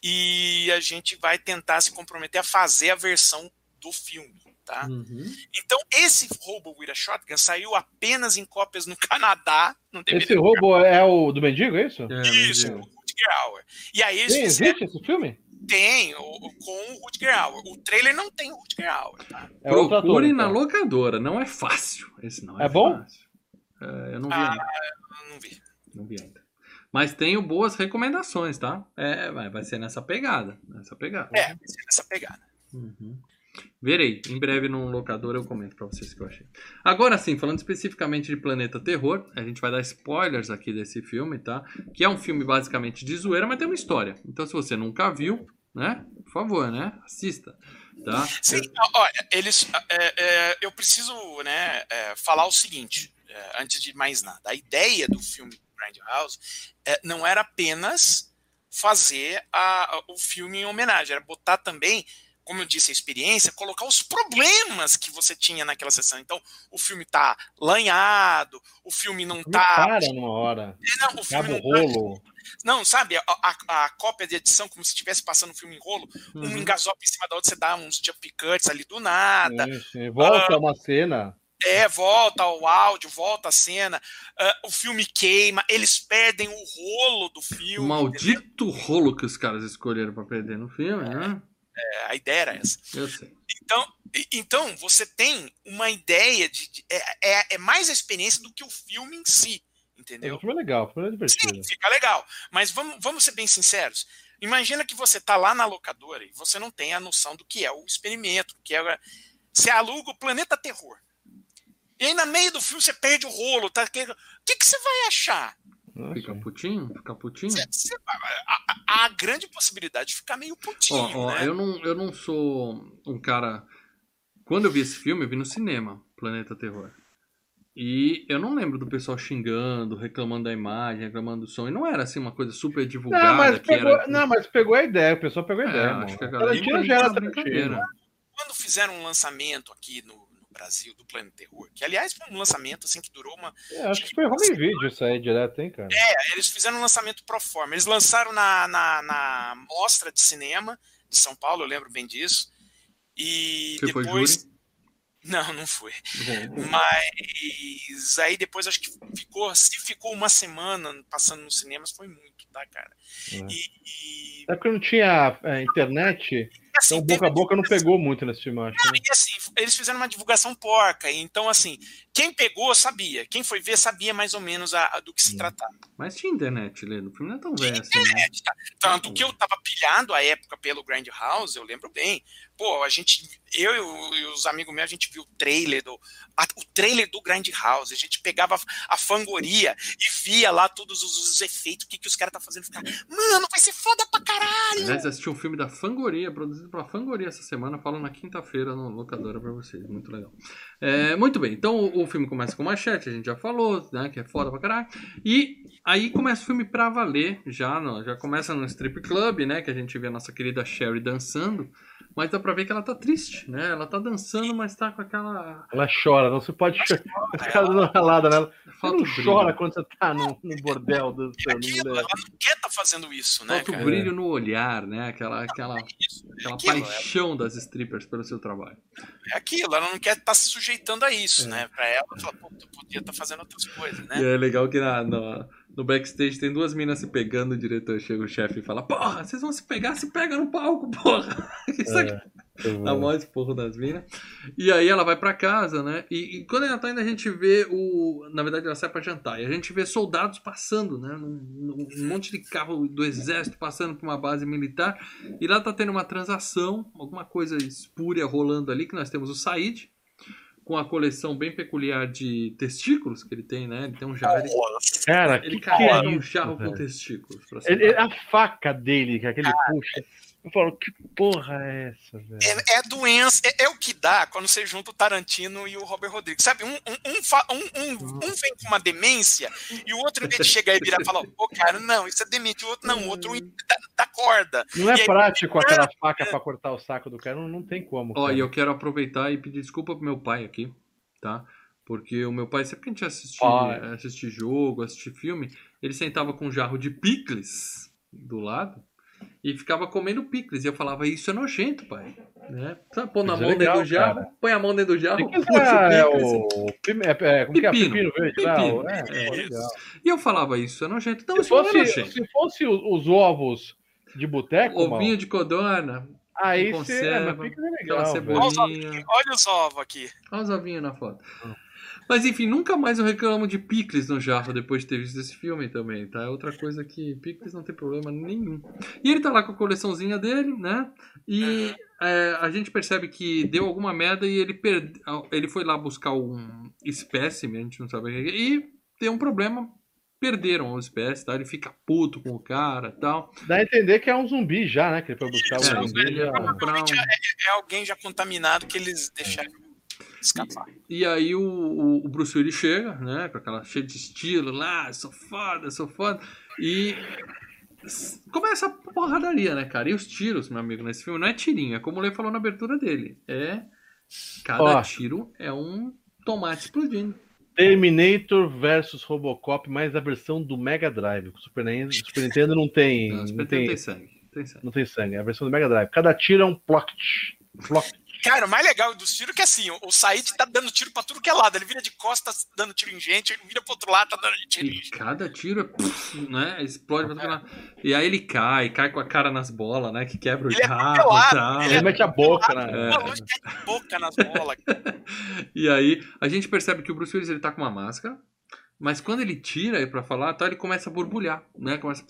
[0.01, 4.35] e a gente vai tentar se comprometer a fazer a versão do filme.
[4.65, 4.85] Tá?
[4.85, 5.23] Uhum.
[5.55, 9.73] Então, esse Robo with a Shotgun saiu apenas em cópias no Canadá.
[9.93, 12.03] No esse Robo é o do Mendigo, é isso?
[12.03, 13.63] É, isso, o Rutger Hauer.
[13.93, 15.39] E aí Tem, existe esse filme?
[15.65, 17.61] Tem, o, com o Rutger Hauer.
[17.65, 19.23] O trailer não tem o Rutger Hauer.
[19.29, 19.49] Tá?
[19.63, 20.51] É Procure na então.
[20.51, 22.11] locadora, não é fácil.
[22.21, 22.97] Esse não é, é bom?
[22.97, 23.27] fácil.
[23.81, 24.65] É, eu não vi ah, ainda.
[25.29, 25.61] Não vi.
[25.95, 26.46] Não vi ainda.
[26.97, 28.83] Mas tenho boas recomendações, tá?
[28.97, 30.57] É, vai, vai ser nessa pegada.
[30.67, 31.29] Nessa pegada.
[31.31, 32.41] É, vai ser nessa pegada.
[32.73, 33.15] Uhum.
[33.79, 34.19] Verei.
[34.27, 36.47] Em breve no locador eu comento pra vocês o que eu achei.
[36.83, 41.37] Agora sim, falando especificamente de Planeta Terror, a gente vai dar spoilers aqui desse filme,
[41.37, 41.63] tá?
[41.93, 44.15] Que é um filme basicamente de zoeira, mas tem uma história.
[44.27, 45.45] Então se você nunca viu,
[45.75, 46.03] né?
[46.23, 46.99] Por favor, né?
[47.05, 47.55] Assista.
[48.03, 48.27] Tá?
[48.41, 48.61] Sim,
[48.95, 49.69] olha, eles.
[49.87, 54.41] É, é, eu preciso né, é, falar o seguinte, é, antes de mais nada.
[54.45, 56.39] A ideia do filme Grindhouse,
[56.85, 58.33] é, não era apenas
[58.69, 62.05] fazer a, a, o filme em homenagem, era botar também,
[62.43, 66.19] como eu disse, a experiência, colocar os problemas que você tinha naquela sessão.
[66.19, 69.75] Então, o filme tá lanhado, o filme não tá.
[69.75, 70.77] Para numa hora.
[70.81, 72.19] É, não, o filme não tá rolo.
[72.19, 72.31] Tá...
[72.63, 75.79] Não, sabe, a, a, a, cópia de edição, como se estivesse passando o filme em
[75.81, 76.43] rolo, uhum.
[76.43, 79.65] um engasopa em cima da outra, você dá uns jump cuts ali do nada.
[79.65, 80.09] Sim, sim.
[80.11, 81.35] Volta uh, uma cena.
[81.65, 84.01] É, volta o áudio, volta a cena,
[84.39, 87.87] uh, o filme queima, eles perdem o rolo do filme.
[87.87, 88.81] Maldito entendeu?
[88.85, 91.41] rolo que os caras escolheram para perder no filme, né?
[91.75, 92.77] É, a ideia era essa.
[92.93, 93.31] Eu sei.
[93.63, 93.93] Então,
[94.31, 96.69] então você tem uma ideia de.
[96.69, 99.63] de- é, é, é mais a experiência do que o filme em si.
[99.97, 100.35] Entendeu?
[100.35, 101.55] O filme é legal, o filme é divertido.
[101.55, 102.25] Sim, fica legal.
[102.51, 104.07] Mas vamos, vamos ser bem sinceros.
[104.39, 107.65] Imagina que você tá lá na locadora e você não tem a noção do que
[107.65, 108.99] é o experimento, que é.
[109.51, 110.97] Você aluga o Planeta Terror.
[111.99, 113.69] E aí, no meio do filme, você perde o rolo.
[113.69, 113.83] Tá?
[113.83, 114.05] O que,
[114.55, 115.55] que, você vai achar?
[116.13, 116.89] Fica putinho?
[116.95, 117.51] Fica putinho?
[117.51, 117.95] Você- você-
[118.47, 121.47] a, a- grande possibilidade de ficar meio putinho, Ó, ó, né?
[121.47, 122.75] eu, não, eu não sou
[123.05, 123.63] um cara.
[124.45, 126.91] Quando eu vi esse filme, eu vi no cinema, Planeta Terror.
[127.75, 131.67] E eu não lembro do pessoal xingando, reclamando da imagem, reclamando do som.
[131.67, 134.07] E não era assim uma coisa super divulgada Não mas, que pegou, era.
[134.07, 135.89] não, mas pegou a ideia, o pessoal pegou a É, ideia.
[135.91, 136.17] acho mano.
[136.17, 137.13] que a galera Tarantino já era.
[137.13, 137.79] Tarantino.
[138.31, 140.26] Quando fizeram um lançamento aqui no
[140.57, 143.53] Brasil do Planeta Terror, que aliás foi um lançamento assim que durou uma.
[143.71, 145.87] É, acho que foi home video isso aí direto, hein, cara?
[145.91, 147.75] É, eles fizeram um lançamento pro forma.
[147.75, 150.79] Eles lançaram na, na, na mostra de cinema
[151.09, 152.51] de São Paulo, eu lembro bem disso.
[153.15, 154.33] E Você foi depois.
[154.33, 154.57] júri?
[155.27, 155.91] Não, não foi.
[156.49, 162.07] Bom, Mas aí depois acho que ficou, se ficou uma semana passando nos cinemas, foi
[162.07, 162.91] muito, tá, cara?
[163.33, 163.35] É.
[163.35, 167.97] E, e, É porque não tinha é, internet, assim, então boca a boca não pegou
[167.99, 168.77] muito nesse filme, eu acho.
[168.85, 168.99] Não, né?
[169.05, 171.11] e assim, eles fizeram uma divulgação porca.
[171.11, 171.77] Então, assim,
[172.13, 173.25] quem pegou sabia.
[173.25, 175.37] Quem foi ver sabia mais ou menos a, a do que se Hum.
[175.37, 175.73] tratava.
[175.97, 177.09] Mas tinha internet, Leno.
[177.09, 178.13] O filme não é tão velho assim.
[178.13, 178.21] né?
[178.23, 178.53] É, tá?
[178.79, 182.23] Tanto que eu tava pilhando a época pelo Grand House, eu lembro bem.
[182.57, 185.83] Pô, a gente, eu e o- e os amigos meus, a gente viu o trailer
[185.83, 185.99] do,
[186.35, 187.91] a- o trailer do Grand House.
[187.91, 188.59] A gente pegava a,
[188.89, 192.39] a fangoria e via lá todos os, os efeitos, o que, que os caras tá
[192.39, 192.63] fazendo.
[192.65, 194.81] Ficar, mano, vai ser foda pra caralho!
[194.83, 198.89] Aliás, assisti um filme da Fangoria, produzido pela Fangoria essa semana, falo na quinta-feira no
[198.89, 199.85] locadora pra vocês.
[199.87, 200.31] Muito legal.
[200.79, 204.09] É, muito bem, então o, o filme começa com machete, a gente já falou, né?
[204.09, 204.87] Que é foda pra caralho.
[205.25, 209.61] E aí começa o filme pra valer, já, no- já começa no strip club, né?
[209.61, 211.69] Que a gente vê a nossa querida Sherry dançando.
[212.17, 213.69] Mas dá pra ver que ela tá triste, né?
[213.69, 215.67] Ela tá dançando, mas tá com aquela.
[215.71, 217.03] Ela chora, não se pode chorar.
[217.35, 218.51] Os caras dando ralada nela.
[218.65, 221.99] Você Falta não chora quando você tá no, no bordel dançando, Aquilo, mulher.
[221.99, 225.07] ela não quer tá fazendo isso, né, Falta o brilho no olhar, né?
[225.09, 228.77] Aquela, aquela, Isso, aquela aquilo, paixão das strippers pelo seu trabalho.
[229.33, 231.47] é aquilo, ela não quer estar se sujeitando a isso, É.
[231.49, 231.67] né?
[231.67, 234.19] Pra ela, ela fala, pô, tu podia estar fazendo outras coisas, né?
[234.19, 235.47] E é legal que na, no,
[235.77, 239.23] no backstage tem duas minas se pegando, o diretor chega o chefe e fala, porra,
[239.23, 241.47] vocês vão se pegar, se pega no palco, porra.
[241.69, 242.11] Isso aqui
[242.83, 244.03] dá mó esporro das minas.
[244.57, 246.05] E aí ela vai pra casa, né?
[246.09, 248.27] E, e quando ela tá indo, a gente vê o.
[248.33, 249.39] Na verdade, ela sai pra jantar.
[249.39, 251.15] E a gente vê soldados passando, né?
[251.15, 254.97] num- Um monte de carro do exército passando por uma base militar.
[255.39, 259.35] E lá tá tendo uma transação, alguma coisa espúria rolando ali, que nós temos o
[259.35, 259.89] Said.
[260.67, 263.85] Com a coleção bem peculiar de testículos que ele tem, né?
[263.85, 264.39] Ele tem um jarro.
[264.39, 264.49] Ele,
[265.05, 267.41] Cara, ele que que carrega é um jarro com testículos.
[267.65, 268.05] Ele- ele- sentar.
[268.07, 270.03] a faca dele, que aquele puxa.
[270.47, 272.39] Eu falo, que porra é essa, velho?
[272.41, 275.83] É, é doença, é, é o que dá quando você junta o Tarantino e o
[275.83, 276.43] Robert Rodrigues.
[276.43, 279.49] Sabe, um, um, um, um, um, um vem com uma demência
[279.85, 282.23] e o outro, em vez de chegar e virar e falar, ô cara, não, isso
[282.23, 284.65] é demente, o outro não, o outro dá, dá corda.
[284.75, 287.83] Não é aí- prático aquela faca pra cortar o saco do cara, não, não tem
[287.83, 288.13] como.
[288.15, 290.73] Ó, e eu quero aproveitar e pedir desculpa pro meu pai aqui,
[291.21, 291.43] tá?
[291.85, 296.33] Porque o meu pai, sempre que a gente assistia, assistia jogo, assistia filme, ele sentava
[296.33, 298.81] com um jarro de picles do lado
[299.49, 300.65] e ficava comendo picles.
[300.65, 302.13] E eu falava, isso é nojento, pai.
[302.49, 302.77] Né?
[302.93, 304.27] Sabe, pôr na é mão dentro legal, do jarro, cara.
[304.41, 307.07] põe a mão dentro do jarro, puxa é, o picles.
[307.07, 307.71] é, é, como que é?
[307.71, 307.91] Pepino.
[307.91, 308.55] Pepino verde lá?
[308.55, 308.89] Pepino.
[308.89, 309.29] É, É.
[309.29, 309.69] legal.
[310.03, 311.23] E eu falava, isso é nojento.
[311.27, 312.11] Não, Se isso não é fosse, nojento.
[312.11, 313.77] se fosse os, os ovos
[314.15, 316.67] de boteco, Ovinho mal, de codorna, aí.
[316.67, 317.99] É, conserva, fica legal.
[317.99, 318.13] aquela velho.
[318.13, 318.41] cebolinha.
[318.41, 320.09] Olha os ovinhos, olha os ovos aqui.
[320.31, 321.23] Olha os ovinhos na foto.
[321.45, 321.53] Hum.
[322.09, 325.35] Mas enfim, nunca mais eu reclamo de picles no jarro depois de ter visto esse
[325.35, 326.23] filme também, tá?
[326.23, 328.61] É outra coisa que picles não tem problema nenhum.
[329.03, 330.89] E ele tá lá com a coleçãozinha dele, né?
[331.27, 334.99] E é, a gente percebe que deu alguma merda e ele, perde...
[335.31, 339.11] ele foi lá buscar um espécime, a gente não sabe o que é, e deu
[339.11, 339.69] um problema.
[340.19, 341.35] Perderam o espécie, tá?
[341.35, 343.31] Ele fica puto com o cara e tal.
[343.45, 344.99] Dá a entender que é um zumbi já, né?
[345.03, 346.01] Que ele foi buscar É, o zumbi.
[346.01, 346.31] ele já.
[346.31, 346.47] um-
[347.47, 349.51] É alguém já contaminado que eles deixaram
[350.21, 350.65] escapar.
[350.89, 353.29] E aí o, o, o Bruce Willis chega, né?
[353.29, 356.19] Com aquela cheia de estilo lá, sou foda, sou foda.
[356.59, 356.95] E
[358.31, 359.89] começa a porradaria, né, cara?
[359.89, 362.31] E os tiros, meu amigo, nesse filme não é tirinho, é como o Lê falou
[362.31, 363.17] na abertura dele.
[363.27, 363.61] É.
[364.43, 364.81] Cada Ó.
[364.81, 365.93] tiro é um
[366.25, 367.15] tomate explodindo.
[367.55, 371.29] Terminator versus Robocop, mais a versão do Mega Drive.
[371.29, 373.09] O Super Nintendo, Super Nintendo não tem.
[373.09, 374.09] Não, Não Super tem, tem sangue.
[374.31, 374.65] Tem sangue.
[374.65, 375.15] não tem sangue.
[375.15, 375.89] É a versão do Mega Drive.
[375.89, 376.93] Cada tiro é um plot.
[377.67, 377.91] Plot.
[378.23, 381.03] Cara, o mais legal dos tiros é que assim, o Said tá dando tiro pra
[381.03, 381.55] tudo que é lado.
[381.55, 384.35] Ele vira de costas dando tiro em gente, ele vira pro outro lado, tá dando
[384.49, 384.89] tiro em E gente.
[384.91, 386.61] cada tiro é, puf, né?
[386.63, 387.49] Explode pra todo lado.
[387.83, 390.05] E aí ele cai, cai com a cara nas bolas, né?
[390.05, 391.61] Que quebra o Ele é carro e atropelado, tal.
[391.63, 392.67] ele Ele mete a boca, né?
[392.71, 393.13] É.
[393.13, 394.57] De boca nas bolas.
[395.55, 398.17] E aí a gente percebe que o Bruce Willis ele tá com uma máscara,
[398.79, 401.77] mas quando ele tira aí pra falar, tá, ele começa a borbulhar, né?
[401.77, 402.05] Começa,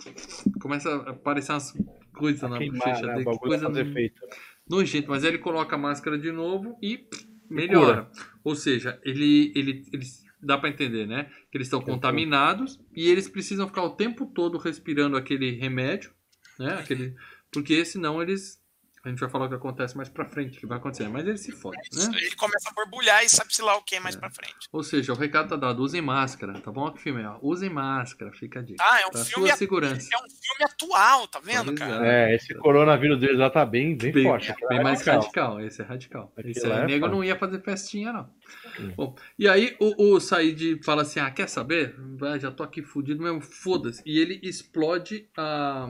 [0.62, 1.74] começa a aparecer umas
[2.18, 3.14] coisas na Queimar, bochecha né?
[3.16, 4.22] dele, que coisa fazer no- efeito.
[4.70, 7.08] Nojento, mas aí ele coloca a máscara de novo e
[7.50, 8.10] melhora.
[8.44, 11.30] Ou seja, ele, ele, eles dá pra entender, né?
[11.52, 16.12] Que eles estão contaminados e eles precisam ficar o tempo todo respirando aquele remédio,
[16.60, 16.74] né?
[16.80, 17.16] Aquele,
[17.52, 18.62] porque senão eles
[19.08, 21.26] a gente vai falar o que acontece mais pra frente, o que vai acontecer, mas
[21.28, 22.12] ele se fode, né?
[22.16, 24.20] Ele começa a borbulhar e sabe-se lá o que mais É.
[24.20, 24.68] pra frente.
[24.72, 26.92] Ou seja, o recado tá dado, usem máscara, tá bom?
[26.92, 27.28] Que filme é?
[27.28, 28.84] ó, Usem máscara, fica a dica.
[28.84, 30.10] Ah, é um Pra filme sua segurança.
[30.14, 32.06] É um filme atual, tá vendo, Pois cara?
[32.08, 34.54] É, esse coronavírus deles lá tá bem, bem, Bem, forte.
[34.70, 35.22] bem mais Radical.
[35.22, 36.34] radical, esse é radical.
[36.38, 38.30] Aquilo Esse é nego não ia fazer festinha, não.
[38.80, 38.94] Hum.
[38.96, 41.96] Bom, e aí o, o Said fala assim: ah, quer saber?
[42.40, 44.02] Já tô aqui fudido mesmo, foda-se.
[44.06, 45.88] E ele explode ah,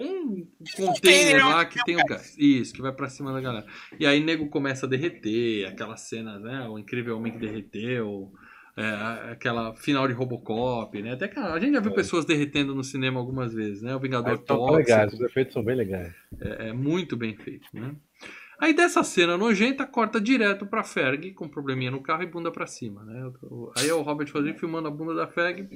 [0.00, 0.46] um
[0.76, 2.34] container lá que tem o gás.
[2.38, 3.66] Isso, que vai pra cima da galera.
[3.98, 6.66] E aí nego começa a derreter, aquelas cenas, né?
[6.68, 8.32] O incrível homem que derreteu.
[8.76, 11.12] é, aquela final de Robocop, né?
[11.12, 11.94] Até que a gente já viu É.
[11.94, 13.94] pessoas derretendo no cinema algumas vezes, né?
[13.94, 14.76] O Vingador tão Tóxico.
[14.78, 16.14] legais, os efeitos são bem legais.
[16.40, 17.94] É, é muito bem feito, né?
[18.60, 22.66] Aí dessa cena nojenta, corta direto pra Ferg, com probleminha no carro e bunda pra
[22.66, 23.22] cima, né?
[23.78, 25.66] Aí é o Robert Rodrigues filmando a bunda da Ferg.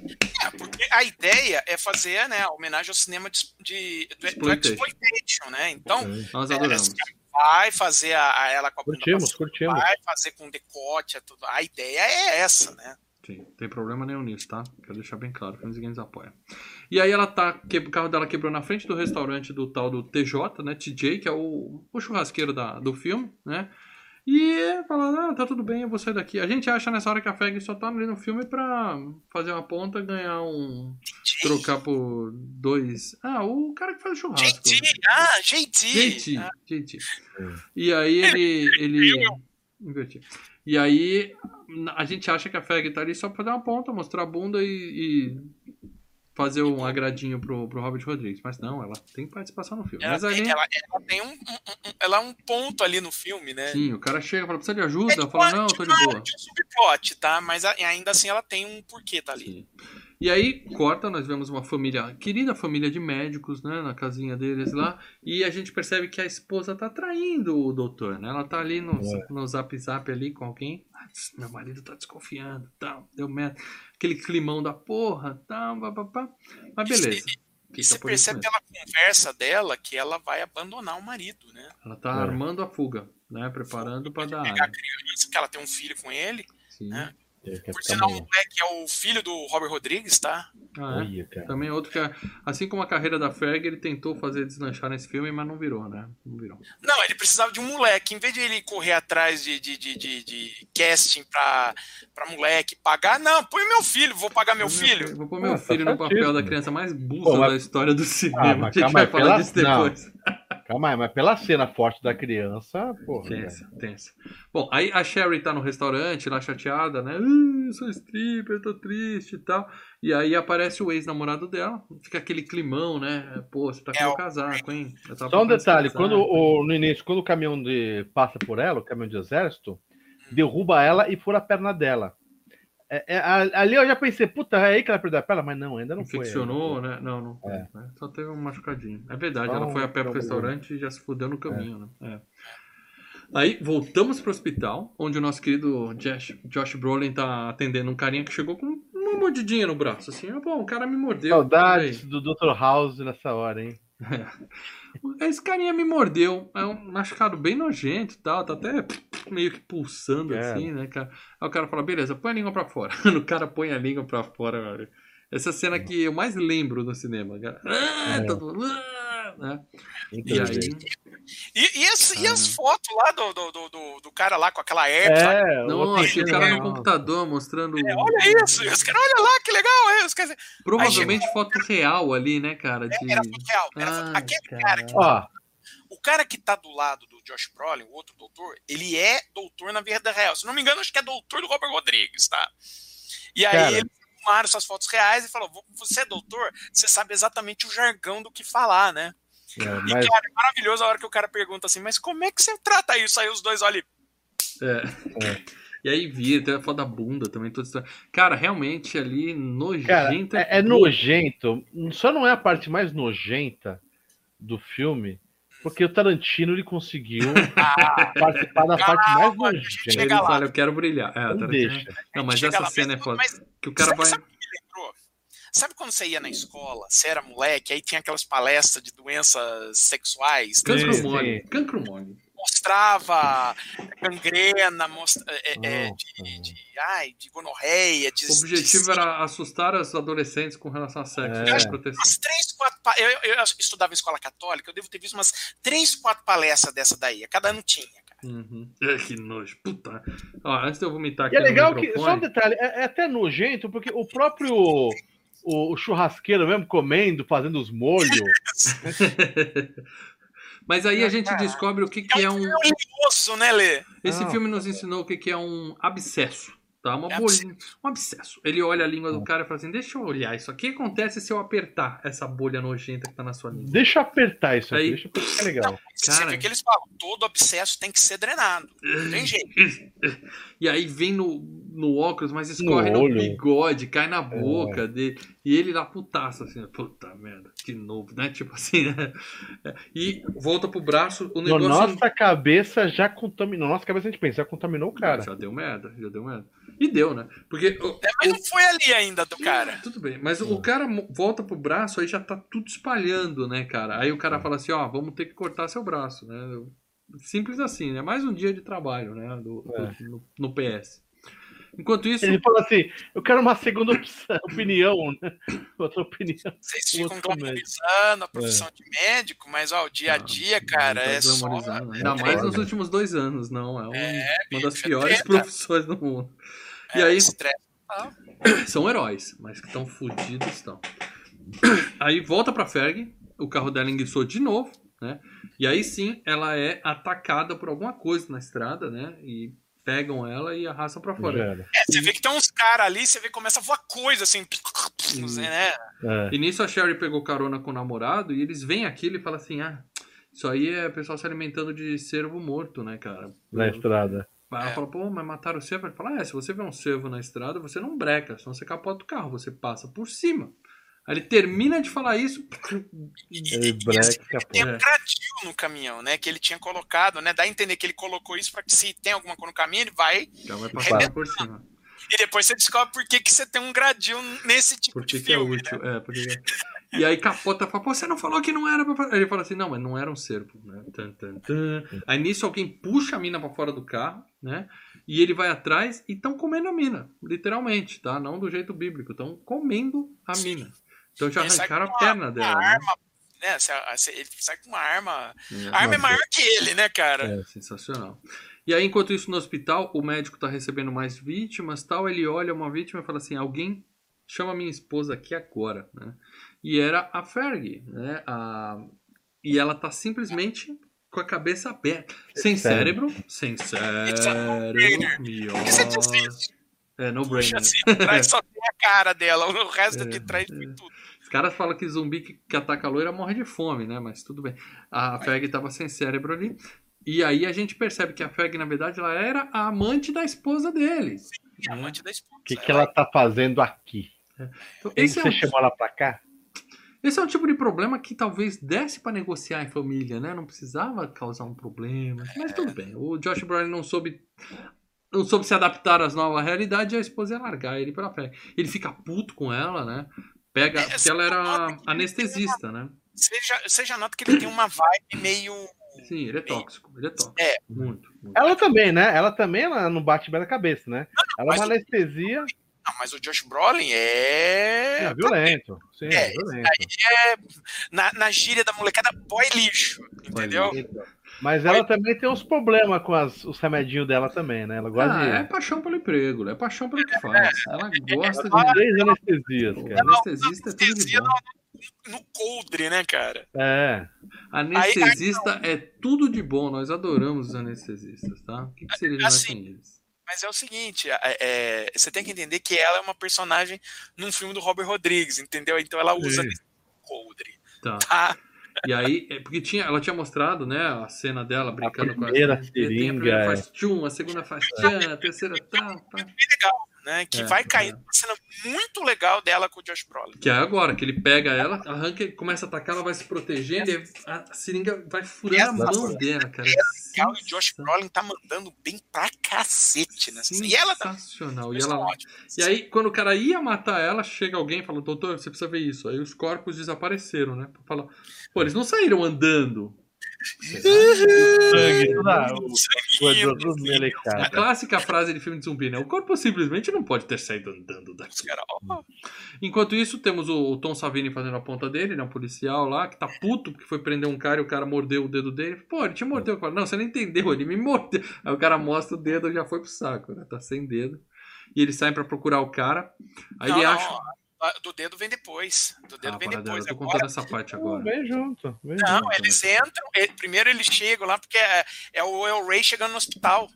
[0.44, 5.50] É, porque a ideia é fazer, né, homenagem ao cinema de, de- do, do Exploitation.
[5.50, 5.70] né?
[5.70, 6.02] Então,
[6.32, 6.92] Nós é, adoramos.
[7.32, 9.74] vai fazer a, a- ela com a bunda pra Curtimos, cima, curtimos.
[9.80, 11.44] vai fazer com decote, é tudo.
[11.46, 12.96] A ideia é essa, né?
[13.24, 14.62] Sim, não tem problema nenhum nisso, tá?
[14.82, 16.30] Quero deixar bem claro, Filmes e Games apoia.
[16.90, 19.90] E aí ela tá, que- o carro dela quebrou na frente do restaurante do tal
[19.90, 20.74] do TJ, né?
[20.74, 23.68] TJ, que é o, o churrasqueiro da, do filme, né?
[24.26, 26.40] E fala, ah, tá tudo bem, eu vou sair daqui.
[26.40, 28.98] A gente acha nessa hora que a Ferg só tá ali no filme pra
[29.30, 30.96] fazer uma ponta, ganhar um.
[31.42, 33.14] trocar por dois.
[33.22, 34.60] Ah, o cara que faz o churrasco.
[34.64, 34.80] JT,
[35.10, 35.86] ah, JT.
[36.10, 36.98] JT, Ah, JT.
[37.76, 38.70] E aí ele.
[38.82, 39.12] ele...
[40.66, 41.34] E aí
[41.94, 44.26] a gente acha que a Feg tá ali só pra dar uma ponta, mostrar a
[44.26, 45.63] bunda e, e
[46.36, 48.40] fazer um agradinho pro, pro Robert Rodrigues.
[48.42, 50.04] Mas não, ela tem participação no filme.
[50.04, 53.54] ela, tem, ela, ela tem um, um- um- ela é um ponto ali no filme,
[53.54, 53.68] né?
[53.68, 55.14] sim, o cara chega e fala, precisa de É ajuda?
[55.14, 56.20] tipo Fala, não, tipo tô de boa.
[56.20, 57.40] de um subplot, tá?
[57.40, 59.44] Mas a- ainda assim ela tem um porquê tá ali.
[59.44, 59.66] Sim.
[60.20, 64.72] E aí, corta, nós vemos uma família, querida família de médicos, né, na casinha deles
[64.72, 68.28] lá, e a gente percebe que a esposa tá traindo o doutor, né?
[68.28, 69.26] Ela tá ali no, É.
[69.28, 70.86] no zap zap ali com alguém.
[70.94, 71.06] Ah,
[71.36, 73.56] meu marido tá desconfiando, tal, deu merda.
[74.04, 76.28] Aquele climão da porra, tal, papapá.
[76.76, 77.24] Mas beleza.
[77.76, 81.66] E você isso percebe pela conversa dela que ela vai abandonar o marido, né?
[81.84, 82.12] Ela tá É.
[82.20, 83.48] armando a fuga, né?
[83.48, 84.42] Preparando pra dar.
[84.42, 86.44] Pegar a criança, que ela tem um filho com ele.
[86.68, 86.94] Sim.
[86.94, 87.14] É.
[87.72, 90.48] Por sinal, o moleque é o filho do Robert Rodrigues, tá?
[90.78, 91.40] Ah, é?
[91.42, 92.10] Também outro que, é-
[92.44, 95.88] assim como a carreira da Ferg, ele tentou fazer deslanchar nesse filme, mas não virou,
[95.88, 96.08] né?
[96.24, 96.58] Não virou.
[96.82, 98.14] Não, ele precisava de um moleque.
[98.14, 101.74] Em vez de ele correr atrás de, de, de, de, de casting pra,
[102.14, 105.16] pra moleque pagar, não, põe meu filho, vou pagar meu filho.
[105.16, 107.94] Vou pôr meu Ah, tá filho no papel da criança mais Pô, mas- da história
[107.94, 108.42] do cinema.
[108.42, 110.13] Ah, a mas gente calma vai falar pela- disso depois.
[110.66, 113.28] Calma aí, mas pela cena forte da criança, porra.
[113.28, 114.12] Tensa, tensa.
[114.52, 117.16] Bom, aí a Sherry tá no restaurante, lá chateada, né?
[117.16, 119.68] "Ah, eu sou stripper, tô triste e tal.
[120.02, 123.44] E aí aparece o ex-namorado dela, fica aquele climão, né?
[123.50, 124.94] Pô, você tá com É, o casaco, hein?
[125.16, 128.80] Só um detalhe, esse quando o, no início, quando o caminhão de passa por ela,
[128.80, 129.78] o caminhão de exército,
[130.30, 132.14] derruba ela e fura a perna dela.
[132.90, 133.18] É, é,
[133.54, 135.94] ali eu já pensei, puta, é aí que ela perdeu a perna, mas não, ainda
[135.94, 136.88] não Infeccionou, foi.
[136.88, 136.98] né?
[137.00, 137.52] Não, não foi.
[137.52, 137.68] É.
[137.74, 137.90] né?
[137.96, 139.02] Só teve um machucadinho.
[139.08, 141.38] É verdade, Só ela um foi a pé pro restaurante e já se fudeu no
[141.38, 141.88] caminho, né?
[142.02, 142.20] É.
[143.34, 148.24] Aí voltamos pro hospital, onde o nosso querido Josh, Josh Brolin tá atendendo um carinha
[148.24, 150.10] que chegou com uma mordidinha no braço.
[150.10, 151.30] Assim, ah, bom, o cara me mordeu.
[151.30, 152.54] Saudades do Dr.
[152.56, 153.78] House nessa hora, hein?
[155.20, 156.50] Esse carinha me mordeu.
[156.54, 158.44] É um machucado bem nojento e tal.
[158.44, 158.86] Tá até
[159.30, 160.52] meio que pulsando É.
[160.52, 161.10] assim, né, cara?
[161.40, 162.92] Aí o cara fala, beleza, põe a língua pra fora.
[163.18, 164.88] o cara põe a língua pra fora, velho.
[165.32, 167.60] Essa cena que eu mais lembro no cinema, cara.
[167.66, 168.20] Ah, É.
[168.24, 169.60] todo mundo, ah, né?
[170.12, 170.40] E Entendi.
[170.40, 171.03] aí,
[171.54, 172.52] E, e, as, e as Ah.
[172.54, 175.50] fotos lá do, do, do, do- do cara lá com aquela herpes, sabe?
[175.50, 179.40] É, nossa, outra o cara cena, no computador mostrando Olha isso, os caras, olha lá,
[179.40, 182.88] que legal, é, os caras, provavelmente foto real ali, né, cara?
[182.88, 182.96] De...
[183.12, 184.62] era foto real, era foto- Ah, aquele cara.
[184.62, 185.26] cara que Ó,
[185.90, 189.72] O cara que tá do lado do Josh Brolin, o outro doutor, ele é doutor
[189.72, 190.36] na vida real.
[190.36, 192.50] Se não me engano, acho que é doutor do Robert Rodrigues, tá?
[193.34, 193.70] E aí Cara.
[193.78, 198.22] eles filmaram essas fotos reais e falou: você é doutor, você sabe exatamente o jargão
[198.22, 199.14] do que falar, né?
[199.60, 202.24] É, E, mas cara, é maravilhoso a hora que o cara pergunta assim, mas como
[202.24, 203.18] é que você trata isso?
[203.20, 203.82] Aí os dois olham
[204.62, 204.82] É.
[205.84, 207.86] E aí vira, tem a foto da bunda também, toda história.
[208.10, 210.36] Cara, realmente ali Cara, nojento.
[210.36, 211.64] é, é nojento.
[211.92, 213.80] Só não é a parte mais nojenta
[214.40, 215.20] do filme,
[215.62, 217.20] porque o Tarantino ele conseguiu
[218.18, 220.20] participar da parte mais Ele nojenta.
[220.22, 220.26] lá.
[220.26, 221.12] fala, eu quero brilhar.
[221.16, 221.94] É, Não tá deixa.
[222.16, 223.16] Não, mas essa lá, cena é mas- foda.
[223.18, 224.06] mas Que o cara vai.
[224.06, 224.94] sabe o que me lembrou?
[225.56, 229.78] Sabe quando você ia na escola, você era moleque, aí tinha aquelas palestras de doenças
[229.78, 231.40] sexuais, Cancro mole.
[231.48, 232.16] Cancro mole.
[232.36, 233.54] mostrava
[234.02, 235.96] gangrena, mostra, é, é, Nossa.
[236.22, 236.54] de, de,
[236.88, 241.40] ai, de gonorreia, de, O objetivo de- era assustar os adolescentes com relação a sexo.
[241.42, 241.52] É.
[241.52, 242.80] acho umas três, quatro.
[242.98, 246.74] Eu, eu, eu estudava em escola católica, eu devo ter visto umas três, quatro palestras
[246.74, 247.26] dessa daí.
[247.28, 248.20] Cada ano tinha, cara.
[248.24, 248.68] Uhum.
[248.82, 249.56] É, que nojo.
[249.62, 250.02] Puta.
[250.42, 252.80] Ó, antes de eu vomitar aqui E é no legal que, só um detalhe, é,
[252.80, 254.90] é até nojento, porque o próprio
[255.44, 258.10] o, o churrasqueiro mesmo comendo, fazendo os molhos.
[260.66, 262.44] Mas aí a gente descobre o que, que é um.
[262.44, 263.82] É um osso, né, Lê?
[264.02, 264.30] Esse Não.
[264.30, 266.52] filme nos ensinou o que, que é um abscesso.
[266.82, 266.96] Tá?
[266.96, 267.56] Uma É bolinha.
[267.82, 268.40] Um abscesso.
[268.44, 270.68] Ele olha a língua do cara e fala assim: deixa eu olhar isso aqui.
[270.68, 273.70] O que acontece se eu apertar essa bolha nojenta que tá na sua língua?
[273.70, 275.78] Deixa eu apertar isso aqui, Aí- deixa eu é legal.
[275.94, 276.30] Você Cara.
[276.30, 278.68] vê que eles falam, todo abscesso tem que ser drenado.
[278.82, 279.92] Não tem jeito.
[280.60, 281.38] E aí vem no,
[281.72, 283.14] no óculos, mas escorre no, olho.
[283.20, 284.08] bigode, cai É.
[284.08, 285.18] na boca dele.
[285.44, 288.30] E ele lá putaço, assim, puta merda, de novo, né?
[288.30, 289.12] Tipo assim, né?
[289.94, 291.68] E volta pro braço, o Na negócio.
[291.68, 293.68] nossa cabeça já contaminou.
[293.68, 295.22] Na nossa cabeça a gente pensa, já contaminou o cara.
[295.22, 296.46] Já deu merda, já deu merda.
[296.80, 297.26] E deu, né?
[297.48, 297.78] Porque.
[297.80, 299.78] o- É, mas não foi ali ainda do cara.
[299.82, 303.98] Tudo bem, mas o cara volta pro braço, aí já tá tudo espalhando, né, cara?
[304.00, 306.36] Aí o cara fala assim, ó, vamos ter que cortar seu braço, né?
[307.18, 308.02] Simples assim, né?
[308.02, 309.36] Mais um dia de trabalho, né?
[309.36, 309.96] Do, do- É.
[310.08, 311.02] no, no PS.
[311.76, 315.36] Enquanto isso, Ele fala assim: eu quero uma segunda opção- opinião, né?
[315.78, 316.36] Outra opinião.
[316.60, 321.06] Vocês ficam glamorizando a profissão de médico, mas ó, o dia a dia, cara, Tá
[321.06, 321.48] é só.
[321.48, 321.80] né?
[321.94, 323.80] Ainda é mais nos últimos dois anos, não.
[323.82, 325.24] É, um- uma das é piores treta.
[325.28, 326.30] profissões do mundo.
[326.94, 327.56] E é, aí, estresse.
[328.68, 330.80] são heróis, mas que estão fudidos estão.
[331.98, 334.70] Aí volta pra Ferg, o carro dela enguiçou de novo,
[335.04, 335.20] né?
[335.58, 339.16] E aí sim, ela é atacada por alguma coisa na estrada, né?
[339.20, 339.52] E
[339.84, 341.66] pegam ela e arrastam pra Já fora.
[341.76, 344.24] É, você vê que tem uns caras ali, você vê que começa a voar coisa
[344.24, 344.44] assim,
[345.36, 345.68] né?
[346.02, 346.30] É.
[346.32, 349.38] E nisso a Sherry pegou carona com o namorado e eles vêm aquilo e falam
[349.38, 349.84] assim: ah,
[350.32, 353.32] isso aí é o pessoal se alimentando de cervo morto, né, cara?
[353.52, 354.26] Na estrada.
[354.50, 354.74] Aí ela É.
[354.74, 355.86] fala, pô, mas mataram o cervo?
[355.86, 358.64] Ele fala, é, se você vê um cervo na estrada, você não breca, senão você
[358.64, 360.52] capota o carro, você passa por cima.
[361.06, 362.46] Aí ele termina de falar isso.
[363.30, 364.46] Ele breca, capô.
[364.52, 364.64] Tem É.
[364.64, 366.16] um gradil no caminhão, né?
[366.16, 367.32] Que ele tinha colocado, né?
[367.34, 369.82] Dá a entender que ele colocou isso pra que se tem alguma coisa no caminho,
[369.82, 370.28] ele vai.
[370.44, 371.62] Já vai passar por cima.
[372.12, 375.18] E depois você descobre por que, que você tem um gradil nesse tipo Por que,
[375.18, 375.56] de que é filme.
[375.56, 375.78] útil?
[375.84, 376.26] É, porque...
[376.92, 379.16] E aí capota fala, pô, você não falou que não era pra fazer.
[379.16, 380.60] Ele fala assim, não, mas não era um cervo.
[380.64, 380.84] Né?
[380.92, 381.82] Tan, tan, tan.
[382.06, 384.68] Aí nisso alguém puxa a mina pra fora do carro, né?
[385.08, 388.20] E ele vai atrás e estão comendo a mina, literalmente, tá?
[388.20, 390.70] Não do jeito bíblico, estão comendo a mina.
[391.14, 392.66] Então já Ele arrancaram a perna uma dela, né?
[392.66, 392.96] arma,
[393.40, 393.58] né?
[393.58, 395.34] Você- Ele sai com uma arma.
[395.52, 395.68] É.
[395.68, 397.40] A arma é maior que ele, né, cara?
[397.40, 397.44] É.
[397.44, 398.20] Sensacional.
[398.66, 402.08] E aí, enquanto isso, no hospital, o médico tá recebendo mais vítimas tal.
[402.08, 403.84] Ele olha uma vítima e fala assim: alguém
[404.26, 406.14] chama minha esposa aqui agora, né?
[406.62, 408.22] E era a Fergie, né?
[408.26, 408.78] A...
[409.44, 410.74] E ela tá simplesmente
[411.10, 412.14] com a cabeça aberta.
[412.34, 413.10] Sem Cérebro.
[413.10, 413.72] cérebro, sem It's
[414.26, 414.78] a cérebro.
[415.24, 416.54] diz isso?
[416.96, 417.56] É, no Puxa brainer.
[417.60, 420.54] assim, atrás só tem a cara dela, o resto É, que traz é.
[420.54, 420.94] foi tudo.
[421.34, 423.98] Os caras falam que zumbi que, que ataca a loira morre de fome, né?
[423.98, 424.54] Mas tudo bem.
[424.88, 426.56] A Ferg tava sem cérebro ali.
[427.04, 430.22] E aí a gente percebe que a Ferg, na verdade, ela era a amante da
[430.22, 431.16] esposa dele.
[431.68, 432.40] A amante da esposa.
[432.40, 434.10] O que, que ela tá fazendo aqui?
[434.78, 436.20] Então, Quem esse, que é você um, chamou ela pra cá?
[437.02, 440.34] esse é um tipo de problema que talvez desse pra negociar em família, né?
[440.34, 442.22] Não precisava causar um problema.
[442.36, 442.94] Mas tudo bem.
[442.94, 444.20] O Josh Brolin não soube.
[445.12, 448.36] Não soube se adaptar às novas realidades e a esposa ia largar ele pela Ferg.
[448.56, 450.06] Ele fica puto com ela, né?
[450.54, 450.80] Pega.
[450.80, 452.88] É, Porque ela era anestesista, né?
[453.14, 455.52] Você já, você já nota que ele tem uma vibe meio.
[456.08, 456.90] Sim, ele é tóxico.
[456.96, 457.34] Ele é tóxico.
[457.38, 457.56] É.
[457.68, 458.36] Muito, muito.
[458.38, 459.14] Ela também, né?
[459.16, 461.06] Ela também ela não bate bem na cabeça, né?
[461.38, 465.04] Ela é uma o- anestesia Não, mas o Josh Brolin é.
[465.04, 465.78] é, violento.
[465.98, 466.68] Sim, É, é, violento.
[467.92, 470.02] Na, na gíria da molecada, boy lixo.
[470.24, 470.72] Entendeu?
[471.42, 474.76] Mas ela também tem uns problemas com as- os remedinhos dela também, né?
[474.78, 475.48] Ela gosta Ah, é de.
[475.48, 477.50] paixão pelo emprego, é paixão pelo que faz.
[477.68, 478.72] Ela gosta Ela de.
[478.72, 480.00] três anestesias, cara.
[480.00, 482.10] anestesista é tudo de Anestesia bom.
[482.10, 483.46] no coldre, né, cara?
[483.56, 484.06] É.
[484.52, 488.64] Anestesista é tudo de bom, nós adoramos os anestesistas, tá?
[488.64, 490.00] O que, que seria de nós Assim, eles?
[490.26, 493.78] Mas é o seguinte, é- é, você tem que entender que ela é uma personagem
[494.16, 495.78] num filme do Robert Rodrigues, entendeu?
[495.78, 496.48] Então ela usa Sim.
[497.02, 497.52] coldre,
[497.82, 497.98] Tá.
[497.98, 498.36] tá?
[498.86, 502.56] E aí, é porque tinha, ela tinha mostrado, né, a cena dela brincando A primeira
[502.56, 502.68] com as.
[502.68, 503.46] seringa, A primeira é.
[503.46, 506.16] faz tchum, a segunda faz tchan, a terceira tá, tá.
[506.24, 507.26] Bem legal, né?
[507.26, 507.64] Que É, vai é.
[507.64, 510.36] caindo uma cena muito legal dela com o Josh Brolin.
[510.38, 513.90] Que é agora, que ele pega ela, arranca, começa a atacar, ela vai se protegendo
[513.90, 516.68] e a seringa vai furando a mão dela, cara.
[516.68, 520.66] Legal, e o Josh Brolin tá mandando bem pra cacete cena.
[520.66, 521.74] E ela tá Sensacional.
[521.74, 522.56] E, ela, ótimos.
[522.56, 525.70] e aí, quando o cara ia matar ela, chega alguém e fala, doutor, você precisa
[525.70, 526.08] ver isso.
[526.08, 527.68] Aí os corpos desapareceram, né?
[527.86, 528.08] Fala,
[528.52, 529.94] pô, eles não saíram andando.
[530.44, 535.98] Sangue, o- nele, A clássica frase de filme de zumbi, né?
[535.98, 538.34] O corpo simplesmente não pode ter saído andando daqui.
[539.62, 542.22] Enquanto isso, temos o, o Tom Savini fazendo a ponta dele, né?
[542.22, 545.24] Um policial lá, que tá puto porque foi prender um cara e o cara mordeu
[545.24, 545.76] o dedo dele.
[545.88, 546.58] Pô, ele te mordeu.
[546.72, 548.22] Não, você não entendeu, ele me mordeu.
[548.44, 550.44] Aí o cara mostra o dedo já foi pro saco, né?
[550.48, 551.20] Tá sem dedo.
[551.74, 553.10] E eles saem pra procurar o cara.
[553.58, 554.08] Aí não, ele não, acha.
[554.08, 554.34] a-
[554.82, 555.96] do dedo vem depois.
[556.08, 556.86] Do dedo Ah, vem depois.
[556.86, 558.02] eu tô Agora, contando essa parte agora.
[558.02, 558.78] Vem junto.
[558.82, 559.32] Vem não, junto.
[559.34, 560.08] eles entram.
[560.14, 561.84] ele- primeiro eles chegam lá, porque é,
[562.14, 563.68] é o El Ray chegando no hospital.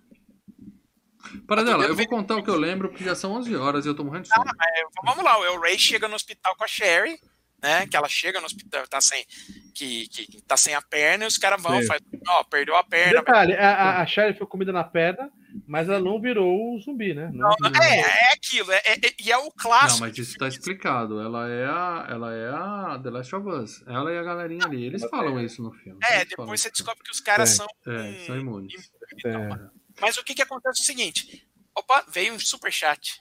[1.47, 3.55] Para dela, dedo eu vou vem contar o que eu lembro, porque já são 11
[3.57, 4.49] horas e eu tô morrendo de sono.
[4.51, 7.19] É, vamos lá, o El Ray chega no hospital com a Sherry,
[7.61, 7.87] né?
[7.87, 9.27] Que ela chega no hospital, tá sem,
[9.75, 13.19] que, que tá sem a perna, e os caras vão, faz, ó, perdeu a perna.
[13.21, 15.31] Detalhe, a, a, a Sherry foi comida na perna,
[15.69, 17.31] mas ela não virou o zumbi, né?
[17.33, 20.01] Não, Não, é, é aquilo, é, é- e é o Não, clássico.
[20.01, 21.21] mas isso tá explicado.
[21.21, 23.85] Ela é a, ela é a The Last of Us.
[23.87, 24.85] Ela e a galerinha ali.
[24.85, 26.01] Eles falam isso no filme.
[26.03, 27.55] É, Eles depois você descobre que os caras É.
[27.55, 27.67] são.
[27.87, 28.91] É, são imunes.
[29.25, 29.49] é.
[30.01, 33.21] Mas o que que acontece é o seguinte: opa, veio um superchat.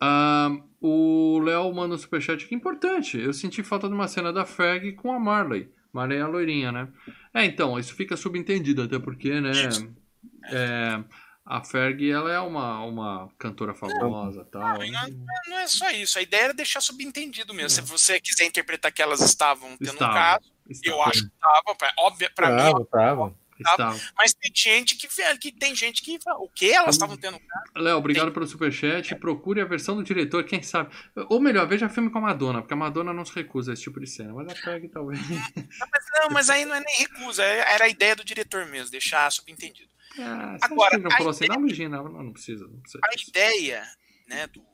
[0.00, 0.50] Ah,
[0.80, 3.18] o Léo manda um superchat aqui importante.
[3.18, 5.68] Eu senti falta de uma cena da Ferg com a Marley.
[5.92, 6.88] Marley é a loirinha, né?
[7.34, 9.50] É, então, isso fica subentendido, até porque, né?
[9.50, 9.92] Isso.
[10.46, 11.02] é,
[11.44, 14.60] a Ferg, ela é uma, uma cantora famosa e tal.
[14.78, 16.18] Não, não, não é só isso.
[16.18, 17.70] A ideia era deixar subentendido mesmo.
[17.70, 17.82] Se É.
[17.82, 21.74] você quiser interpretar que elas estavam tendo Estava, um caso, estava, eu acho que estava.
[21.76, 23.36] pra- Óbvio, pra mim, Tava, tava.
[23.58, 24.00] estava.
[24.16, 25.08] mas tem gente que,
[25.40, 27.64] que tem gente que fala, o que elas estavam tendo um caso.
[27.76, 29.14] Léo, obrigado pelo superchat.
[29.16, 30.94] Procure a versão do diretor, quem sabe.
[31.28, 33.82] Ou melhor, veja filme com a Madonna, porque a Madonna não se recusa a esse
[33.82, 34.32] tipo de cena.
[34.34, 35.18] Mas a Ferg talvez.
[35.80, 38.90] Mas não, mas aí não é nem recusa, é- era a ideia do diretor mesmo,
[38.90, 39.90] deixar subentendido.
[40.18, 42.66] Ah, Agora, não a falou assim, ideia- não, não, não, precisa.
[42.66, 43.86] Não precisa A ideia,
[44.26, 44.70] né, do, do-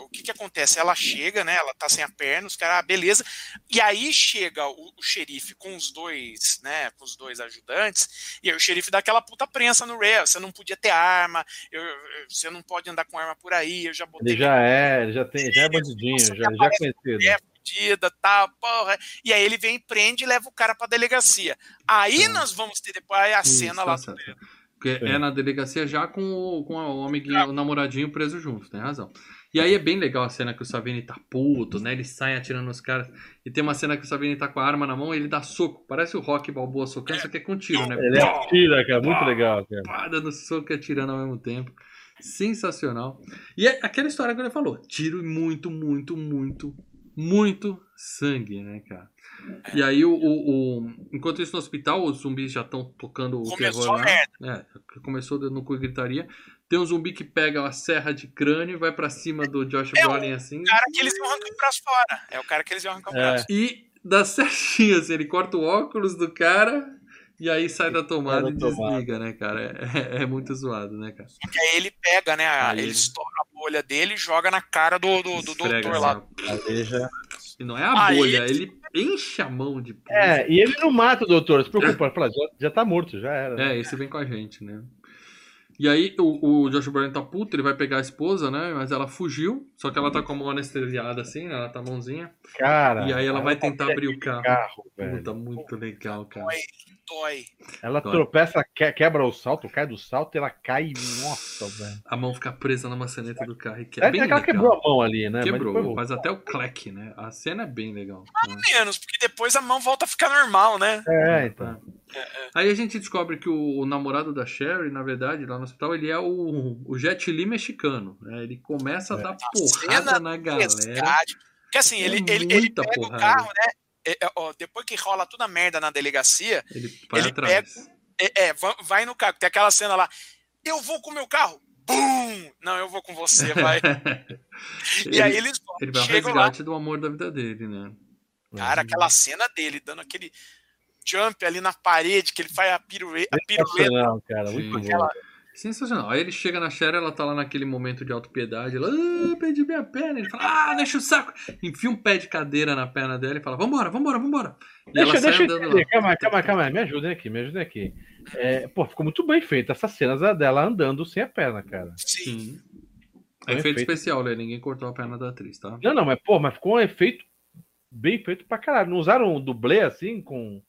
[0.00, 0.78] o que que acontece?
[0.78, 3.24] Ela chega, né, ela tá sem a perna, os caras, ah, beleza,
[3.70, 8.50] e aí chega o, o xerife com os dois, né, com os dois ajudantes, e
[8.50, 11.96] aí o xerife dá aquela puta prensa no Ray, você não podia ter arma, eu-
[12.28, 15.12] você não pode andar com arma por aí, eu já botei Ele já é, ele
[15.12, 17.18] já tem, já é bandidinho, já, já é conhecido.
[17.66, 18.96] Fudida, tá, porra.
[19.24, 21.56] E aí ele vem, prende e leva o cara pra delegacia.
[21.86, 22.32] Aí Tá.
[22.32, 23.98] nós vamos ter depois a Isso, cena tá lá.
[23.98, 24.36] certo.
[24.78, 25.06] Porque Sim.
[25.06, 29.10] é na delegacia já com o, com o amiguinho, o namoradinho preso junto, tem razão.
[29.54, 31.92] E aí é bem legal a cena que o Savini tá puto, né?
[31.92, 33.08] Ele sai atirando nos caras.
[33.44, 35.28] E tem uma cena que o Savini tá com a arma na mão e ele
[35.28, 35.86] dá soco.
[35.88, 37.96] Parece o Rock Balboa socando, só que é com tiro, né?
[37.98, 39.82] Ele atira, cara, muito legal, cara.
[39.82, 41.72] Pá, dando soco e atirando ao mesmo tempo.
[42.20, 43.18] Sensacional.
[43.56, 46.74] E é aquela história que ele falou: tiro e muito, muito, muito,
[47.16, 49.08] muito sangue, né, cara?
[49.74, 53.44] E aí, o, o- o- enquanto isso no hospital, os zumbis já estão tocando o
[53.50, 54.04] Começou terror a
[54.46, 54.56] lá.
[54.58, 54.66] É,
[55.02, 56.26] começou no cu gritaria.
[56.68, 59.92] Tem um zumbi que pega a serra de crânio e vai pra cima do Josh
[59.96, 60.60] É, Brolin assim.
[60.60, 62.22] O cara que eles iam arrancar o braço fora.
[62.30, 63.20] É o cara que eles iam arrancar o É.
[63.20, 63.46] braço.
[63.50, 66.92] E dá certinho, assim, ele corta o óculos do cara
[67.38, 69.60] e aí sai da tomada da e desliga, né, cara?
[70.18, 71.28] É, é muito zoado, né, cara?
[71.40, 72.46] Porque aí ele pega, né?
[72.48, 76.22] a- ele- estoura a bolha dele e joga na cara do, do, do doutor lá.
[77.58, 80.10] E não é a Aí- bolha, ele enche a mão de pus.
[80.14, 83.32] É, e ele não mata o doutor, se preocupa, fala, já, já tá morto, já
[83.32, 83.54] era.
[83.56, 83.72] né?
[83.76, 84.82] É, esse vem com a gente, né?
[85.78, 88.72] E aí o, o Josh Brolin tá puto, ele vai pegar a esposa, né?
[88.72, 91.54] Mas ela fugiu, só que ela tá com a mão anestesiada assim, né?
[91.54, 92.32] Ela tá a mãozinha.
[92.56, 93.06] Cara.
[93.06, 94.42] e aí ela vai tentar abrir o carro.
[94.42, 95.18] carro, velho.
[95.18, 96.46] Puta, muito legal, cara.
[97.08, 97.44] Dói.
[97.82, 98.12] Ela Dói.
[98.12, 100.92] tropeça, que- quebra o salto, cai do salto e ela cai.
[101.22, 101.98] Nossa, velho.
[102.04, 103.80] A mão fica presa na maçaneta do carro.
[103.80, 104.42] E que É, é bem ela legal.
[104.42, 105.40] quebrou a mão ali, né?
[105.40, 107.14] Mas Quebrou, depois faz até o clack, né?
[107.16, 108.24] A cena é bem legal.
[108.48, 108.56] né?
[108.72, 111.04] Menos, porque depois a mão volta a ficar normal, né?
[111.08, 111.80] É, então.
[112.54, 115.94] Aí a gente descobre que o, o namorado da Sherry, na verdade, lá no hospital,
[115.94, 118.16] ele é o, o Jet Li mexicano.
[118.22, 118.42] né?
[118.42, 119.22] Ele começa a É.
[119.22, 120.68] dar porrada na galera.
[121.64, 123.16] Porque assim, ele, É ele, ele pega porrada.
[123.16, 123.72] o carro, né?
[124.06, 124.28] É, é,
[124.58, 127.74] depois que rola toda a merda na delegacia, Ele Ele atrás.
[128.20, 129.34] é, é, va- vai no carro.
[129.38, 130.08] Tem aquela cena lá.
[130.64, 131.60] Eu vou com o meu carro.
[131.86, 132.50] Bum!
[132.62, 133.80] Não, eu vou com você, vai.
[135.04, 136.48] ele, E aí eles vão, ele vai ao chegam lá.
[136.48, 137.92] do amor da vida dele, né?
[138.56, 140.32] Cara, aquela cena dele dando aquele
[141.04, 144.50] jump ali na parede, que ele faz a pirueta, a pirueta Sensacional, cara.
[144.50, 145.08] Muito bom.
[145.56, 146.10] Sensacional.
[146.10, 148.76] Aí ele chega na Cher, ela tá lá naquele momento de autopiedade.
[148.76, 150.20] Ela, ah, perdi minha perna.
[150.20, 151.32] Ele fala, ah, deixa o saco.
[151.62, 154.56] Enfia um pé de cadeira na perna dela e fala, vambora, vambora, vambora.
[154.86, 155.84] E Deixa, ela sai deixa eu andando entender.
[155.84, 155.90] lá.
[155.90, 156.70] Calma, calma, calma.
[156.70, 157.94] Me ajudem aqui, me ajudem aqui.
[158.34, 161.94] É, pô, ficou muito bem feito essas cenas dela andando sem a perna, cara.
[161.96, 162.60] Sim.
[163.46, 163.78] É um efeito efeito.
[163.78, 164.34] especial, né?
[164.34, 165.78] Ninguém cortou a perna da atriz, tá?
[165.82, 167.24] Não, não, mas pô, mas ficou um efeito
[167.90, 168.90] bem feito pra caralho.
[168.90, 170.60] Não usaram um dublê assim com.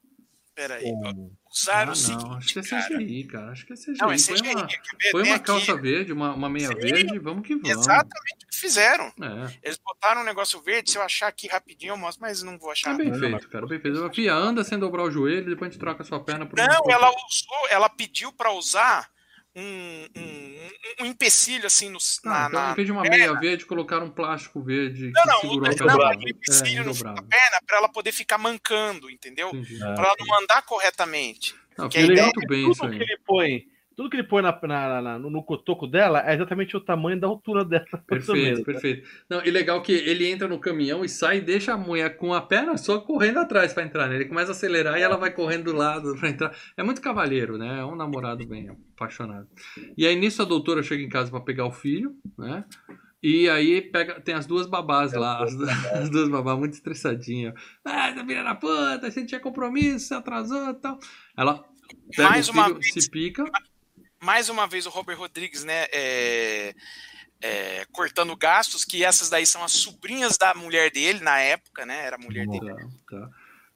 [0.56, 0.84] Peraí.
[0.84, 1.32] com...
[1.52, 2.88] Usaram Ah, o seguinte, não, acho que é cara.
[2.98, 3.52] CGI, cara.
[3.52, 3.98] Acho que é CGI.
[4.00, 4.34] Não, é CGI.
[4.56, 5.12] uma, ver?
[5.12, 7.70] põe Tem uma aqui calça verde, uma, uma meia verde, vamos que vamos.
[7.70, 9.06] Exatamente o que fizeram.
[9.06, 9.58] É.
[9.64, 12.72] Eles botaram um negócio verde, se eu achar aqui rapidinho eu mostro, mas não vou
[12.72, 12.92] achar.
[12.92, 13.66] Tá bem Não, feito, cara.
[13.66, 14.14] Bem feito.
[14.14, 16.64] Fia, anda sem dobrar o joelho, depois a gente troca a sua perna por um
[16.64, 19.10] Não, ela usou, ela pediu pra usar
[19.58, 20.70] um, um,
[21.02, 24.06] um empecilho assim no, Ah, na, então, na em vez de uma meia verde, colocaram
[24.06, 25.92] um plástico verde Não, que não, segurou não, a perna.
[25.94, 26.14] dobrado.
[26.14, 29.50] aquele empecilho É, no na perna pra ela poder ficar mancando, entendeu?
[29.82, 31.56] Ah, Pra ela não andar corretamente.
[31.78, 33.02] Não, Que ficou a ideia muito bem isso tudo que aí.
[33.04, 33.68] ele põe,
[33.98, 37.20] tudo que ele põe na, na- na- no, no cotoco dela é exatamente o tamanho
[37.20, 37.84] da altura dela.
[38.08, 39.10] Perfeito, perfeito.
[39.30, 42.34] Não, e legal que ele entra no caminhão e sai e deixa a mulher com
[42.34, 44.16] a perna só correndo atrás pra entrar, né?
[44.16, 46.56] Ele começa a acelerar e ela vai correndo do lado pra entrar.
[46.78, 47.80] É muito cavalheiro, né?
[47.80, 49.48] É um namorado bem apaixonado.
[49.98, 52.64] E aí nisso a doutora chega em casa pra pegar o filho, né?
[53.24, 55.52] E aí pega, tem as duas babás lá, as,
[55.92, 57.56] as duas babás muito estressadinhas.
[57.84, 61.00] Ah, essa filha da puta, a gente tinha compromisso, você atrasou e tal.
[61.36, 61.64] Ela
[62.16, 62.94] pega Mais o uma filho, vez.
[62.94, 63.44] se pica.
[64.22, 66.74] Mais uma vez o Robert Rodrigues, né, é,
[67.42, 72.06] é, cortando gastos, que essas daí são as sobrinhas da mulher dele na época, né?
[72.06, 72.66] Era a mulher dele.
[72.74, 72.88] Tá,
[73.20, 73.30] tá.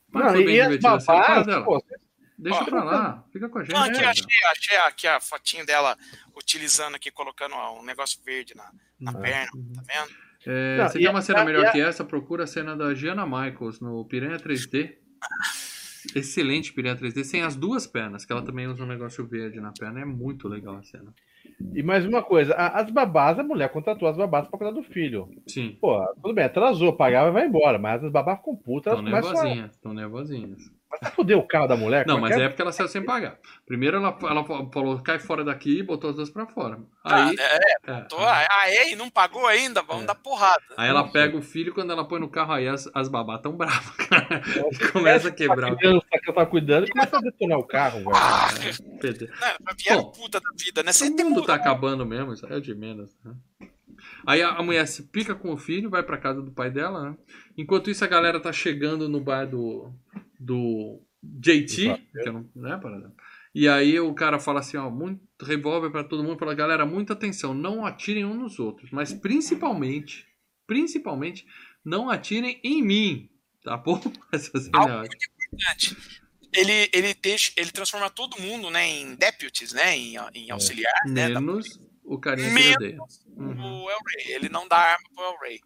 [0.10, 0.96] Mas Não, foi bem e as divertido.
[0.98, 1.84] Essa pô,
[2.38, 3.74] Deixa Ó, pra lá, fica com a gente.
[3.74, 5.96] Não, aqui achei, achei aqui a fotinho dela
[6.36, 9.22] utilizando aqui, colocando ó, um negócio verde na, na Uhum.
[9.22, 10.12] perna, tá vendo?
[10.48, 12.04] É, Não, você quer a- uma cena e melhor a- que essa?
[12.04, 14.98] Procura a cena da Gianna Michaels no Piranha 3D.
[16.16, 19.72] Excelente Piranha 3D, sem as duas pernas, que ela também usa um negócio verde na
[19.72, 20.02] perna.
[20.02, 21.14] É muito legal a cena.
[21.74, 25.30] E mais uma coisa, as babás, a mulher contratou as babás pra cuidar do filho.
[25.48, 29.04] Sim, Pô, tudo bem, atrasou, pagava e vai embora, mas as babás ficam putas, estão
[29.04, 30.81] nervosinhas, estão nervosinhas.
[30.92, 32.06] Mas vai foder o carro da mulher?
[32.06, 33.40] Não, como mas que é porque ela saiu sem pagar.
[33.66, 36.80] Primeiro ela, ela falou, cai fora daqui e botou as duas pra fora.
[37.04, 37.42] Aí, Ah,
[37.88, 40.08] é, é, tô, ah, é, e não pagou ainda, vamos É.
[40.08, 40.62] dar porrada.
[40.76, 43.54] aí ela pega o filho quando ela põe no carro, aí as, as babás tão
[43.56, 44.42] bravas, cara.
[44.92, 45.72] Começa a quebrar.
[45.72, 48.12] A criança que ela tá cuidando e começa a detonar o carro, velho.
[48.14, 48.50] Ah,
[49.78, 50.92] vieram Bom, puta da vida, né?
[50.92, 53.16] Você tem mundo tá acabando mesmo, isso aí é de menos.
[53.24, 53.34] Né?
[54.26, 57.10] Aí a, a mulher se pica com o filho, vai pra casa do pai dela,
[57.12, 57.18] né?
[57.58, 59.92] Enquanto isso, a galera tá chegando no bar do,
[60.42, 63.14] do JT, que eu não, né, parada?
[63.54, 67.14] E aí o cara fala assim, ó, muito revólver pra todo mundo, fala, galera, muita
[67.14, 70.26] atenção, não atirem uns nos outros, mas principalmente,
[70.66, 71.46] principalmente,
[71.84, 73.30] não atirem em mim,
[73.64, 74.02] tá bom?
[74.32, 75.98] Essa cena é Algo importante.
[76.54, 79.96] Ele, ele, deixa, ele transforma todo mundo né, em deputies, né?
[79.96, 81.30] Em, em auxiliar, né?
[81.30, 83.00] da- menos o carinha que Menos ele odeia.
[83.38, 83.84] Uhum.
[83.84, 84.36] o El Rey.
[84.36, 85.62] Ele não dá arma pro El Rey.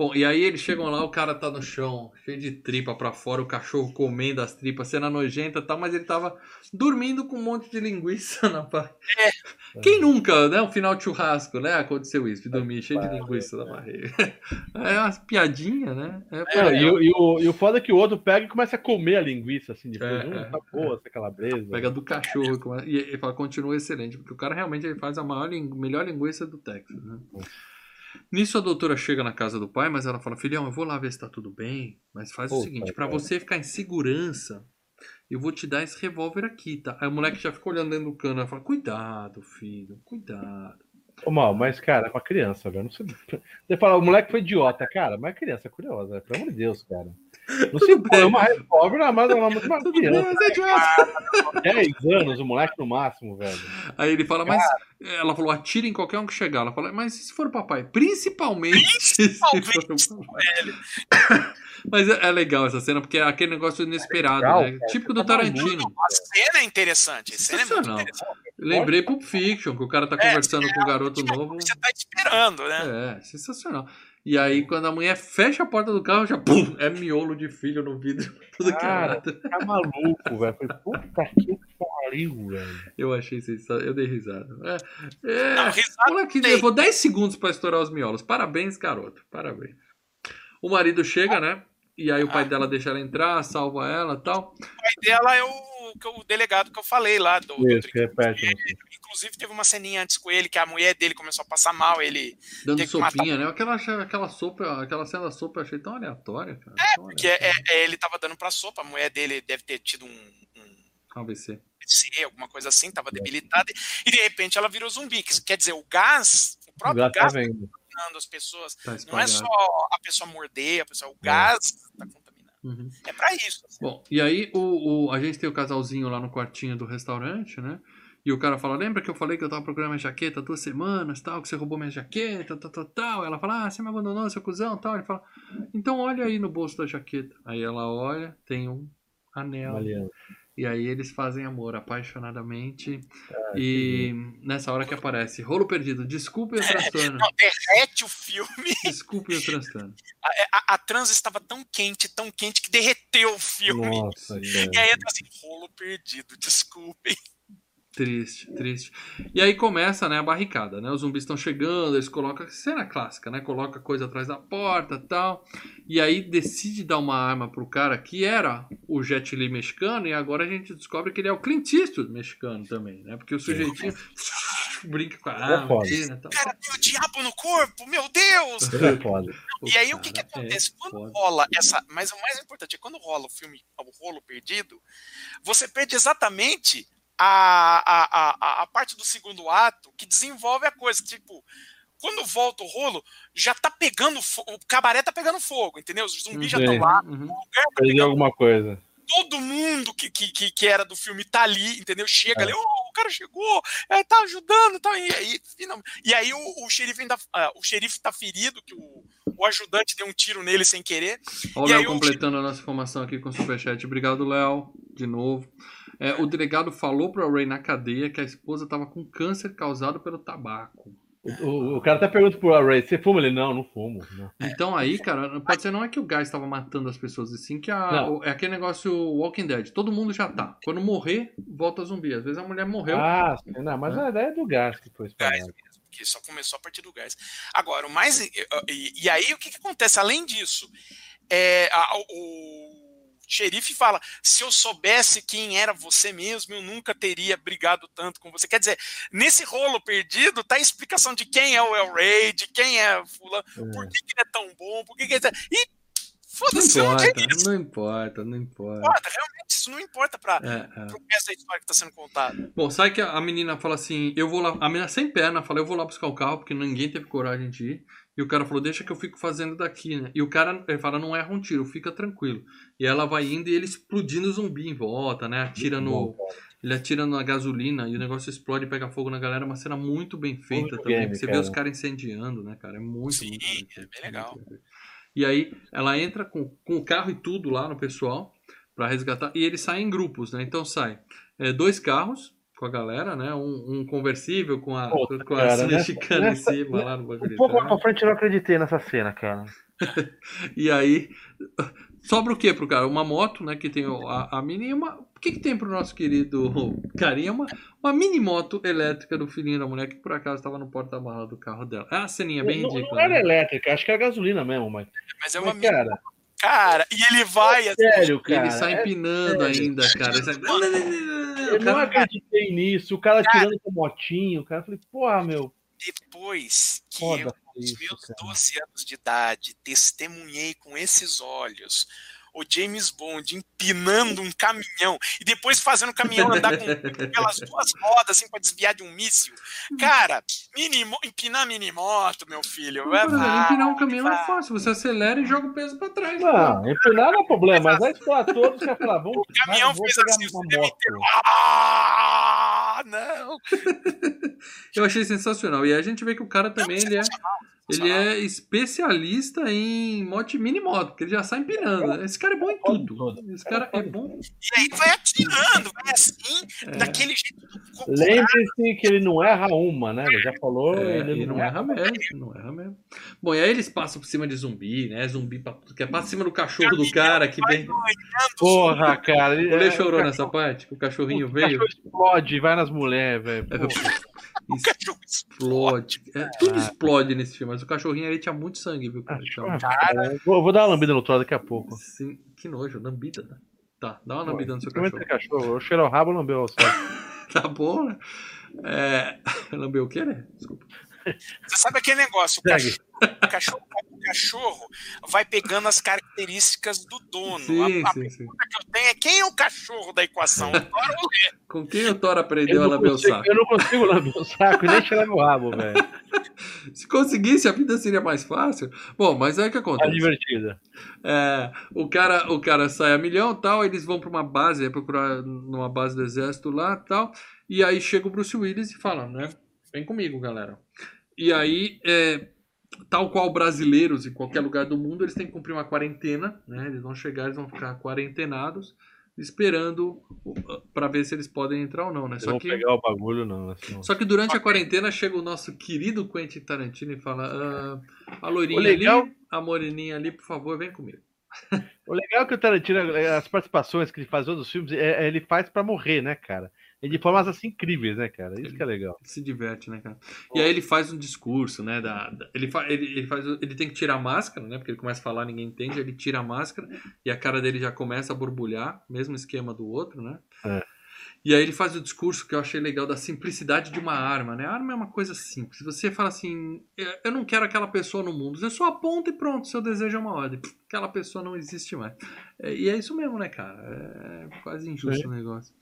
[0.00, 3.12] Bom, e aí eles chegam lá, o cara tá no chão, cheio de tripa pra
[3.12, 6.34] fora, o cachorro comendo as tripas, cena nojenta e tal, mas ele tava
[6.72, 8.94] dormindo com um monte de linguiça na barriga.
[9.82, 10.62] Quem nunca, né?
[10.62, 11.74] Um final de churrasco, né?
[11.74, 14.10] Aconteceu isso, de dormir cheio de linguiça na barriga.
[14.74, 16.22] É umas piadinhas, né?
[16.32, 16.78] É, aí.
[16.80, 18.78] e, o- e o, e o foda é que o outro pega e começa a
[18.78, 20.10] comer a linguiça, assim, depois.
[20.10, 21.66] É, hum, é, tá boa essa calabresa.
[21.70, 25.18] Pega do cachorro come- e ele fala, continua excelente, porque o cara realmente ele faz
[25.18, 27.18] a maior, melhor linguiça do Texas, né?
[28.30, 30.98] Nisso a doutora chega na casa do pai, mas ela fala, filhão, eu vou lá
[30.98, 33.18] ver se tá tudo bem, mas faz o Puta, seguinte, pra cara.
[33.18, 34.66] você ficar em segurança,
[35.30, 36.96] eu vou te dar esse revólver aqui, tá?
[37.00, 40.78] Aí o moleque já fica olhando dentro do cano, ela fala, cuidado, filho, cuidado.
[41.24, 42.84] Ô, mal, mas, cara, é uma criança, velho.
[42.84, 43.06] Não sei...
[43.68, 46.22] Você fala, o moleque foi idiota, cara, mas a criança é curiosa, velho.
[46.22, 47.14] pelo amor de Deus, cara.
[47.72, 48.30] Não se põe bem.
[48.98, 50.28] na mão de uma de uma Tudo bem, criança.
[50.32, 51.60] mas é idiota.
[51.62, 51.88] 10
[52.20, 53.58] anos, o moleque no máximo, velho.
[53.98, 54.62] Aí ele fala, mas
[55.00, 56.60] ela falou, atira em qualquer um que chegar.
[56.60, 57.84] Ela fala, mas e se for o papai?
[57.84, 61.44] Principalmente se for o papai.
[61.90, 64.72] Mas é, é legal essa cena, porque é aquele negócio inesperado, legal, né?
[64.72, 64.86] cara.
[64.92, 65.36] Típico do Tá.
[65.38, 65.82] Tarantino.
[65.98, 67.34] A cena é interessante.
[67.34, 68.00] A cena é muito Sensacional.
[68.02, 68.38] interessante.
[68.58, 71.54] Lembrei Pulp Fiction, que o cara tá É, conversando com o garoto novo.
[71.58, 73.16] Você tá esperando, né?
[73.18, 73.86] É, sensacional.
[74.24, 77.48] E aí, quando a mulher fecha a porta do carro, já pum, é miolo de
[77.48, 79.40] filho no vidro, tudo Cara, quebrado.
[79.48, 80.56] tá maluco, velho.
[80.58, 82.92] Falei, puta que pariu, velho.
[82.98, 84.46] Eu achei sensacional, eu dei risada.
[85.24, 86.52] É, é, Não, risada moleque tem.
[86.52, 88.20] levou 10 segundos pra estourar os miolos.
[88.20, 89.74] Parabéns, garoto, parabéns.
[90.60, 91.62] O marido chega, né?
[91.96, 92.48] E aí o pai Ah.
[92.48, 94.54] dela deixa ela entrar, salva ela e tal.
[94.54, 95.48] O pai dela é o,
[95.98, 97.38] que o delegado que eu falei lá.
[97.38, 98.54] Do, do Isso, que repete.
[99.10, 102.00] Inclusive, teve uma ceninha antes com ele que a mulher dele começou a passar mal.
[102.00, 102.38] Ele.
[102.64, 103.46] Dando que matar- sopinha, né?
[103.46, 106.76] Aquela, aquela sopa, aquela cena da sopa eu achei tão aleatória, cara.
[106.76, 107.38] tão é, aleatória.
[107.44, 108.82] é- é- ele tava dando pra sopa.
[108.82, 110.76] A mulher dele deve ter tido um, um
[111.16, 111.60] AVC.
[111.82, 113.72] AVC, alguma coisa assim, tava debilitada,
[114.06, 115.24] e de repente ela virou zumbi.
[115.24, 117.68] Que quer dizer, o gás, o O próprio gato tá gás vendo.
[117.68, 118.74] contaminando as pessoas.
[118.76, 121.58] Tá Não é só a pessoa morder, a pessoa, o gás
[121.98, 122.30] tá contaminando.
[122.62, 122.90] Uhum.
[123.06, 123.64] É pra isso.
[123.66, 123.78] assim.
[123.80, 127.60] Bom, e aí o, o- a gente tem o casalzinho lá no quartinho do restaurante,
[127.60, 127.80] né?
[128.24, 130.42] E o cara fala, lembra que eu falei que eu tava procurando minha jaqueta há
[130.42, 133.24] duas semanas, tal, que você roubou minha jaqueta, tal, tal, tal.
[133.24, 134.94] Ela fala, ah, você me abandonou, seu cuzão, tal.
[134.94, 135.22] Ele fala,
[135.72, 137.34] então olha aí no bolso da jaqueta.
[137.44, 138.88] Aí ela olha, tem um
[139.34, 139.76] anel.
[139.76, 140.10] Aliança.
[140.60, 143.00] E aí eles fazem amor apaixonadamente.
[143.32, 147.16] Ah, e nessa hora que aparece, rolo perdido, desculpe o transtorno.
[147.18, 148.70] Não, derrete o filme.
[148.84, 149.94] Desculpe o transtorno.
[150.22, 150.28] A,
[150.58, 153.88] a, a trans estava tão quente, tão quente, que derreteu o filme.
[153.88, 157.16] Nossa, E aí entra assim, rolo perdido, desculpem.
[157.92, 158.92] Triste, triste.
[159.34, 160.90] E aí começa, né, a barricada, né?
[160.92, 163.40] Os zumbis estão chegando, eles colocam cena clássica, né?
[163.40, 165.44] Coloca coisa atrás da porta, tal.
[165.88, 170.12] E aí decide dar uma arma pro cara que era o Jet Li mexicano e
[170.12, 173.16] agora a gente descobre que ele é o Clint Eastwood mexicano também, né?
[173.16, 173.92] Porque o sujeitinho
[174.86, 175.88] brinca com a arma, foda.
[175.88, 176.30] tira, tal.
[176.30, 178.72] Cara, tem o diabo no corpo, meu Deus!
[178.74, 179.50] É.
[179.62, 180.70] E aí o que, que cara acontece?
[180.70, 181.84] é quando rola essa.
[181.90, 184.80] Mas o mais importante é quando rola o filme O Rolo Perdido,
[185.44, 186.88] você perde exatamente
[187.24, 191.02] a, a, a, a parte do segundo ato que desenvolve a coisa.
[191.02, 191.44] Tipo,
[192.00, 194.52] quando volta o rolo, já tá pegando fogo.
[194.54, 196.06] O cabaré tá pegando fogo, entendeu?
[196.06, 197.10] Os zumbis já estão lá, Uhum.
[197.12, 197.28] o lugar
[197.64, 198.82] tá Perdi pegando alguma coisa.
[199.06, 202.06] todo mundo que, que, que, que era do filme tá ali, entendeu?
[202.06, 202.44] Chega É.
[202.44, 205.90] ali, "Oh, o cara chegou, é, tá ajudando, tá, e aí, finalmente.
[206.04, 207.16] E aí o, o xerife ainda.
[207.34, 209.04] ah, o xerife tá ferido, que o,
[209.36, 211.20] o ajudante deu um tiro nele sem querer.
[211.56, 213.84] Olha o Léo o- completando a nossa informação aqui com o Superchat.
[213.84, 215.46] Obrigado, Léo, de novo.
[216.00, 220.00] É, o delegado falou pra Ray na cadeia que a esposa tava com câncer causado
[220.00, 220.90] pelo tabaco.
[221.22, 223.20] O, o- o cara até pergunta pro Ray, você fuma?
[223.20, 224.00] Ele, não, não fumo.
[224.12, 224.30] Não.
[224.40, 227.36] Então aí, cara, pode ser não é que o gás estava matando as pessoas, e
[227.36, 229.68] sim que a, o- é aquele negócio Walking Dead.
[229.70, 230.56] Todo mundo já tá.
[230.64, 232.14] Quando morrer, volta zumbi.
[232.14, 232.96] Às vezes a mulher morreu.
[232.96, 235.52] Ah, sim, não, mas a ideia é do gás que foi Gás mesmo,
[235.90, 237.14] que só começou a partir do gás.
[237.52, 238.18] Agora, o mais.
[238.20, 238.32] E,
[239.04, 240.00] e aí o que, que acontece?
[240.00, 240.70] Além disso,
[241.28, 242.79] é, a- o
[243.30, 248.30] xerife fala: se eu soubesse quem era você mesmo, eu nunca teria brigado tanto com
[248.30, 248.48] você.
[248.48, 248.78] Quer dizer,
[249.12, 253.04] nesse rolo perdido tá a explicação de quem é o El Rey, de quem é
[253.06, 255.30] fulano, por que, que ele é tão bom, por que, que ele é...
[255.50, 255.66] E
[256.52, 257.44] Não foda-se, não importa, tem isso.
[257.46, 258.80] não importa, não importa.
[258.80, 260.80] Importa, realmente, isso não importa para É, é.
[261.12, 262.52] resto da história que está sendo contada.
[262.56, 265.60] Bom, sabe que a menina fala assim, eu vou lá, a menina sem perna fala,
[265.60, 267.86] eu vou lá buscar o carro, porque ninguém teve coragem de ir.
[268.20, 270.10] E o cara falou, deixa que eu fico fazendo daqui, né?
[270.14, 272.44] E o cara ele fala, não erra um tiro, fica tranquilo.
[272.78, 275.40] E ela vai indo e ele explodindo o zumbi em volta, né?
[275.40, 276.14] Atira no.
[276.62, 279.42] Ele atira na gasolina e o negócio explode e pega fogo na galera.
[279.42, 281.00] É uma cena muito bem feita Muito também.
[281.00, 281.42] game, Você vê cara.
[281.42, 282.76] os caras incendiando, né, cara?
[282.76, 284.38] É muito, Sim, muito é bem muito legal.
[285.16, 288.34] E aí ela entra com, com o carro e tudo lá no pessoal
[288.76, 289.32] pra resgatar.
[289.34, 290.42] E eles saem em grupos, né?
[290.42, 290.98] Então sai
[291.38, 293.34] é, dois carros com a galera, né?
[293.34, 297.04] Um, um conversível com a, Puta, com a cara, mexicana nessa- em cima lá no
[297.04, 297.32] bagulho.
[297.32, 299.46] Um pouco pra frente eu não acreditei nessa cena, cara.
[300.54, 301.08] E aí,
[302.02, 302.86] sobra o que pro cara?
[302.86, 303.56] Uma moto, né?
[303.56, 304.98] Que tem a, a mini e uma.
[304.98, 307.32] O que, que tem pro nosso querido carinha?
[307.32, 307.46] Uma,
[307.82, 311.38] uma mini moto elétrica do filhinho da mulher que por acaso estava no porta-mala do
[311.38, 311.86] carro dela.
[311.90, 312.92] É a ceninha bem não, ridícula.
[312.92, 313.20] não era né?
[313.20, 314.86] elétrica, acho que era gasolina mesmo, mas.
[315.18, 315.98] Mas é uma mas cara,
[316.40, 318.46] cara, e ele vai assim, sério, cara.
[318.46, 319.62] Ele sai é- empinando sério.
[319.62, 320.14] ainda, cara.
[321.52, 322.94] Eu não cara- acreditei nisso.
[322.94, 324.60] O cara tirando com motinho, o cara.
[324.60, 325.54] Eu falei, porra, meu.
[325.78, 328.16] depois que Foda eu, com os meus cara.
[328.20, 331.86] 12 anos de idade, testemunhei com esses olhos
[332.34, 336.64] o James Bond empinando um caminhão e depois fazendo o caminhão andar com
[337.04, 339.34] aquelas duas rodas assim para desviar de um míssil.
[339.78, 340.22] Cara,
[340.56, 342.84] mini, empinar mini moto, meu filho.
[342.84, 344.26] Não, vai, cara, vai, empinar um caminhão é vai.
[344.26, 344.58] fácil.
[344.58, 346.20] Você acelera e joga o peso pra trás.
[346.20, 349.18] Não, empinar não é problema, mas aí estourar todos, você vai falar, vamos.
[349.18, 350.48] O caminhão vou fez assim, moto.
[350.48, 350.92] ter-
[351.24, 353.36] Ah, não!
[354.74, 355.66] Eu achei sensacional.
[355.66, 357.02] E aí a gente vê que o cara também ele é,
[357.70, 362.02] ele é especialista em moto mini moto, porque ele já sai empinando.
[362.04, 363.14] Esse cara é bom em tudo.
[363.32, 364.18] Esse cara é bom.
[364.20, 366.70] E aí vai atirando, vai assim, É.
[366.76, 367.48] daquele jeito.
[367.88, 370.04] Lembre-se que ele não erra uma, né?
[370.06, 372.76] Ele já falou, É, ele e não erra mesmo, não erra mesmo.
[373.22, 375.06] Bom, e aí eles passam por cima de zumbi, né?
[375.08, 375.86] Zumbi pra tudo que é.
[375.86, 377.66] Passa por cima do cachorro do cara que vem.
[378.38, 379.34] Porra, cara.
[379.34, 380.66] O ele- Lê é, chorou o nessa parte?
[380.66, 381.58] Que o cachorrinho O veio.
[381.58, 383.46] cachorro explode vai nas mulheres, velho.
[383.50, 383.56] É,
[385.06, 386.02] Explode.
[386.14, 386.58] É, tudo Ah.
[386.58, 389.02] explode nesse filme, mas o cachorrinho aí tinha muito sangue, viu?
[389.02, 389.20] cara?
[389.22, 391.76] Então, cara, Vou, vou dar uma lambida no troll daqui a pouco.
[391.76, 393.40] sim, que nojo, lambida?
[393.78, 395.06] Tá, dá uma lambida no seu cachorro.
[395.06, 395.56] cachorro.
[395.56, 396.56] O cheiro ao rabo lambeu o céu.
[397.32, 397.96] Tá bom, né?
[398.64, 399.20] É...
[399.56, 400.26] Lambeu o quê, né?
[400.34, 400.66] Desculpa.
[401.46, 402.40] Você sabe aquele negócio?
[402.40, 404.66] O cachorro, o cachorro, o cachorro
[405.08, 407.44] vai pegando as características do dono.
[407.44, 408.18] Sim, a, a sim, sim.
[408.18, 410.50] pergunta que eu tenho é quem é o cachorro da equação?
[410.60, 411.40] O Thor ou o?
[411.48, 413.24] Com quem o Thor aprendeu Eu a lamber o saco?
[413.26, 415.74] eu não consigo lamber o saco e nem tirar meu rabo, velho.
[416.74, 418.70] Se conseguisse, a vida seria mais fácil.
[418.96, 419.90] Bom, mas aí o que acontece?
[419.90, 420.60] divertida.
[421.04, 424.70] É, o, cara, o cara sai a milhão tal, eles vão pra uma base, é
[424.70, 427.12] procurar numa base do exército lá tal,
[427.48, 429.30] e aí chega o Bruce Willis e fala, né?
[429.72, 430.58] Vem comigo, galera.
[431.16, 432.28] E aí, é,
[432.88, 436.66] tal qual brasileiros em qualquer lugar do mundo, eles têm que cumprir uma quarentena, né?
[436.66, 438.74] Eles vão chegar, eles vão ficar quarentenados,
[439.18, 440.00] esperando
[440.72, 442.18] para ver se eles podem entrar ou não, né?
[442.18, 443.50] Só que pegar o bagulho, não.
[443.50, 448.16] Assim, só que durante a quarentena chega o nosso querido Quentin Tarantino e fala: ah,
[448.22, 450.98] a loirinha legal- ali, a moreninha ali, por favor, vem comigo.
[451.86, 452.80] O legal é que o Tarantino,
[453.16, 456.14] as participações que ele faz em outros filmes, é, é- ele faz pra morrer, né,
[456.14, 456.50] cara?
[456.82, 458.40] E de formas assim incríveis, né, cara?
[458.40, 458.98] Isso que é legal.
[459.04, 459.98] Se diverte, né, cara?
[460.34, 461.80] E aí ele faz um discurso, né?
[461.80, 464.56] Da, da- ele, fa, ele, ele, faz, ele tem que tirar a máscara, né?
[464.56, 466.66] Porque ele começa a falar, ninguém entende, ele tira a máscara
[467.04, 470.18] e a cara dele já começa a borbulhar, mesmo esquema do outro, né?
[470.44, 470.62] É.
[471.22, 474.34] E aí ele faz o discurso que eu achei legal da simplicidade de uma arma,
[474.34, 474.46] né?
[474.46, 475.60] A arma é uma coisa simples.
[475.62, 478.38] Você fala assim, "É, eu não quero aquela pessoa no mundo.
[478.38, 480.40] Você só aponta e pronto, seu desejo é uma ordem.
[480.66, 481.92] Aquela pessoa não existe mais.
[482.38, 483.60] É, E é isso mesmo, né, cara?
[484.32, 485.54] É quase injusto o negócio.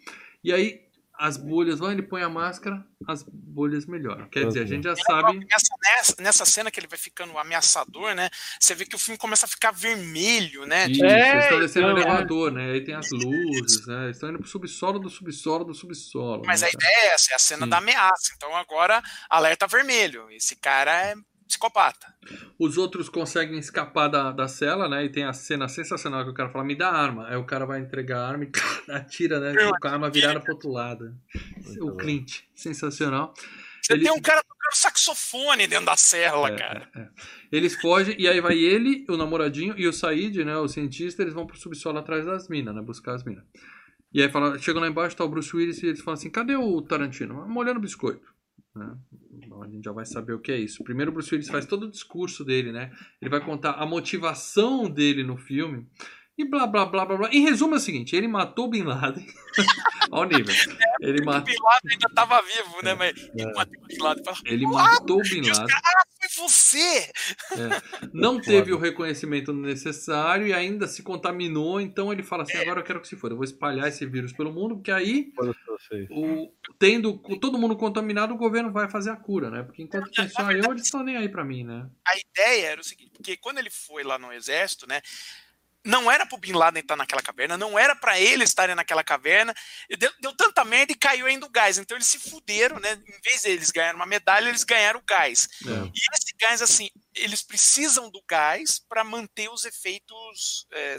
[0.45, 0.88] E aí
[1.19, 4.29] as bolhas vão, ele põe a máscara, as bolhas melhoram.
[4.29, 5.45] Quer dizer, a gente já sabe.
[5.51, 8.31] Nessa, nessa, cena que ele vai ficando ameaçador, né?
[8.61, 10.89] Você vê que o filme começa a ficar vermelho, né?
[10.89, 12.07] Isso, É, eles estão descendo o então, é.
[12.07, 12.71] elevador, né?
[12.71, 14.05] Aí tem as luzes, né?
[14.05, 16.43] Eles estão indo pro subsolo do subsolo do subsolo.
[16.47, 17.71] Mas né, a ideia é essa, é a cena Sim.
[17.71, 18.33] da ameaça.
[18.37, 20.31] Então agora, alerta vermelho.
[20.31, 21.15] Esse cara é
[21.49, 22.07] psicopata.
[22.59, 25.05] Os outros conseguem escapar da, da cela, né?
[25.05, 27.27] E tem a cena sensacional que o cara fala, me dá arma.
[27.29, 28.51] Aí o cara vai entregar a arma e
[28.93, 29.55] atira, né?
[29.81, 31.17] Com a arma virada pro outro lado.
[31.67, 31.97] Muito o bom.
[31.97, 33.35] Clint, sensacional.
[33.83, 36.89] Você Ele- tem um cara tocando saxofone dentro da cela, É, cara.
[36.95, 37.09] é, é.
[37.51, 40.57] Eles fogem, e aí vai ele, o namoradinho e o Said, né?
[40.59, 42.83] O cientista, eles vão pro subsolo atrás das minas, né?
[42.83, 43.45] Buscar as minas.
[44.13, 46.57] E aí fala, chegam lá embaixo, tá o Bruce Willis, e eles falam assim: cadê
[46.57, 47.47] o Tarantino?
[47.49, 48.27] Molhando biscoito.
[48.79, 48.97] Né?
[49.33, 50.85] Então, a gente já vai saber o que é isso.
[50.85, 52.91] Primeiro Bruce Willis faz todo o discurso dele, né?
[53.21, 55.87] Ele vai contar a motivação dele no filme.
[56.39, 57.29] E blá blá blá blá blá.
[57.33, 59.27] Em resumo é o seguinte: ele matou Bin Laden.
[60.13, 60.55] Olha o nível.
[61.01, 62.95] Ele, O ma Bin Laden ainda tava vivo, né?
[62.95, 65.75] Mas ele bateu o Bin Laden falou, ele matou Bin Laden.
[65.75, 67.11] Ah, foi você!
[68.13, 71.81] Não teve o reconhecimento necessário e ainda se contaminou.
[71.81, 73.33] Então ele fala assim: agora eu quero que se for.
[73.33, 75.33] Eu vou espalhar esse vírus pelo mundo, porque aí,
[76.09, 79.65] o, tendo todo mundo contaminado, o governo vai fazer a cura, né?
[79.65, 81.91] Porque enquanto tem só eu, eles estão nem aí pra mim, né?
[82.07, 85.01] A ideia era o seguinte, porque quando ele foi lá no exército, né?
[85.85, 89.55] Não era pro Bin Laden estar naquela caverna, não era pra eles estarem naquela caverna.
[89.99, 91.79] Deu, deu tanta merda e caiu ainda o gás.
[91.79, 92.93] Então eles se fuderam, né?
[92.93, 95.49] Em vez de eles ganharem uma medalha, eles ganharam o gás.
[95.65, 95.71] É.
[95.71, 100.97] E esse gás, assim, eles precisam do gás para manter os efeitos é,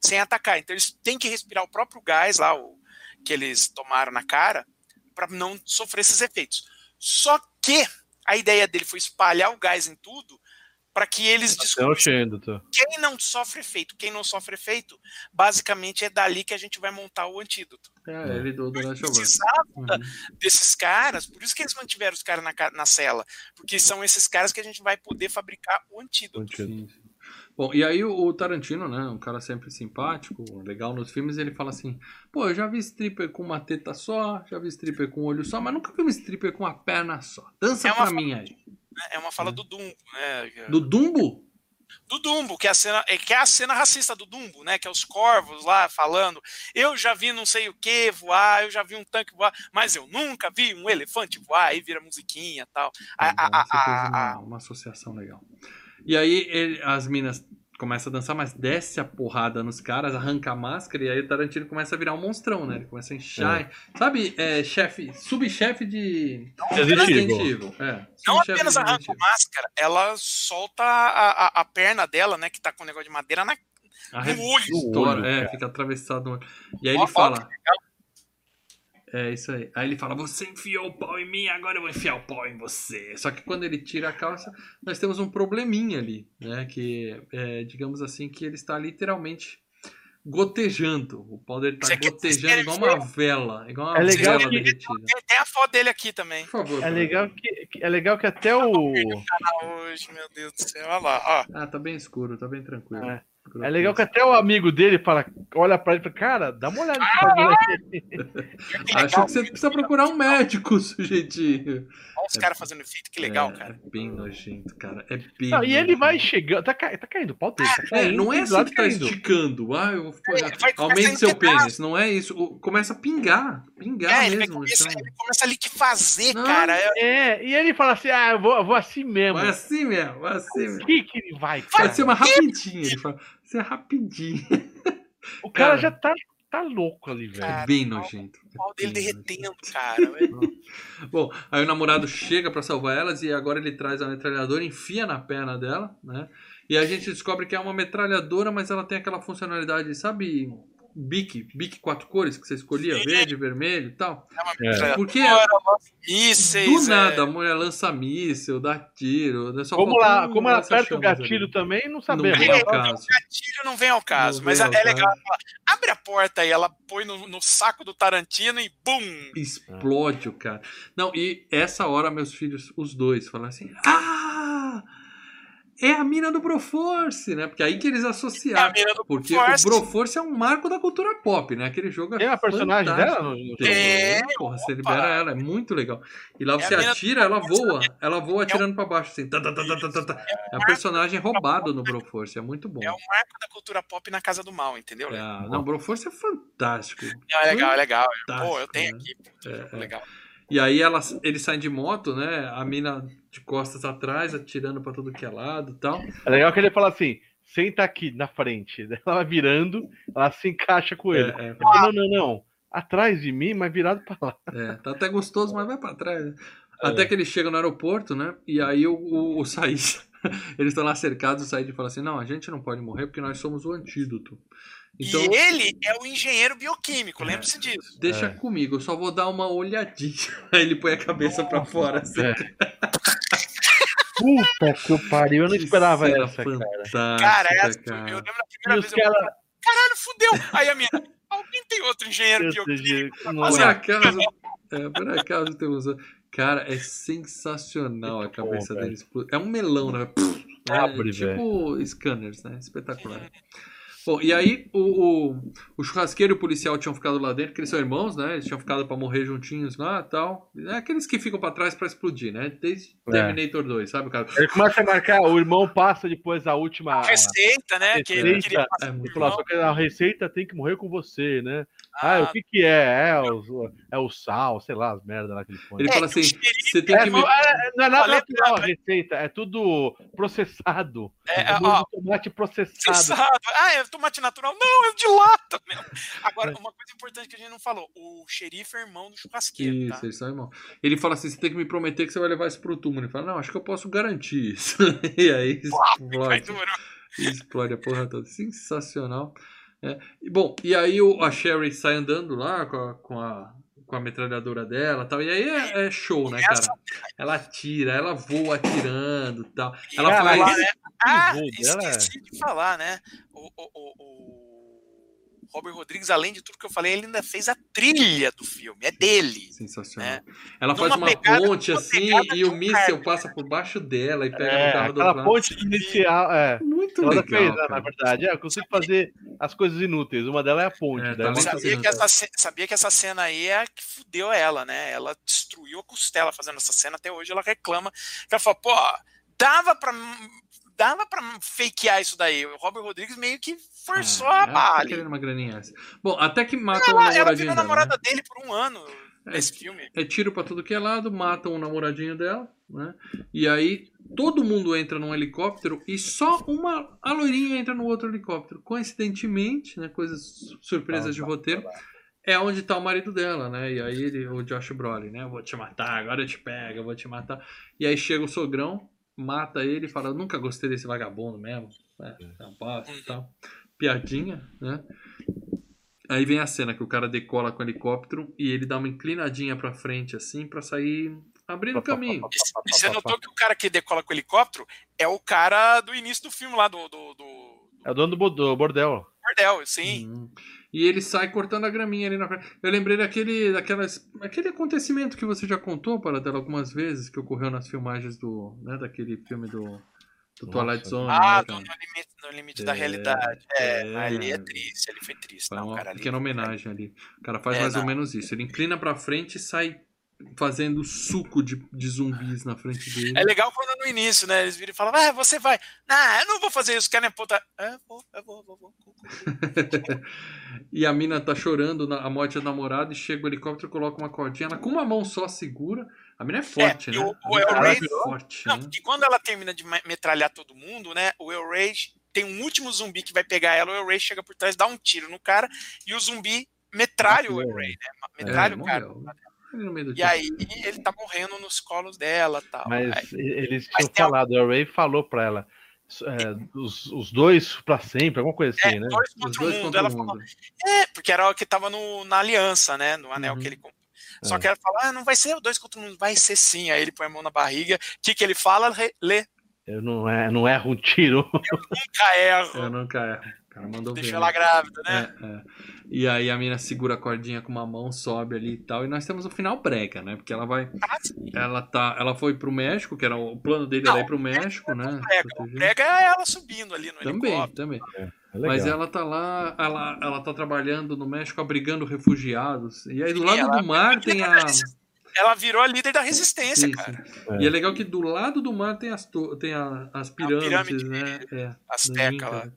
[0.00, 0.58] sem atacar.
[0.58, 2.78] Então eles têm que respirar o próprio gás lá, o,
[3.24, 4.66] que eles tomaram na cara,
[5.14, 6.64] para não sofrer esses efeitos.
[6.98, 7.86] Só que
[8.26, 10.40] a ideia dele foi espalhar o gás em tudo
[10.92, 12.40] para que eles descobrissem Xendo,
[12.72, 13.96] quem não sofre efeito.
[13.96, 14.98] Quem não sofre efeito,
[15.32, 17.90] basicamente é dali que a gente vai montar o antídoto.
[18.06, 19.00] É, ele do Us.
[19.00, 19.86] Precisava Uhum.
[20.38, 24.26] desses caras, por isso que eles mantiveram os caras na, na cela, porque são esses
[24.26, 26.56] caras que a gente vai poder fabricar o antídoto.
[26.56, 27.10] Sim, sim.
[27.56, 31.70] Bom, e aí o, Tarantino, né, um cara sempre simpático, legal nos filmes, ele fala
[31.70, 31.98] assim,
[32.32, 35.44] pô, eu já vi stripper com uma teta só, já vi stripper com um olho
[35.44, 37.46] só, mas nunca vi um stripper com uma perna só.
[37.60, 38.56] Dança É pra mim aí.
[39.00, 39.06] Né?
[39.12, 40.50] É uma fala do Dumbo, né?
[40.68, 41.44] Do Dumbo?
[42.06, 44.78] do Dumbo, que é a cena, é, que é a cena racista do Dumbo, né?
[44.78, 46.40] Que é os corvos lá falando.
[46.72, 49.96] Eu já vi não sei o que voar, eu já vi um tanque voar, mas
[49.96, 51.66] eu nunca vi um elefante voar.
[51.66, 52.92] Aí vira musiquinha e tal.
[53.18, 55.40] A- a- a- a- uma, uma associação legal.
[56.06, 57.44] E aí ele- as minas
[57.80, 61.26] começam a dançar, mas desce a porrada nos caras, arranca a máscara, e aí o
[61.26, 62.76] Tarantino começa a virar um monstrão, né?
[62.76, 63.70] Ele começa a inchar.
[63.96, 67.46] Sabe, é, chefe, subchefe de Resident Resident Evil.
[67.46, 67.74] Evil.
[67.80, 72.50] É, não apenas de arranca a máscara, ela solta a, a, a perna dela, né?
[72.50, 73.56] Que tá com o negócio de madeira na.
[74.12, 74.64] No olho.
[74.64, 75.50] Estoura, olho, é, cara.
[75.50, 76.48] fica atravessado no olho.
[76.82, 77.48] E aí Ó, ele ó, fala.
[79.12, 79.70] É isso aí.
[79.74, 82.46] Aí ele fala: Você enfiou o pau em mim, agora eu vou enfiar o pau
[82.46, 83.16] em você.
[83.16, 86.64] Só que quando ele tira a calça, nós temos um probleminha ali, né?
[86.66, 89.58] Que é, digamos assim, que ele está literalmente
[90.24, 91.20] gotejando.
[91.32, 93.66] O pau dele quer- gotejando igual uma vela.
[93.68, 95.04] Igual uma É legal vela que- derretida.
[95.26, 96.44] Tem, a foto dele aqui também.
[96.44, 96.82] Por favor.
[96.84, 98.92] É legal que, que- é legal que até o.
[98.94, 100.86] Ah, hoje, meu Deus do céu.
[100.88, 101.44] Olha lá, ó.
[101.54, 103.10] Ah, tá bem escuro, tá bem tranquilo.
[103.10, 103.22] É.
[103.62, 105.26] É legal que até o amigo dele fala,
[105.56, 108.94] olha pra ele e fala, cara, dá uma olhada nesse bagulho aqui.
[108.94, 111.88] Acho que você precisa procurar um médico, sujeitinho.
[112.16, 113.80] Olha os caras fazendo efeito, que legal, é, cara.
[113.84, 115.04] É bem nojento, cara.
[115.10, 116.62] É bem Não, e ele vai chegando.
[116.64, 117.68] Tá, ca- tá caindo o pau dele.
[117.88, 119.04] Tá É, não é assim que tá caindo.
[119.06, 119.74] esticando.
[119.74, 122.36] Ah, eu vou É, ele Aumente seu pênis, não é isso.
[122.38, 123.64] O- Começa a pingar.
[123.78, 124.54] Pingar É, ele, mesmo.
[124.54, 125.00] no começar, chão.
[125.00, 126.44] ele começa a liquefazer, Não.
[126.44, 126.76] cara.
[126.76, 129.38] É- É, e ele fala assim: ah, eu vou, eu vou assim mesmo.
[129.38, 130.86] Vai assim mesmo, vai assim O mesmo.
[130.86, 131.84] que que ele vai, cara?
[131.86, 133.18] Vai ser uma rapidinha, ele fala.
[133.52, 134.40] Vai ser rapidinho.
[135.42, 135.76] O cara, Cara.
[135.78, 136.14] já tá,
[136.50, 137.40] tá louco ali, velho.
[137.40, 138.38] Cara, É bem nojento.
[138.54, 140.10] O pau dele derretendo, cara.
[140.10, 140.40] velho.
[141.10, 145.06] Bom, aí o namorado chega pra salvar elas e agora ele traz a metralhadora, enfia
[145.06, 146.28] na perna dela, né?
[146.68, 150.52] E a gente descobre que é uma metralhadora, mas ela tem aquela funcionalidade, sabe?
[150.94, 153.04] Bic, bic quatro cores que você escolhia, Sim.
[153.04, 154.28] verde, vermelho e tal.
[154.36, 154.54] É uma É.
[154.60, 155.20] metralhadora, Porque
[156.08, 159.64] mísseis, do é, nada a mulher lança míssil, dá tiro, né?
[159.64, 161.52] Só Como, lá, como ela aperta o gatilho ali.
[161.52, 162.38] também, não Não sabemos.
[162.38, 163.06] vem ao caso.
[163.08, 165.08] gatilho não vem ao caso, Não mas vem é ao legal.
[165.08, 165.36] Ela
[165.66, 169.30] abre a porta e ela põe no, no saco do Tarantino e bum!
[169.36, 170.60] Explode o cara.
[170.96, 174.09] Não, e essa hora meus filhos, os dois, falam assim: Ah!
[175.82, 177.46] É a mina do Broforce, né?
[177.46, 178.72] Porque aí que eles É a associaram.
[178.72, 179.66] mina do Porque Force.
[179.66, 181.64] o Broforce é um marco da cultura pop, né?
[181.66, 185.30] Aquele jogo é Tem uma personagem dela no, no Tem, É, porra, você libera ela,
[185.30, 186.02] é muito legal.
[186.38, 187.80] E lá É você a atira, ela voa.
[188.00, 189.28] Ela voa É atirando pra baixo, assim.
[189.28, 190.26] tá, tá, tá, tá, tá, tá, tá.
[190.52, 192.80] É um personagem roubado no Broforce, é muito bom.
[192.82, 195.08] É o marco da cultura pop na casa do mal, entendeu?
[195.08, 197.04] É, não, o Broforce é fantástico.
[197.32, 198.06] É legal, é legal.
[198.40, 198.98] Pô, eu tenho né?
[199.00, 199.16] aqui.
[199.48, 199.78] É, é.
[199.78, 200.02] legal.
[200.50, 202.50] E aí elas, eles saem de moto, né?
[202.52, 206.02] A mina de costas atrás, atirando pra tudo que é lado e tal.
[206.26, 207.20] É legal que ele fala assim:
[207.54, 208.82] senta aqui na frente.
[209.06, 211.30] Ela vai virando, ela se encaixa com ele.
[211.32, 212.44] É, Ele fala, não, não, não.
[212.72, 214.36] Atrás de mim, mas virado pra lá.
[214.52, 216.24] é, tá até gostoso, mas vai pra trás.
[216.24, 216.34] né?
[216.82, 218.34] Até que eles chegam no aeroporto, né?
[218.46, 219.80] E aí o, o, o Said,
[220.58, 223.20] eles estão lá cercados, o Said fala assim, não, a gente não pode morrer porque
[223.20, 224.38] nós somos o antídoto.
[224.98, 227.98] Então, E ele é o engenheiro bioquímico, lembre-se disso.
[228.00, 228.28] deixa É.
[228.30, 230.14] comigo, eu só vou dar uma olhadinha.
[230.52, 232.22] Aí ele põe a cabeça pra fora, assim.
[234.20, 234.72] É.
[234.72, 237.16] Puta que o pariu, eu não Que esperava cena essa, cara.
[237.18, 238.10] Cara, essa, cara.
[238.10, 239.34] eu lembro da primeira vez, eu caras.
[239.62, 240.30] caralho, fudeu.
[240.52, 240.88] Aí a minha,
[241.28, 243.18] alguém tem outro engenheiro bioquímico?
[243.22, 244.18] Por Nossa, acaso,
[244.72, 245.84] é, por acaso temos.
[246.30, 248.96] Cara, é sensacional a Muito cabeça bom, dele.
[249.32, 250.06] É um melão, né?
[250.06, 252.56] Pff, é Abre, tipo scanners, né?
[252.60, 253.20] Espetacular.
[254.06, 254.78] Bom, e aí o,
[255.32, 258.32] o, o churrasqueiro e o policial tinham ficado lá dentro, porque eles são irmãos, né?
[258.34, 260.50] Eles tinham ficado pra morrer juntinhos lá e tal.
[260.68, 262.50] É aqueles que ficam pra trás pra explodir, né?
[262.60, 263.10] Desde É.
[263.12, 264.26] Terminator 2, sabe, cara?
[264.36, 267.02] Ele começa a marcar, o irmão passa depois a última.
[267.02, 268.02] Receita, né?
[268.02, 269.38] Que ele Receita, queria passar é pro muito Ele fala, irmão.
[269.38, 271.66] só que a receita tem que morrer com você, né?
[272.02, 273.10] Ah, Ah, o que que é?
[273.10, 275.80] É o, é o sal, sei lá, as merdas lá que ele põe.
[275.82, 276.38] Ele É, fala que assim:
[276.72, 277.20] você tem É, que me.
[277.20, 281.12] não, é, não é nada natural a receita, é tudo processado.
[281.28, 282.96] É, É, ó, tomate processado.
[282.96, 283.38] Sensado.
[283.58, 284.54] Ah, é tomate natural?
[284.58, 285.84] Não, é de lata mesmo.
[286.22, 289.74] Agora, uma coisa importante que a gente não falou: o xerife é irmão do churrasqueiro.
[289.74, 290.00] Isso, Tá?
[290.04, 290.50] eles são irmãos.
[290.82, 293.04] Ele fala assim: você tem que me prometer que você vai levar isso pro túmulo.
[293.06, 294.76] Ele fala: não, acho que eu posso garantir isso.
[295.18, 296.52] e aí explode,
[297.18, 298.26] explode a porra toda.
[298.26, 299.34] Sensacional.
[299.82, 299.98] É.
[300.22, 303.54] E, Bom, e aí o- a Sherry sai andando lá com a, com a,
[303.86, 305.22] com a metralhadora dela e tal.
[305.22, 306.60] E aí é, é show, né, cara?
[307.18, 309.74] Ela atira, ela voa atirando e tal.
[309.96, 310.56] Ela faz.
[311.06, 311.12] Né?
[311.12, 311.32] Ah,
[311.90, 313.00] esqueci de falar, né?
[313.32, 314.50] O, o, o, o
[315.52, 318.78] Robert Rodrigues, além de tudo que eu falei, ele ainda fez a trilha do filme.
[318.86, 319.52] É dele.
[319.52, 320.20] Sensacional.
[320.60, 323.02] Ela Numa faz uma pegada- ponte assim e o míssel carro.
[323.02, 326.60] passa por baixo dela e pega no É, carro do aquela ponte inicial, é.
[326.60, 327.26] Muito Ela legal.
[327.40, 327.68] fez, né, cara.
[327.68, 328.26] na verdade.
[328.28, 330.24] É, eu consigo fazer as coisas inúteis.
[330.28, 331.04] Uma delas é a ponte.
[331.04, 334.64] É, tá Sabia que, essa, sabia que essa cena aí é a que fudeu ela,
[334.64, 334.92] né?
[334.92, 336.94] Ela destruiu a costela fazendo essa cena.
[336.94, 337.90] Até hoje ela reclama.
[338.30, 338.72] Ela fala, pô,
[339.36, 339.92] dava pra.
[340.80, 342.46] Dava pra fakear isso daí.
[342.46, 343.54] O Robert Rodrigues meio que
[343.84, 345.74] forçou Ah, a ela barra tá uma graninha essa.
[346.02, 347.62] Bom, até que matam o Ela, ela namoradinho virou dela.
[347.62, 348.00] namorada né?
[348.02, 348.82] dele por um ano
[349.26, 349.32] É.
[349.32, 349.90] nesse filme.
[349.94, 352.94] É tiro pra tudo que é lado, matam o namoradinho dela, né?
[353.34, 358.08] E aí todo mundo entra num helicóptero e só uma a loirinha entra no outro
[358.08, 358.62] helicóptero.
[358.62, 361.62] Coincidentemente, né, coisas surpresas de roteiro,
[362.26, 363.72] é onde tá o marido dela, né?
[363.72, 365.22] E aí ele, o Josh Brolin, né?
[365.24, 367.38] Eu vou te matar, agora eu te pego, eu vou te matar.
[367.78, 368.88] E aí chega o sogrão,
[369.20, 371.68] mata ele e fala: "Eu nunca gostei desse vagabundo mesmo".
[372.02, 373.30] É, é um bosta e tal.
[373.78, 374.82] Piadinha, né?
[376.08, 378.88] Aí vem a cena que o cara decola com o helicóptero e ele dá uma
[378.88, 381.16] inclinadinha pra frente assim pra sair
[381.46, 382.28] abrindo o caminho.
[382.66, 384.66] E você notou que o cara que decola com o helicóptero
[384.98, 388.16] é o cara do início do filme lá, do, do, do É o dono do
[388.16, 389.06] bo- do bordel.
[389.22, 390.06] Bordel, sim.
[390.08, 390.30] Uhum.
[390.72, 392.46] E ele sai cortando a graminha ali na frente.
[392.62, 397.18] Eu lembrei daquele, daquelas, aquele acontecimento que você já contou para dela algumas vezes, que
[397.18, 399.82] ocorreu nas filmagens do, né, daquele filme do,
[400.40, 400.46] do.
[400.48, 401.08] Twilight Zone.
[401.10, 403.44] Ah, né, no limite, no limite da É, realidade.
[403.56, 403.96] É, é.
[403.96, 405.48] ali é triste, ali foi triste.
[405.48, 406.94] Foi Não, uma cara, ali- pequena homenagem ali.
[407.18, 407.86] O cara faz É, mais ou não.
[407.88, 408.32] menos isso.
[408.32, 409.80] Ele inclina pra frente e sai
[410.36, 413.12] fazendo suco de, de zumbis na frente dele.
[413.18, 414.42] É legal quando no início, né?
[414.42, 415.58] Eles viram e falam, ah, você vai.
[415.88, 417.42] Não, eu não vou fazer isso, quer minha puta.
[417.58, 418.74] É, vou, eu vou, vou, vou.
[420.72, 423.70] e a mina tá chorando na, a morte da namorada e chega o helicóptero e
[423.70, 424.46] coloca uma cordinha.
[424.48, 425.86] Ela com uma mão só segura.
[426.18, 426.98] A mina é forte, É, né?
[426.98, 428.62] o- o El Rey- é forte, Não, né?
[428.62, 431.12] porque quando ela termina de me- metralhar todo mundo, né?
[431.18, 431.72] O El Rey
[432.12, 434.66] tem um último zumbi que vai pegar ela, o El Rey chega por trás, dá
[434.66, 435.48] um tiro no cara,
[435.86, 437.76] e o zumbi metralha o El Rey, né?
[438.26, 438.86] Metralha É, o cara.
[438.86, 439.04] morreu.
[439.96, 440.28] E aí
[440.64, 442.64] ele tá morrendo nos colos dela tal.
[442.68, 445.46] Mas Aí- eles Mas tinham tem falado, o Ray falou pra ela,
[446.04, 448.88] é, os, os dois pra sempre, alguma coisa assim, é, né?
[448.88, 449.64] dois Os contra o dois mundo.
[449.64, 450.24] contra Ela o falou, mundo.
[450.66, 452.96] é, porque era o que tava no, na aliança, né?
[452.96, 453.40] No anel Uhum.
[453.40, 453.80] que ele comprou.
[454.22, 454.38] Só É.
[454.38, 456.70] que ela fala, ah, não vai ser dois contra o mundo, vai ser sim.
[456.70, 457.76] Aí ele põe a mão na barriga.
[457.76, 458.72] O que, que ele fala?
[459.02, 459.24] Lê.
[459.66, 461.28] Eu não, é, não erro um tiro.
[461.32, 462.58] Nunca erro.
[462.58, 463.34] Eu nunca erro.
[463.46, 464.32] O cara mandou Deixa ver, ela né?
[464.32, 465.14] grávida, né?
[465.22, 465.42] É, é.
[465.92, 468.84] E aí a mina segura a cordinha com uma mão, sobe ali e tal.
[468.84, 470.14] E nós temos o final brega, né?
[470.14, 470.70] Porque ela vai.
[470.80, 470.96] Ah.
[471.34, 471.96] Ela tá.
[471.98, 475.00] Ela foi pro México, que era o plano dele Não, era ir pro México, né?
[475.02, 475.28] Prega.
[475.32, 475.58] O proteger.
[475.58, 477.56] prega é ela subindo ali no Também, helicóptero.
[477.56, 477.80] também.
[477.98, 478.02] É
[478.38, 478.48] legal.
[478.56, 482.86] Mas ela tá lá, ela, ela tá trabalhando no México abrigando refugiados.
[482.86, 484.36] E aí do lado ela- do mar tem a.
[485.16, 487.04] Ela virou a líder da resistência, Sim, cara.
[487.30, 487.42] É.
[487.42, 489.10] E é legal que do lado do mar tem as,
[489.40, 491.20] tem a- as pirâmides, pirâmide né?
[491.32, 492.48] É, Azteca Inca, lá.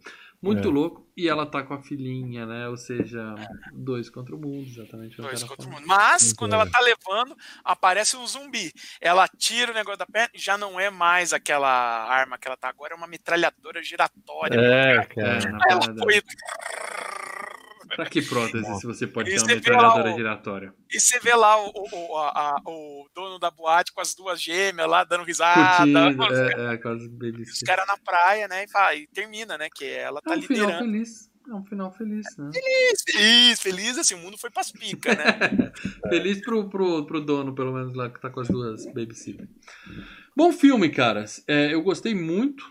[0.44, 0.72] Muito É.
[0.72, 1.04] louco.
[1.16, 2.68] E ela tá com a filhinha, né?
[2.68, 3.36] Ou seja,
[3.72, 5.18] dois contra o mundo, exatamente.
[5.18, 5.84] eu Dois contra o mundo.
[5.86, 8.74] Mas, Muito quando ela tá levando, aparece um zumbi.
[9.00, 12.58] Ela tira o negócio da perna e já não é mais aquela arma que ela
[12.58, 14.60] tá agora, é uma metralhadora giratória.
[14.60, 15.52] É, É, cara.
[15.52, 16.22] na Ela foi.
[17.96, 20.74] Pra que prótese se você pode ter uma metralhadora giratória?
[20.92, 24.42] E você vê lá o, o, a- a- o dono da boate com as duas
[24.42, 25.78] gêmeas lá dando risada.
[25.78, 27.60] Curtindo, os, é, é, os babysitters.
[27.66, 28.64] caras na praia, né?
[28.64, 29.68] E, fala- e termina, né?
[29.74, 30.86] Que ela É tá um final liderando.
[30.92, 31.34] feliz.
[31.46, 32.52] É um final feliz, né?
[33.06, 35.72] Feliz, feliz, assim, o mundo foi pras picas, né?
[36.08, 39.50] Feliz pro, pro, pro dono, pelo menos lá, que tá com as duas babysitters.
[40.34, 41.44] Bom filme, caras.
[41.46, 42.64] É, eu gostei muito.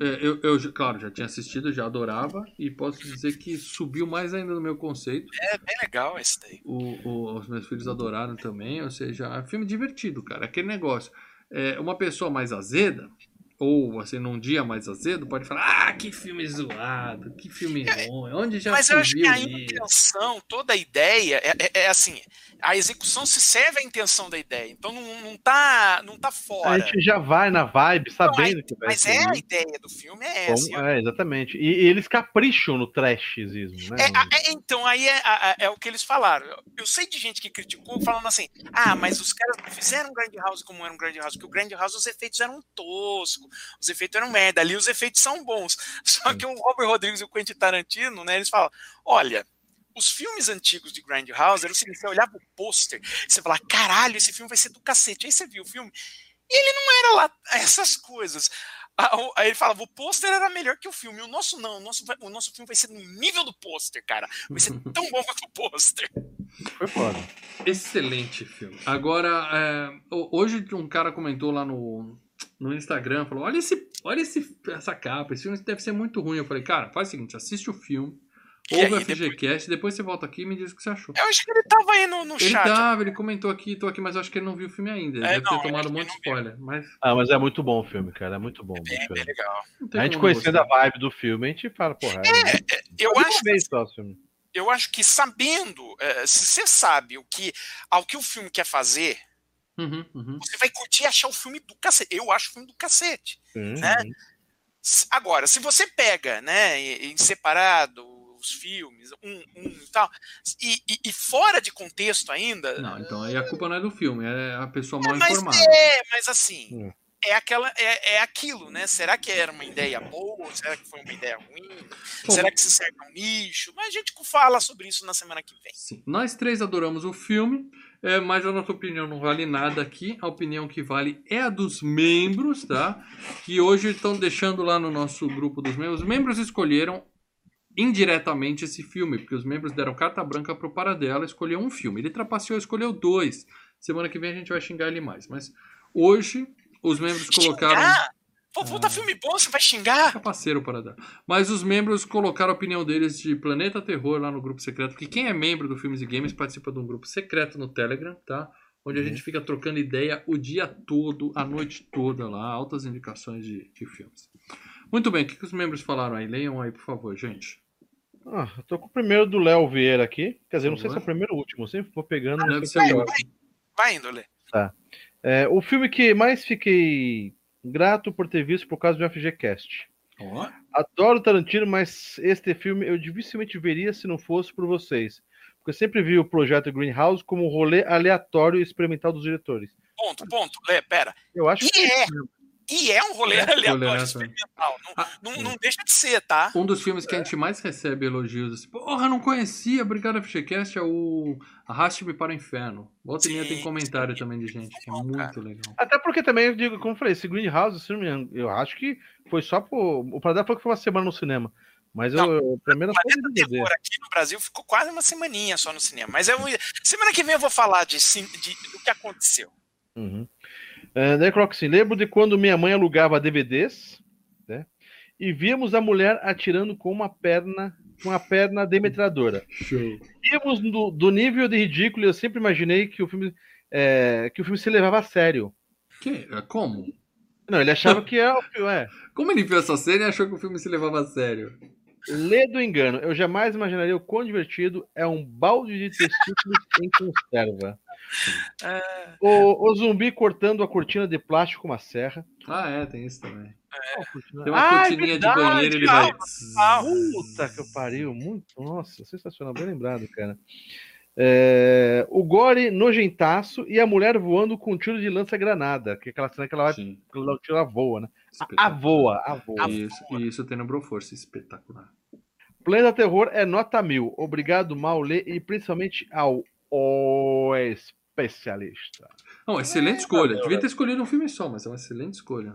[0.00, 2.44] É, eu, eu, claro, já tinha assistido, já adorava.
[2.58, 5.26] E posso dizer que subiu mais ainda no meu conceito.
[5.40, 6.60] É bem legal esse daí.
[6.64, 8.82] O, o- os meus filhos adoraram também.
[8.82, 10.44] Ou seja, é um filme divertido, cara.
[10.46, 11.12] Aquele negócio.
[11.50, 13.08] É, uma pessoa mais azeda,
[13.58, 18.32] ou assim, num dia mais azedo, pode falar: Ah, que filme zoado, que filme ruim.
[18.32, 19.48] Onde já Mas se eu acho que a isso?
[19.48, 22.20] intenção, toda a ideia, é, é- é assim,
[22.62, 24.70] a execução se serve à intenção da ideia.
[24.70, 26.78] Então não, não, tá, não tá A fora.
[26.84, 29.10] gente já vai na vibe sabendo que vai Mas ser.
[29.10, 29.38] é a isso.
[29.40, 30.90] ideia do filme, é Como- essa.
[30.90, 31.56] é, exatamente.
[31.56, 33.96] E, e eles capricham no trashzismo, né?
[34.04, 36.46] É, a- é, então, aí é, a- a- é o que eles falaram.
[36.46, 40.10] Eu, eu sei de gente que criticou falando assim: ah, mas os caras não fizeram
[40.10, 42.60] um Grand House como era um Grand House, porque o Grand House os efeitos eram
[42.74, 43.47] toscos,
[43.80, 45.76] os efeitos eram merda, ali os efeitos são bons.
[46.04, 48.70] Só que o Robert Rodrigues e o Quentin Tarantino, né, eles falam:
[49.04, 49.46] olha.
[49.96, 53.60] Os filmes antigos de Grand House era o seguinte: você olhava o pôster, você falava,
[53.68, 55.26] caralho, esse filme vai ser do cacete.
[55.26, 55.90] Aí você viu o filme,
[56.48, 58.48] e ele não era lá essas coisas.
[59.36, 61.20] Aí ele falava, o pôster era melhor que o filme.
[61.20, 64.28] O nosso não, o nosso, o nosso filme vai ser no nível do pôster, cara.
[64.48, 66.08] Vai ser tão bom quanto o pôster.
[66.76, 67.18] Foi foda.
[67.66, 68.78] Excelente filme.
[68.86, 72.16] Agora, é, ho- hoje um cara comentou lá no,
[72.58, 76.38] no Instagram, falou: olha, esse, olha esse, essa capa, esse filme deve ser muito ruim.
[76.38, 78.18] Eu falei, cara, faz o seguinte, assiste o filme,
[78.72, 80.90] ouve o aí, depois- FGCast, depois você volta aqui e me diz o que você
[80.90, 81.14] achou.
[81.16, 82.64] Eu acho que ele tava aí no, no Ele chat.
[82.64, 84.90] tava, ele comentou aqui, tô aqui, mas eu acho que ele não viu o filme
[84.90, 85.18] ainda.
[85.18, 86.58] Ele É, deve não, ter eu tomado acho um que monte de ele spoiler.
[86.58, 88.34] Mas Ah, mas é muito bom o filme, cara.
[88.34, 88.74] É muito bom.
[88.82, 89.64] Bem, bem legal.
[89.94, 90.78] A gente conhecendo a gostar.
[90.82, 92.20] vibe do filme, a gente fala, porra.
[92.24, 94.16] É, Eu Uma acho, vez só o filme.
[94.52, 97.52] eu acho que sabendo, eh, se você sabe o que,
[97.90, 99.16] ao que o filme quer fazer,
[99.78, 100.38] Uhum, uhum.
[100.42, 102.14] você vai curtir e achar o filme do cacete.
[102.14, 103.40] Eu acho o filme do cacete.
[103.52, 103.96] Sim, Né?
[105.10, 108.04] Agora, se você pega, né, em separado
[108.36, 110.08] os filmes, um, um e tal,
[110.62, 113.90] e, e- e fora de contexto ainda, Não, então aí a culpa não é do
[113.90, 115.56] filme, é a pessoa mal mas informada.
[115.74, 116.92] é, mas assim, Hum.
[117.24, 118.86] é aquela, é, é aquilo, né?
[118.86, 120.54] Será que era uma ideia boa?
[120.54, 121.68] Será que foi uma ideia ruim?
[122.26, 123.72] Bom, Será que se serve a um nicho?
[123.74, 125.72] Mas a gente fala sobre isso na semana que vem.
[125.74, 126.02] Sim.
[126.06, 127.68] Nós três adoramos o filme,
[128.02, 130.16] é, mas a nossa opinião não vale nada aqui.
[130.20, 133.04] A opinião que vale é a dos membros, tá?
[133.44, 136.00] Que hoje estão deixando lá no nosso grupo dos membros.
[136.00, 137.02] Os membros escolheram
[137.76, 142.00] indiretamente esse filme, porque os membros deram carta branca pro Paradela escolher um filme.
[142.00, 143.46] Ele trapaceou, escolheu dois.
[143.80, 145.26] Semana que vem a gente vai xingar ele mais.
[145.28, 145.52] Mas
[145.92, 146.46] hoje
[146.82, 147.80] os membros colocaram.
[147.80, 148.17] Xingar?
[148.54, 148.90] Pô, puta Ah.
[148.90, 150.12] filme bom, você vai xingar?
[150.12, 150.96] Capaceiro para dar.
[151.26, 155.06] Mas os membros colocaram a opinião deles de Planeta Terror lá no grupo secreto, porque
[155.06, 158.50] quem é membro do Filmes e Games participa de um grupo secreto no Telegram, tá?
[158.84, 159.08] Onde a Uhum.
[159.08, 163.86] gente fica trocando ideia o dia todo, a noite toda lá, altas indicações de, de
[163.86, 164.30] filmes.
[164.90, 166.26] Muito bem, o que, que os membros falaram aí?
[166.26, 167.60] Leiam aí, por favor, gente.
[168.26, 170.40] Ah, eu tô com o primeiro do Léo Vieira aqui.
[170.50, 171.64] Quer dizer, não sei se é o primeiro ou o último.
[171.64, 172.42] Eu sempre vou pegando.
[172.66, 173.32] se é o o último.
[173.76, 174.24] Vai indo, Lê.
[175.22, 177.34] É, o filme que mais fiquei
[177.70, 179.88] grato por ter visto por causa do FGCast.
[180.20, 185.22] Ó, Adoro Tarantino, mas este filme eu dificilmente veria se não fosse por vocês.
[185.58, 189.70] Porque eu sempre vi o projeto Greenhouse como um rolê aleatório e experimental dos diretores.
[189.96, 190.58] Ponto, ponto.
[190.68, 191.14] Lê, pera.
[191.34, 192.06] Eu acho E que é.
[192.70, 194.76] E é um rolê É, aleatório experimental.
[194.84, 196.52] Não, Ah, não, não deixa de ser, tá?
[196.54, 200.76] Um dos filmes que a gente mais recebe elogios, assim, porra, não conhecia, obrigado FGCast,
[200.78, 202.90] é o Arraste-me para o Inferno.
[203.04, 205.74] Volta e meia tem Sim, comentário também de gente, que é Bom, muito legal.
[205.76, 208.50] Até porque também, eu digo, como eu falei, esse Greenhouse, se não me engano, eu
[208.50, 208.98] acho que
[209.30, 210.00] foi só por.
[210.14, 211.52] O Pradel falou que foi uma semana no cinema.
[211.94, 213.48] Mas eu, Não, eu era só Planeta.
[213.48, 216.10] Terror aqui no Brasil ficou quase uma semaninha só no cinema.
[216.12, 216.38] Mas eu,
[216.84, 219.50] semana que vem eu vou falar de, sim- de- do que aconteceu.
[219.96, 220.28] Uhum.
[220.98, 224.02] É, assim: lembro de quando minha mãe alugava DVDs,
[224.48, 224.66] né?
[225.18, 229.44] E víamos a mulher atirando com uma perna, com a perna demetradora.
[229.48, 229.78] Show.
[230.22, 233.32] Víamos do, do nível de ridículo, eu sempre imaginei que o filme,
[233.70, 235.54] é, que o filme se levava a sério.
[236.00, 236.26] Que?
[236.48, 236.92] Como?
[237.48, 238.70] Não, ele achava que é o filme.
[238.70, 241.56] É, Como ele viu essa cena e achou que o filme se levava a sério?
[242.08, 242.98] Lê do engano.
[242.98, 247.78] Eu jamais imaginaria o quão divertido é um balde de testículos em conserva.
[248.62, 248.82] É,
[249.20, 252.24] O, o zumbi cortando a cortina de plástico com uma serra.
[252.46, 253.54] Ah, é, tem isso também.
[254.12, 254.44] Cortina?
[254.44, 256.10] Tem uma Ah, é cortininha de verdade, banheiro ele ah, vai.
[256.58, 256.82] ah,
[257.12, 258.14] Puta que eu pariu.
[258.14, 259.52] Muito, nossa, sensacional.
[259.54, 260.38] Bem lembrado, cara.
[261.20, 265.96] É, o gore nojentaço e a mulher voando com um tiro de lança-granada.
[265.96, 266.74] Que é aquela cena que ela vai.
[266.74, 268.08] Sim, que ela tira a voa, né?
[268.56, 269.68] A, a voa, a voa.
[269.68, 271.88] Isso, e isso tem no Broforce, espetacular.
[272.64, 274.14] Planeta Terror é nota mil.
[274.16, 277.52] Obrigado, Maulê, e principalmente ao O
[278.22, 279.08] Especialista.
[279.46, 280.36] Não, excelente escolha.
[280.42, 282.54] Devia ter escolhido um filme só, mas é uma excelente escolha.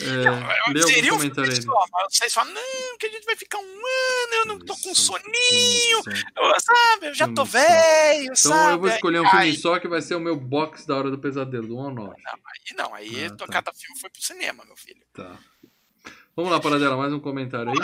[0.00, 1.62] É, lê seria algum um comentário filme aí.
[1.62, 4.74] só, mas vocês falam, não, que a gente vai ficar um ano, eu não tô
[4.76, 5.98] com soninho,
[6.36, 8.72] eu, sabe, eu já tô velho, Então sabe?
[8.74, 11.10] eu vou escolher um Aí- filme só que vai ser o meu box da Hora
[11.10, 12.14] do Pesadelo, do 1 ao 9.
[12.26, 13.46] Aí não, aí Ah, tá.
[13.46, 15.02] cada filme foi pro cinema, meu filho.
[15.12, 15.36] Tá.
[16.36, 17.78] Vamos lá, Paradela, mais um comentário aí.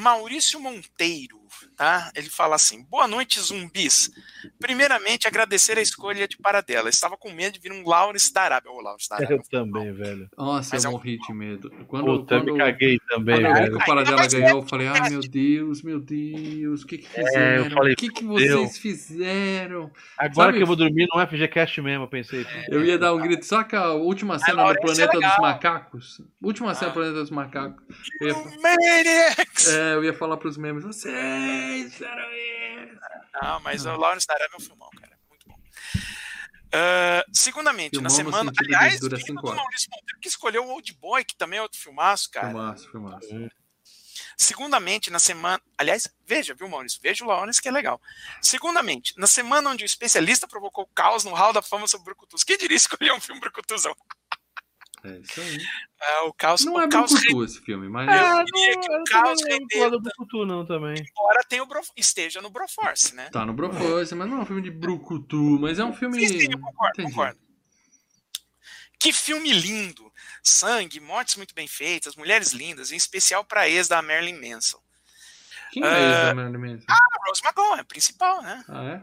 [0.00, 1.39] Maurício Monteiro,
[1.76, 2.10] tá?
[2.14, 4.10] Ele fala assim: Boa noite, zumbis.
[4.58, 6.88] Primeiramente, agradecer a escolha de Paradela.
[6.88, 8.70] Estava com medo de vir um Lawrence da Arábia.
[8.70, 9.36] Ô, Lawrence da Arábia.
[9.36, 10.28] Eu também, velho.
[10.36, 11.70] Nossa, Mas eu é um- morri de medo.
[11.88, 13.76] Quando, Puta, eu quando, me caguei também, quando eu velho.
[13.76, 17.64] o Paradela mais ganhou, eu falei, ai meu Deus, meu Deus, o que que fizeram?
[17.64, 19.90] É, eu falei, o que que vocês fizeram?
[20.16, 22.46] Agora Sabe- que eu vou dormir no FGCast mesmo, eu pensei.
[22.68, 25.38] Eu ia dar um grito, saca a última cena do é Planeta dos.
[25.38, 26.20] Macacos?
[26.42, 26.90] Última cena Ah.
[26.90, 27.82] do Planeta dos Macacos.
[28.20, 29.34] Eu ia,
[29.68, 30.84] é, eu ia falar pros memes,
[31.40, 32.04] isso.
[33.42, 35.18] Não, mas o Lawrence da Arábia é um filmão, cara.
[35.28, 35.58] Muito bom.
[36.72, 38.52] Ah, segundamente, Filmão na semana.
[38.58, 39.60] Aliás, dura cinco do horas.
[39.60, 42.48] Maurício Monteiro que escolheu o Old Boy, que também é outro filmaço, cara.
[42.48, 43.50] Filmaço, filmaço.
[44.36, 45.60] Segundamente, na semana.
[45.76, 46.98] Aliás, veja, viu, Maurício?
[47.02, 48.00] Veja o Lawrence que é legal.
[48.40, 52.42] Segundamente, na semana onde o especialista provocou caos no Hall da Fama sobre Brucutus.
[52.42, 53.94] Quem diria escolher um filme Brucutuzão?
[55.02, 55.58] É isso aí.
[56.00, 58.94] Ah, o caos, Não o é caos Brucutu esse filme, mas Ah, queria que o
[58.96, 60.94] eu caos não rendeu do Brucutu, não, também.
[60.94, 63.28] embora tenha o Bro- esteja no Broforce, né?
[63.30, 66.26] tá no Broforce, mas não é um filme de Brucutu, mas é um filme...
[66.26, 67.10] Sim, sim, eu concordo, Entendi.
[67.14, 67.40] concordo.
[68.98, 70.12] Que filme lindo!
[70.42, 74.78] Sangue, mortes muito bem feitas, mulheres lindas, em especial pra ex da Marilyn Manson.
[75.72, 76.84] Quem é esse da Marilyn Manson?
[76.88, 78.64] A Rose McGowan, é a principal, né?
[78.68, 79.02] Ah, é?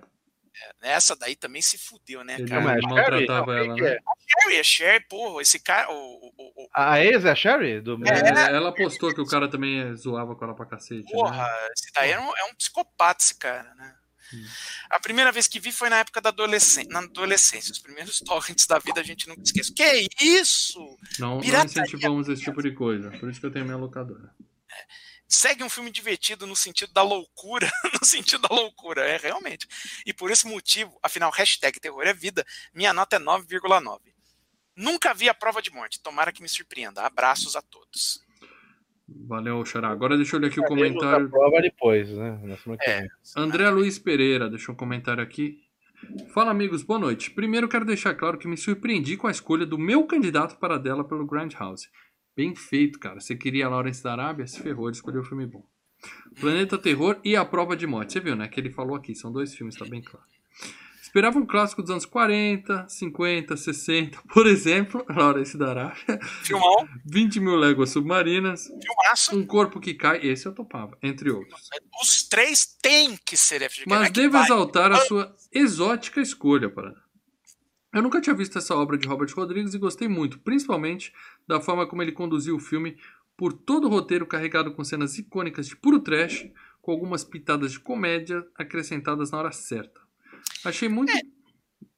[0.82, 2.62] Essa daí também se fudeu, né, Ele cara?
[2.62, 3.66] mas maltratava Sherry?
[3.68, 3.98] ela, Quem que né?
[4.28, 5.90] Sherry é Sherry, porra, esse cara.
[5.92, 7.82] O, o, o- A ex é a Sherry?
[7.82, 7.98] Do...
[8.08, 11.68] É, ela postou que o cara também é, zoava com ela pra cacete, porra, né?
[11.78, 13.96] esse daí é um, é um psicopata, esse cara, né?
[14.34, 14.46] Hum.
[14.90, 17.72] A primeira vez que vi foi na época da adolescência, na adolescência.
[17.72, 19.74] Os primeiros torrents da vida a gente nunca esquece.
[19.74, 20.80] Que isso?
[21.18, 23.10] Não, não incentivamos esse tipo de coisa.
[23.20, 24.30] Por isso que eu tenho minha locadora.
[25.28, 29.68] Segue um filme divertido no sentido da loucura, no sentido da loucura, é realmente.
[30.06, 33.99] E por esse motivo, afinal, hashtag terror é vida, minha nota é 9,9.
[34.76, 37.02] Nunca vi a prova de morte, tomara que me surpreenda.
[37.02, 38.26] Abraços a todos.
[39.08, 39.90] Valeu, Xará.
[39.90, 41.28] Agora deixa eu ler aqui o comentário.
[41.28, 42.58] a prova depois, né?
[42.82, 43.08] É.
[43.36, 45.60] André Luiz Pereira deixou um comentário aqui.
[46.34, 47.32] Fala, amigos, boa noite.
[47.32, 51.04] Primeiro quero deixar claro que me surpreendi com a escolha do meu candidato para dela
[51.04, 51.90] pelo Grand House.
[52.38, 53.19] Bem feito, cara.
[53.19, 54.45] Você queria Lawrence da Arábia?
[54.45, 55.65] Se ferrou, ele escolheu o filme bom.
[56.39, 58.14] Planeta Terror e A Prova de Morte.
[58.14, 58.47] Você viu, né?
[58.47, 59.15] Que ele falou aqui.
[59.15, 60.23] São dois filmes, tá bem claro.
[61.01, 64.22] Esperava um clássico dos anos 40, 50, 60.
[64.31, 66.19] Por exemplo, Lawrence da Arábia.
[66.43, 68.68] Filmão, 20 mil léguas submarinas.
[68.68, 69.35] filmaço.
[69.35, 70.19] Um corpo que cai.
[70.23, 71.69] Esse eu topava, entre outros.
[71.99, 73.89] Os três têm que ser FGCast.
[73.89, 74.43] Mas é devo vai.
[74.43, 77.07] exaltar a sua exótica escolha, Paraná.
[77.98, 81.11] Eu nunca tinha visto essa obra de Robert Rodrigues e gostei muito, principalmente
[81.48, 82.95] da forma como ele conduziu o filme
[83.36, 86.48] por todo o roteiro carregado com cenas icônicas de puro trash,
[86.80, 89.99] com algumas pitadas de comédia acrescentadas na hora certa.
[90.64, 91.11] Achei muito.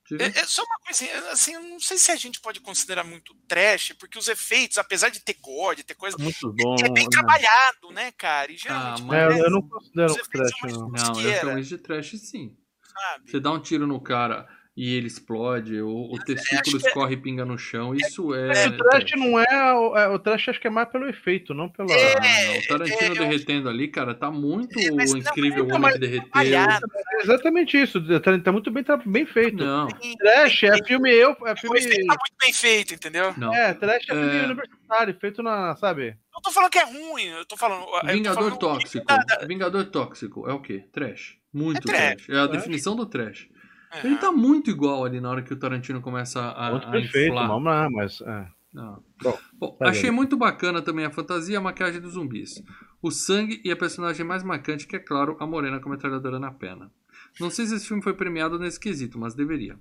[0.08, 0.24] Diga.
[0.24, 3.36] É, é só uma coisinha, assim, eu não sei se a gente pode considerar muito
[3.46, 6.78] trash, porque os efeitos, apesar de ter gore, ter coisa, Muito bom.
[6.80, 7.10] é bem né?
[7.12, 8.50] trabalhado, né, cara?
[8.54, 10.90] E geralmente, mas- É, eu, não considero trash, não.
[10.90, 12.58] Não, eu chamo isso de trash sim.
[12.82, 13.30] sabe?
[13.30, 14.48] Você dá um tiro no cara
[14.82, 18.34] e ele explode, o, o testículo acho que é- escorre e pinga no chão, isso
[18.34, 18.64] é.
[18.64, 20.08] É, o trash não é o, é.
[20.08, 21.92] O trash acho que é mais pelo efeito, não pela.
[21.92, 25.68] É, o Tarantino é, eu- derretendo ali, cara, tá muito É, mas não, incrível o
[25.68, 26.30] não, homem que derreteu.
[26.34, 28.02] É exatamente isso.
[28.22, 29.58] Tá, tá muito bem, tá bem feito.
[29.58, 29.88] Não,
[30.18, 31.80] Trash é filme eu, é o filme.
[31.82, 33.34] tá muito bem feito, entendeu?
[33.38, 33.54] não.
[33.54, 34.46] É, trash é filme É.
[34.46, 36.16] universitário, feito na, sabe?
[36.34, 37.82] Não tô falando que é ruim, eu tô falando.
[37.82, 39.06] eu tô Vingador falando tóxico.
[39.06, 40.86] da- da- Vingador tóxico é o quê?
[40.94, 41.38] Trash.
[41.54, 42.30] Muito É trash, trash.
[42.30, 42.58] É a trash.
[42.62, 43.50] definição do trash.
[43.92, 44.06] É.
[44.06, 47.32] Ele tá muito igual ali na hora que o Tarantino começa a, Muito a perfeito,
[47.32, 47.48] inflar.
[47.48, 48.22] vamos lá, mas.
[48.22, 48.48] é.
[48.72, 49.04] Não.
[49.24, 50.14] Bom, Bom, tá achei vendo.
[50.14, 52.62] muito bacana também a fantasia e a maquiagem dos zumbis.
[53.02, 56.38] O sangue e a personagem mais marcante, que é claro, a morena com a metralhadora
[56.40, 56.92] na perna.
[57.40, 59.76] Não sei se esse filme foi premiado nesse quesito, mas deveria.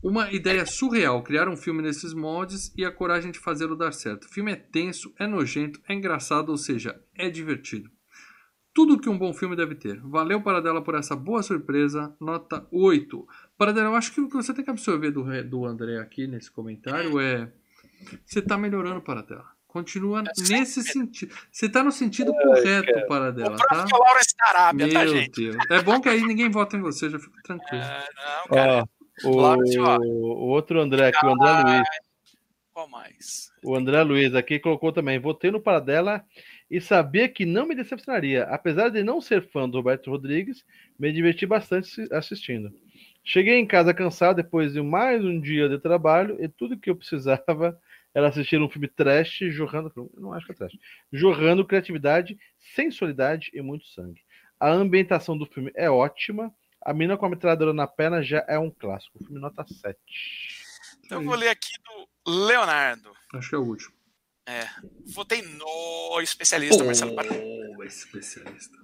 [0.00, 4.24] Uma ideia surreal, criar um filme nesses moldes e a coragem de fazê-lo dar certo.
[4.24, 7.90] O filme é tenso, é nojento, é engraçado, ou seja, é divertido.
[8.74, 10.00] Tudo que um bom filme deve ter.
[10.00, 12.14] Valeu, Paradela, por essa boa surpresa.
[12.18, 13.28] Nota 8.
[13.58, 16.50] Paradela, eu acho que o que você tem que absorver do, do André aqui nesse
[16.50, 17.50] comentário é.
[18.24, 19.44] Você tá melhorando, Paradela.
[19.66, 21.34] Continua nesse sentido.
[21.50, 23.66] Você tá no sentido correto, Paradela, O tá?
[23.68, 25.50] próprio Lawrence da Arábia, Meu tá, gente?
[25.50, 25.56] Deus.
[25.70, 27.82] É bom que aí ninguém vota em você, já fico tranquilo.
[27.82, 28.88] É, não, cara.
[29.24, 31.88] Ó, o, o outro André aqui, o André Luiz.
[32.72, 33.50] Qual mais?
[33.62, 35.18] O André Luiz aqui colocou também.
[35.18, 36.24] Votei no Paradela
[36.72, 38.44] e sabia que não me decepcionaria.
[38.44, 40.64] Apesar de não ser fã do Roberto Rodrigues,
[40.98, 42.72] me diverti bastante assistindo.
[43.22, 46.96] Cheguei em casa cansado depois de mais um dia de trabalho e tudo que eu
[46.96, 47.78] precisava
[48.14, 49.92] era assistir um filme trash, jorrando.
[50.16, 50.72] Não acho que é trash.
[51.12, 52.38] Jorrando criatividade,
[52.74, 54.22] sensualidade e muito sangue.
[54.58, 56.50] A ambientação do filme é ótima.
[56.80, 59.18] A mina com a metralhadora na perna já é um clássico.
[59.20, 59.98] O filme nota 7.
[61.04, 63.12] Então eu vou ler aqui do Leonardo.
[63.34, 64.01] Acho que é o último.
[65.14, 67.42] Votei no especialista Marcelo, Paradela,
[67.78, 68.76] Oh, especialista.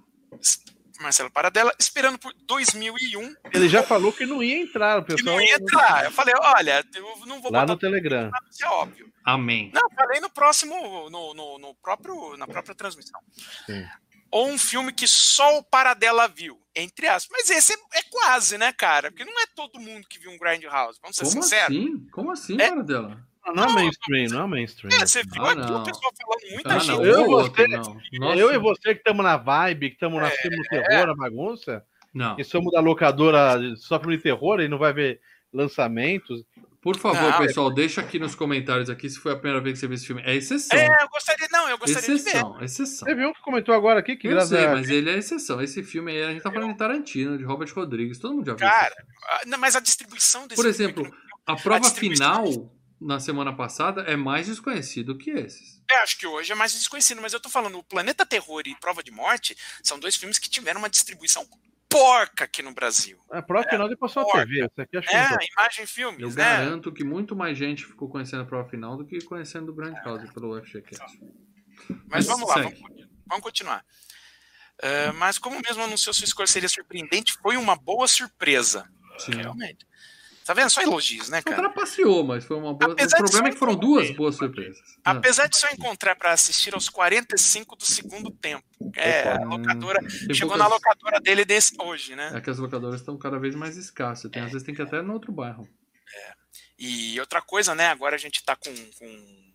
[1.01, 5.35] Marcelo Paradela, esperando por 2001 Ele já falou que não ia entrar, o que pessoal.
[5.35, 6.03] não ia entrar.
[6.05, 8.29] Eu falei, olha, eu não vou Lá no Telegram.
[8.29, 9.11] pra ser óbvio.
[9.23, 9.71] Amém.
[9.73, 13.19] Não, falei no próximo, no, no, no próprio, na própria transmissão.
[13.65, 13.85] Sim.
[14.31, 17.29] Ou um filme que só o Paradela viu, entre aspas.
[17.31, 19.09] Mas esse é, é quase, né, cara?
[19.09, 21.77] Porque não é todo mundo que viu um Grindhouse, vamos ser Como sinceros.
[21.77, 22.07] assim?
[22.11, 22.69] Como assim, É.
[22.69, 23.25] Paradela?
[23.53, 24.91] Não, não é mainstream, não é mainstream.
[25.01, 25.81] É, você viu Ah, aqui não.
[25.81, 26.97] o pessoal falando muita Ah, gente.
[26.97, 27.05] não.
[27.05, 30.57] Eu e você- Eu e você que estamos na vibe, que estamos É, na filme
[30.57, 32.35] do terror, na bagunça, Não.
[32.35, 35.19] que somos da locadora só filme de terror e não vai ver
[35.53, 36.43] lançamentos.
[36.81, 39.79] Por favor, Não, pessoal, deixa aqui nos comentários aqui se foi a primeira vez que
[39.81, 40.21] você viu esse filme.
[40.25, 40.79] É exceção.
[40.79, 42.29] É, eu gostaria, não, eu gostaria de ver.
[42.29, 43.05] exceção, exceção.
[43.05, 45.61] Teve um que comentou agora aqui que Eu graças sei, a- mas ele é exceção.
[45.61, 48.53] Esse filme aí, a gente tá falando de Tarantino, de Robert Rodrigues, todo mundo já
[48.53, 48.59] viu.
[48.65, 49.13] Cara, esse filme.
[49.27, 53.19] Ah, não, mas a distribuição desse Por filme exemplo, não- a prova distribuição- final, na
[53.19, 55.81] semana passada, é mais desconhecido que esses.
[55.89, 58.75] É, acho que hoje é mais desconhecido, mas eu tô falando, o Planeta Terror e
[58.79, 61.47] Prova de Morte são dois filmes que tiveram uma distribuição
[61.87, 63.19] porca aqui no Brasil.
[63.31, 64.47] a prova final depois passou na porca.
[64.47, 64.65] TV.
[64.65, 66.43] Isso aqui acho que É, não imagem Eu filmes, né?
[66.43, 69.99] garanto que muito mais gente ficou conhecendo a prova final do que conhecendo o Grande
[70.01, 71.19] House pelo UFGCast.
[72.07, 72.79] Mas vamos lá, vamos,
[73.25, 73.83] vamos continuar.
[74.81, 78.87] Ah, mas como mesmo anunciou sua escolha seria surpreendente, foi uma boa surpresa.
[79.17, 79.33] Sim.
[79.33, 79.85] Realmente.
[80.49, 80.69] Tá vendo?
[80.71, 81.61] Só elogios, né, Só cara?
[81.61, 82.93] trapaceou, mas foi uma boa.
[82.93, 84.79] Apesar o de problema é que foram duas boas surpresas.
[85.05, 88.65] Ah, Apesar de só encontrar para assistir aos 45 do segundo tempo.
[88.95, 89.99] É, a locadora.
[89.99, 92.31] Tem Chegou poucas- na locadora dele desse hoje, né?
[92.33, 94.31] É que as locadoras estão cada vez mais escassas.
[94.31, 95.69] Tem, às vezes tem que ir até no outro bairro.
[96.79, 97.85] E outra coisa, né?
[97.89, 98.73] Agora a gente tá com.
[98.97, 99.49] com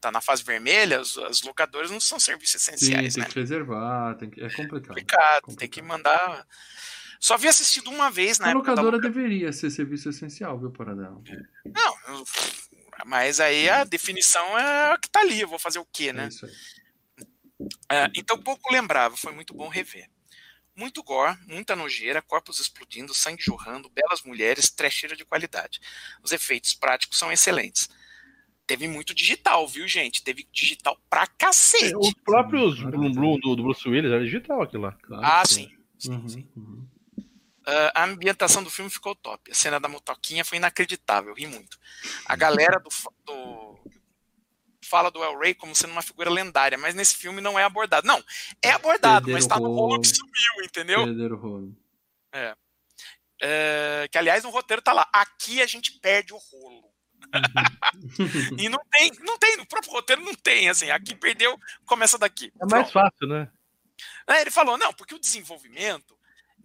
[0.00, 3.28] tá na fase vermelha, as, as locadoras não são serviços Sim, essenciais, tem né?
[3.28, 4.40] que reservar, tem que...
[4.40, 4.88] é complicado.
[4.88, 5.58] Complicado, complicado.
[5.58, 6.46] tem que mandar.
[7.20, 10.58] Só havia assistido uma vez na A época da locadora loca- deveria ser serviço essencial,
[10.58, 11.20] viu, Paradela?
[11.66, 12.24] Não,
[13.06, 16.12] mas aí a definição é a que tá ali, eu vou fazer o quê, É
[16.12, 16.28] né?
[16.28, 16.52] isso aí.
[17.90, 20.08] É, então pouco lembrava, foi muito bom rever.
[20.76, 25.80] Muito gore, muita nojeira, corpos explodindo, sangue jorrando, belas mulheres, trecheira de qualidade.
[26.22, 27.88] Os efeitos práticos são excelentes.
[28.64, 30.22] Teve muito digital, viu, gente?
[30.22, 31.96] Teve digital pra cacete.
[31.96, 32.80] Os próprios.
[32.80, 34.92] Bloom Bloom do, do Bruce Willis era digital aquilo lá.
[35.02, 35.68] Claro Ah, sim.
[35.98, 36.48] sim, Uhum, sim.
[36.56, 36.86] uhum.
[37.70, 39.50] Ah, a ambientação do filme ficou top.
[39.50, 41.78] A cena da motoquinha foi inacreditável, ri muito.
[42.24, 42.88] A galera do,
[43.26, 43.78] do-
[44.82, 48.06] fala do El Rey como sendo uma figura lendária, mas nesse filme não é abordado.
[48.06, 48.24] Não,
[48.62, 51.04] é abordado, Perderam mas tá no rolo que sumiu, entendeu?
[51.04, 51.76] Perderam o rolo.
[53.40, 55.06] É, que aliás no roteiro tá lá.
[55.12, 56.88] Aqui a gente perde o rolo.
[58.58, 62.50] e não tem, não tem, no próprio roteiro não tem, assim, aqui perdeu, começa daqui.
[62.58, 62.92] É mais Pronto.
[62.92, 63.50] fácil, né?
[64.26, 66.17] Aí ele falou, não, porque o desenvolvimento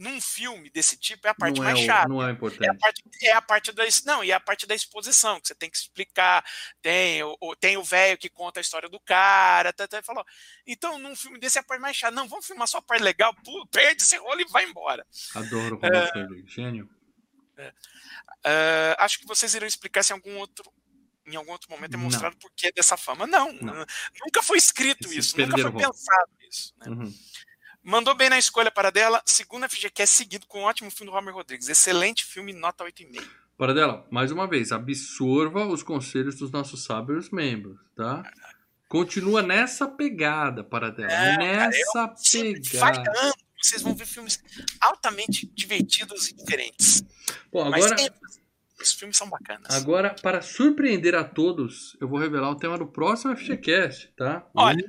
[0.04, 2.08] num filme desse tipo é a parte não mais é o- chata.
[2.10, 2.78] não é É a importante.
[2.80, 5.70] parte, é a parte da não, e é a parte da exposição que você tem
[5.70, 6.44] que explicar.
[6.82, 10.26] Tem o, tem o velho que conta a história do cara, tá, tá, falou.
[10.68, 12.14] Então, num filme desse é a parte mais chata.
[12.16, 15.06] Não, vamos filmar só a parte legal, pu- perde esse rolo e vai embora.
[15.36, 16.06] Adoro o É.
[16.06, 16.52] Rodrigues.
[16.54, 16.90] Gênio.
[18.44, 20.72] Ah, acho que vocês irão explicar se em algum outro
[21.26, 23.26] em algum outro momento é mostrado o porquê dessa fama.
[23.26, 23.86] Não, Não.
[24.26, 26.74] nunca foi escrito isso, nunca foi pensado isso.
[26.80, 26.88] né?
[26.90, 27.14] Uhum.
[27.84, 31.34] Mandou bem na escolha para dela, segundo FGCast seguido com um ótimo filme do Robert
[31.34, 31.68] Rodrigues.
[31.68, 33.22] Excelente filme, nota 8,5.
[33.58, 38.24] Para dela, mais uma vez, absorva os conselhos dos nossos sábios membros, tá?
[38.88, 41.12] Continua nessa pegada, para dela.
[41.12, 42.80] É, cara, nessa Sempre pegada.
[43.04, 44.42] falhando, vocês vão ver filmes
[44.80, 47.04] altamente divertidos e diferentes.
[47.52, 48.10] Bom, Mas agora, tem-
[48.84, 49.74] os filmes são bacanas.
[49.76, 54.46] agora, para surpreender a todos, eu vou revelar o tema do próximo FGCast, tá?
[54.54, 54.84] Olha,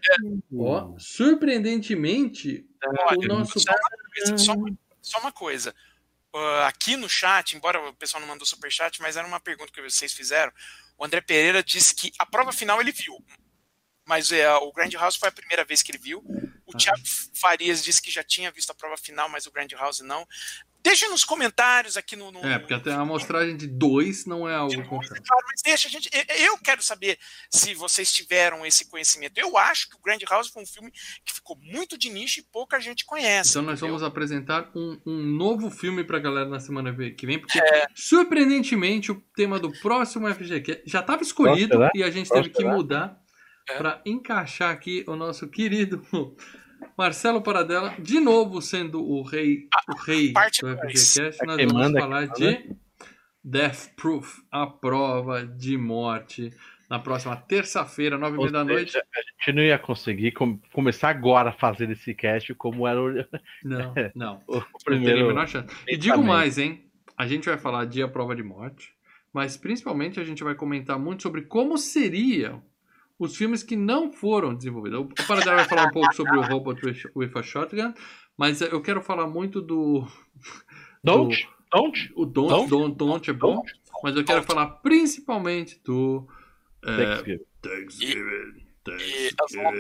[0.56, 2.66] Ó, surpreendentemente,
[3.08, 3.58] olha, o nosso.
[3.60, 3.80] só uma
[4.14, 5.74] coisa, só uma- só uma coisa.
[6.34, 9.80] Ah, aqui no chat, embora o pessoal não mandou superchat, mas era uma pergunta que
[9.82, 10.52] vocês fizeram.
[10.98, 13.14] O André Pereira disse que a prova final ele viu.
[14.06, 16.18] Mas é, o Grand House foi a primeira vez que ele viu.
[16.66, 16.76] O Ah.
[16.78, 17.00] Thiago
[17.34, 20.26] Farias disse que já tinha visto a prova final, mas o Grand House não.
[20.84, 22.30] Deixa nos comentários aqui no.
[22.30, 25.22] no É, porque até a amostragem de dois não é algo confiável.
[25.26, 26.10] Claro, mas deixa a gente.
[26.38, 27.18] eu- quero saber
[27.50, 29.38] se vocês tiveram esse conhecimento.
[29.38, 30.90] Eu acho que o Grand House foi um filme
[31.24, 33.50] que ficou muito de nicho e pouca gente conhece.
[33.50, 33.94] Então nós entendeu?
[33.96, 37.86] vamos apresentar um, um novo filme pra galera na semana que vem, porque É.
[37.94, 41.90] surpreendentemente o tema do próximo FGQ já estava escolhido Será?
[41.94, 42.74] e a gente Qual teve que será?
[42.74, 43.18] mudar
[43.68, 43.78] É.
[43.78, 46.02] pra encaixar aqui o nosso querido
[46.96, 50.68] Marcelo Paradela, de novo sendo o rei, o rei parte do.
[50.76, 51.44] FGCast.
[51.46, 52.70] Nós vamos manda, falar de
[53.42, 56.52] Death Proof, a prova de morte,
[56.88, 58.96] na próxima terça-feira, nove e meia da noite.
[58.96, 59.00] a
[59.46, 63.12] gente não ia conseguir com- começar agora a fazer esse cast como era o,
[63.62, 64.42] Não, não.
[64.46, 65.26] o Não primeiro.
[65.26, 65.68] menor chance.
[65.88, 66.84] E digo mais, hein?
[67.16, 68.92] A gente vai falar de A Prova de Morte,
[69.32, 72.62] mas principalmente a gente vai comentar muito sobre como seriam
[73.18, 75.00] os filmes que não foram desenvolvidos.
[75.00, 76.80] O Paradela vai falar um pouco sobre o Robot
[77.14, 77.94] with- a Shotgun,
[78.36, 80.06] mas eu quero falar muito do.
[81.02, 82.70] Don't, don't, O Don't, Don't?
[82.70, 83.62] Don't, Don't é bom,
[84.02, 84.46] mas eu quero Don't.
[84.46, 86.26] falar principalmente do.
[86.84, 87.44] É, Thanksgiving.
[87.62, 88.64] Thanksgiving.
[88.86, 89.78] As Thanksgiving.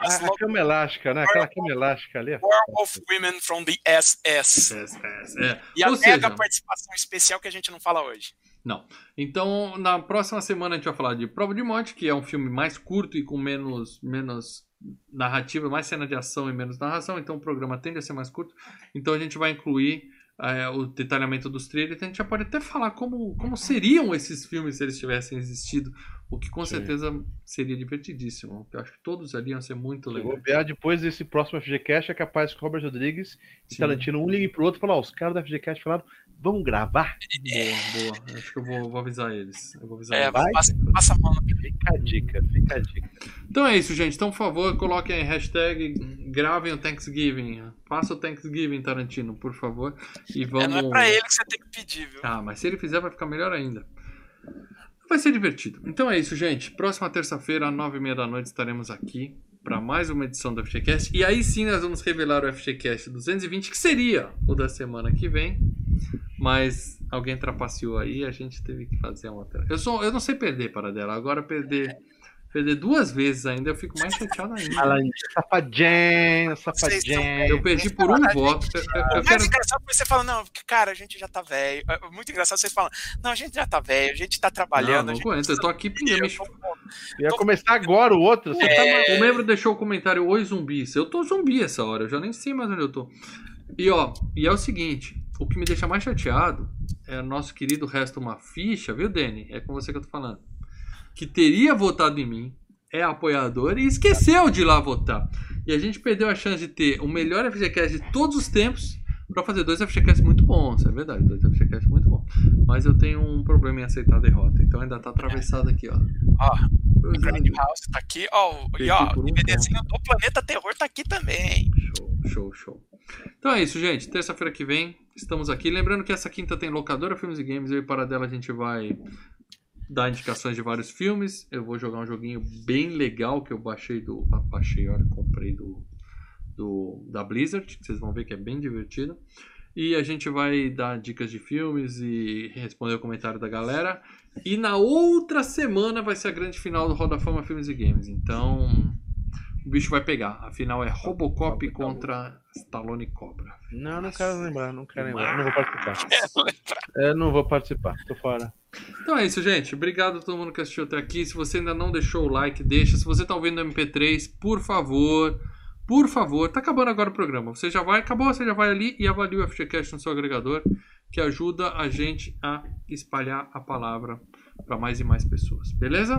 [0.00, 1.22] as A, a cama elástica, né?
[1.22, 2.34] Aquela cama elástica ali.
[2.34, 2.40] ó.
[2.42, 4.74] Werewolf Women from the SS.
[4.74, 4.96] Yes,
[5.36, 5.60] é.
[5.76, 8.34] E a Ou mega seja, participação especial que a gente não fala hoje.
[8.68, 8.84] Não.
[9.16, 12.22] Então, na próxima semana a gente vai falar de Prova de Morte, que é um
[12.22, 14.68] filme mais curto e com menos, menos
[15.10, 17.18] narrativa, mais cena de ação e menos narração.
[17.18, 18.54] Então, o programa tende a ser mais curto.
[18.94, 20.02] Então, a gente vai incluir
[20.42, 21.96] é, o detalhamento dos trailers.
[21.96, 25.38] Então, a gente já pode até falar como, como seriam esses filmes se eles tivessem
[25.38, 25.90] existido.
[26.30, 26.76] O que com Sim.
[26.76, 28.68] certeza seria divertidíssimo.
[28.70, 30.36] Eu acho que todos ali iam ser muito legais.
[30.36, 33.38] bobear depois desse próximo FGCast, é capaz que o Robert Rodrigues
[33.70, 33.80] e Sim.
[33.80, 36.04] Tarantino um ligue pro outro e falar: ó, os caras do FGCast falaram,
[36.40, 37.16] vamos gravar?
[37.42, 38.38] Boa, boa.
[38.38, 39.74] Acho que eu vou, vou avisar eles.
[39.74, 40.32] Eu vou avisar É, eles.
[40.32, 40.52] vai.
[40.52, 43.10] passa, passa a mão Fica a dica, fica a dica.
[43.50, 44.14] Então é isso, gente.
[44.14, 45.94] Então, por favor, coloquem aí hashtag,
[46.30, 47.62] gravem o Thanksgiving.
[47.86, 49.94] Faça o Thanksgiving, Tarantino, por favor.
[50.34, 50.64] E vamos.
[50.64, 52.20] É, não é pra ele que você tem que pedir, viu?
[52.22, 53.86] Ah, mas se ele fizer, vai ficar melhor ainda.
[55.08, 55.80] Vai ser divertido.
[55.86, 56.70] Então é isso, gente.
[56.72, 59.34] Próxima terça-feira, às nove e meia da noite, estaremos aqui
[59.64, 61.16] para mais uma edição do FGCast.
[61.16, 65.28] E aí sim nós vamos revelar o FGCast 220, que seria o da semana que
[65.28, 65.58] vem.
[66.38, 69.64] Mas alguém trapaceou aí a gente teve que fazer uma outra.
[69.68, 71.14] Eu, sou, eu não sei perder para dela.
[71.14, 71.96] Agora perder,
[72.52, 74.74] perder duas vezes ainda, eu fico mais chateado ainda.
[74.74, 77.20] Malandro, safadinho, safadinho.
[77.48, 78.66] Eu perdi por um voto.
[78.74, 79.44] Eu, eu- eu O mais quero...
[79.44, 81.82] engraçado foi você falar, não, porque, cara, a gente já tá velho.
[81.88, 82.90] É muito engraçado vocês falam,
[83.22, 85.06] não, a gente já tá velho, a gente tá Não, trabalhando.
[85.06, 85.50] não a gente aguento.
[85.50, 86.24] Eu tô aqui pingando.
[86.24, 86.46] Eu tô-
[87.20, 88.54] Ia começar agora o outro.
[88.54, 89.16] Você tá É.
[89.16, 90.94] O membro deixou o comentário Oi zumbis.
[90.94, 93.10] Eu tô zumbi essa hora, eu já nem sei mais onde eu tô.
[93.76, 96.68] E ó, e é o seguinte: o que me deixa mais chateado
[97.06, 99.46] é o nosso querido resto uma ficha, viu, Dani?
[99.50, 100.40] É com você que eu tô falando.
[101.14, 102.54] Que teria votado em mim,
[102.92, 105.28] é apoiador e esqueceu de ir lá votar.
[105.66, 108.98] E a gente perdeu a chance de ter o melhor FGCast de todos os tempos
[109.32, 112.24] pra fazer dois FGCasts muito bons, é verdade, dois FGCasts muito bons.
[112.66, 115.98] Mas eu tenho um problema em aceitar a derrota, então ainda tá atravessado aqui, ó.
[116.40, 120.42] Ó, o Grand House tá aqui, ó, e ó, por o um DVDzinho do Planeta
[120.42, 121.70] Terror tá aqui também.
[121.94, 122.88] Show, show, show.
[123.38, 124.08] Então é isso, gente.
[124.08, 125.70] Terça-feira que vem estamos aqui.
[125.70, 127.70] Lembrando que essa quinta tem locadora Filmes e Games.
[127.70, 128.96] Eu e para dela a gente vai
[129.88, 131.46] dar indicações de vários filmes.
[131.50, 134.22] Eu vou jogar um joguinho bem legal que eu baixei do.
[134.50, 135.82] Baixei, olha, comprei do,
[136.56, 137.66] do da Blizzard.
[137.66, 139.16] que Vocês vão ver que é bem divertido.
[139.76, 144.02] E a gente vai dar dicas de filmes e responder o comentário da galera.
[144.44, 148.08] E na outra semana vai ser a grande final do Roda Fama Filmes e Games.
[148.08, 148.68] Então,
[149.68, 150.38] o bicho vai pegar.
[150.44, 153.54] Afinal, é Robocop contra Stallone Cobra.
[153.70, 155.36] Não, não quero lembrar, não quero lembrar.
[155.36, 155.98] Não vou participar.
[156.96, 158.52] É, não vou participar, tô fora.
[159.02, 159.74] Então é isso, gente.
[159.74, 161.24] Obrigado a todo mundo que assistiu até aqui.
[161.24, 162.96] Se você ainda não deixou o like, deixa.
[162.96, 165.38] Se você tá ouvindo no MP3, por favor,
[165.86, 167.54] por favor, tá acabando agora o programa.
[167.54, 170.62] Você já vai, acabou, você já vai ali e avalia o FGCast no seu agregador,
[171.12, 174.18] que ajuda a gente a espalhar a palavra
[174.66, 175.70] para mais e mais pessoas.
[175.72, 176.18] Beleza?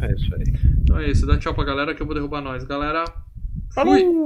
[0.00, 0.44] É isso aí.
[0.82, 1.26] Então é isso.
[1.26, 2.64] Dá tchau pra galera que eu vou derrubar nós.
[2.64, 3.04] Galera,
[3.72, 3.74] fui!
[3.74, 4.24] Falou!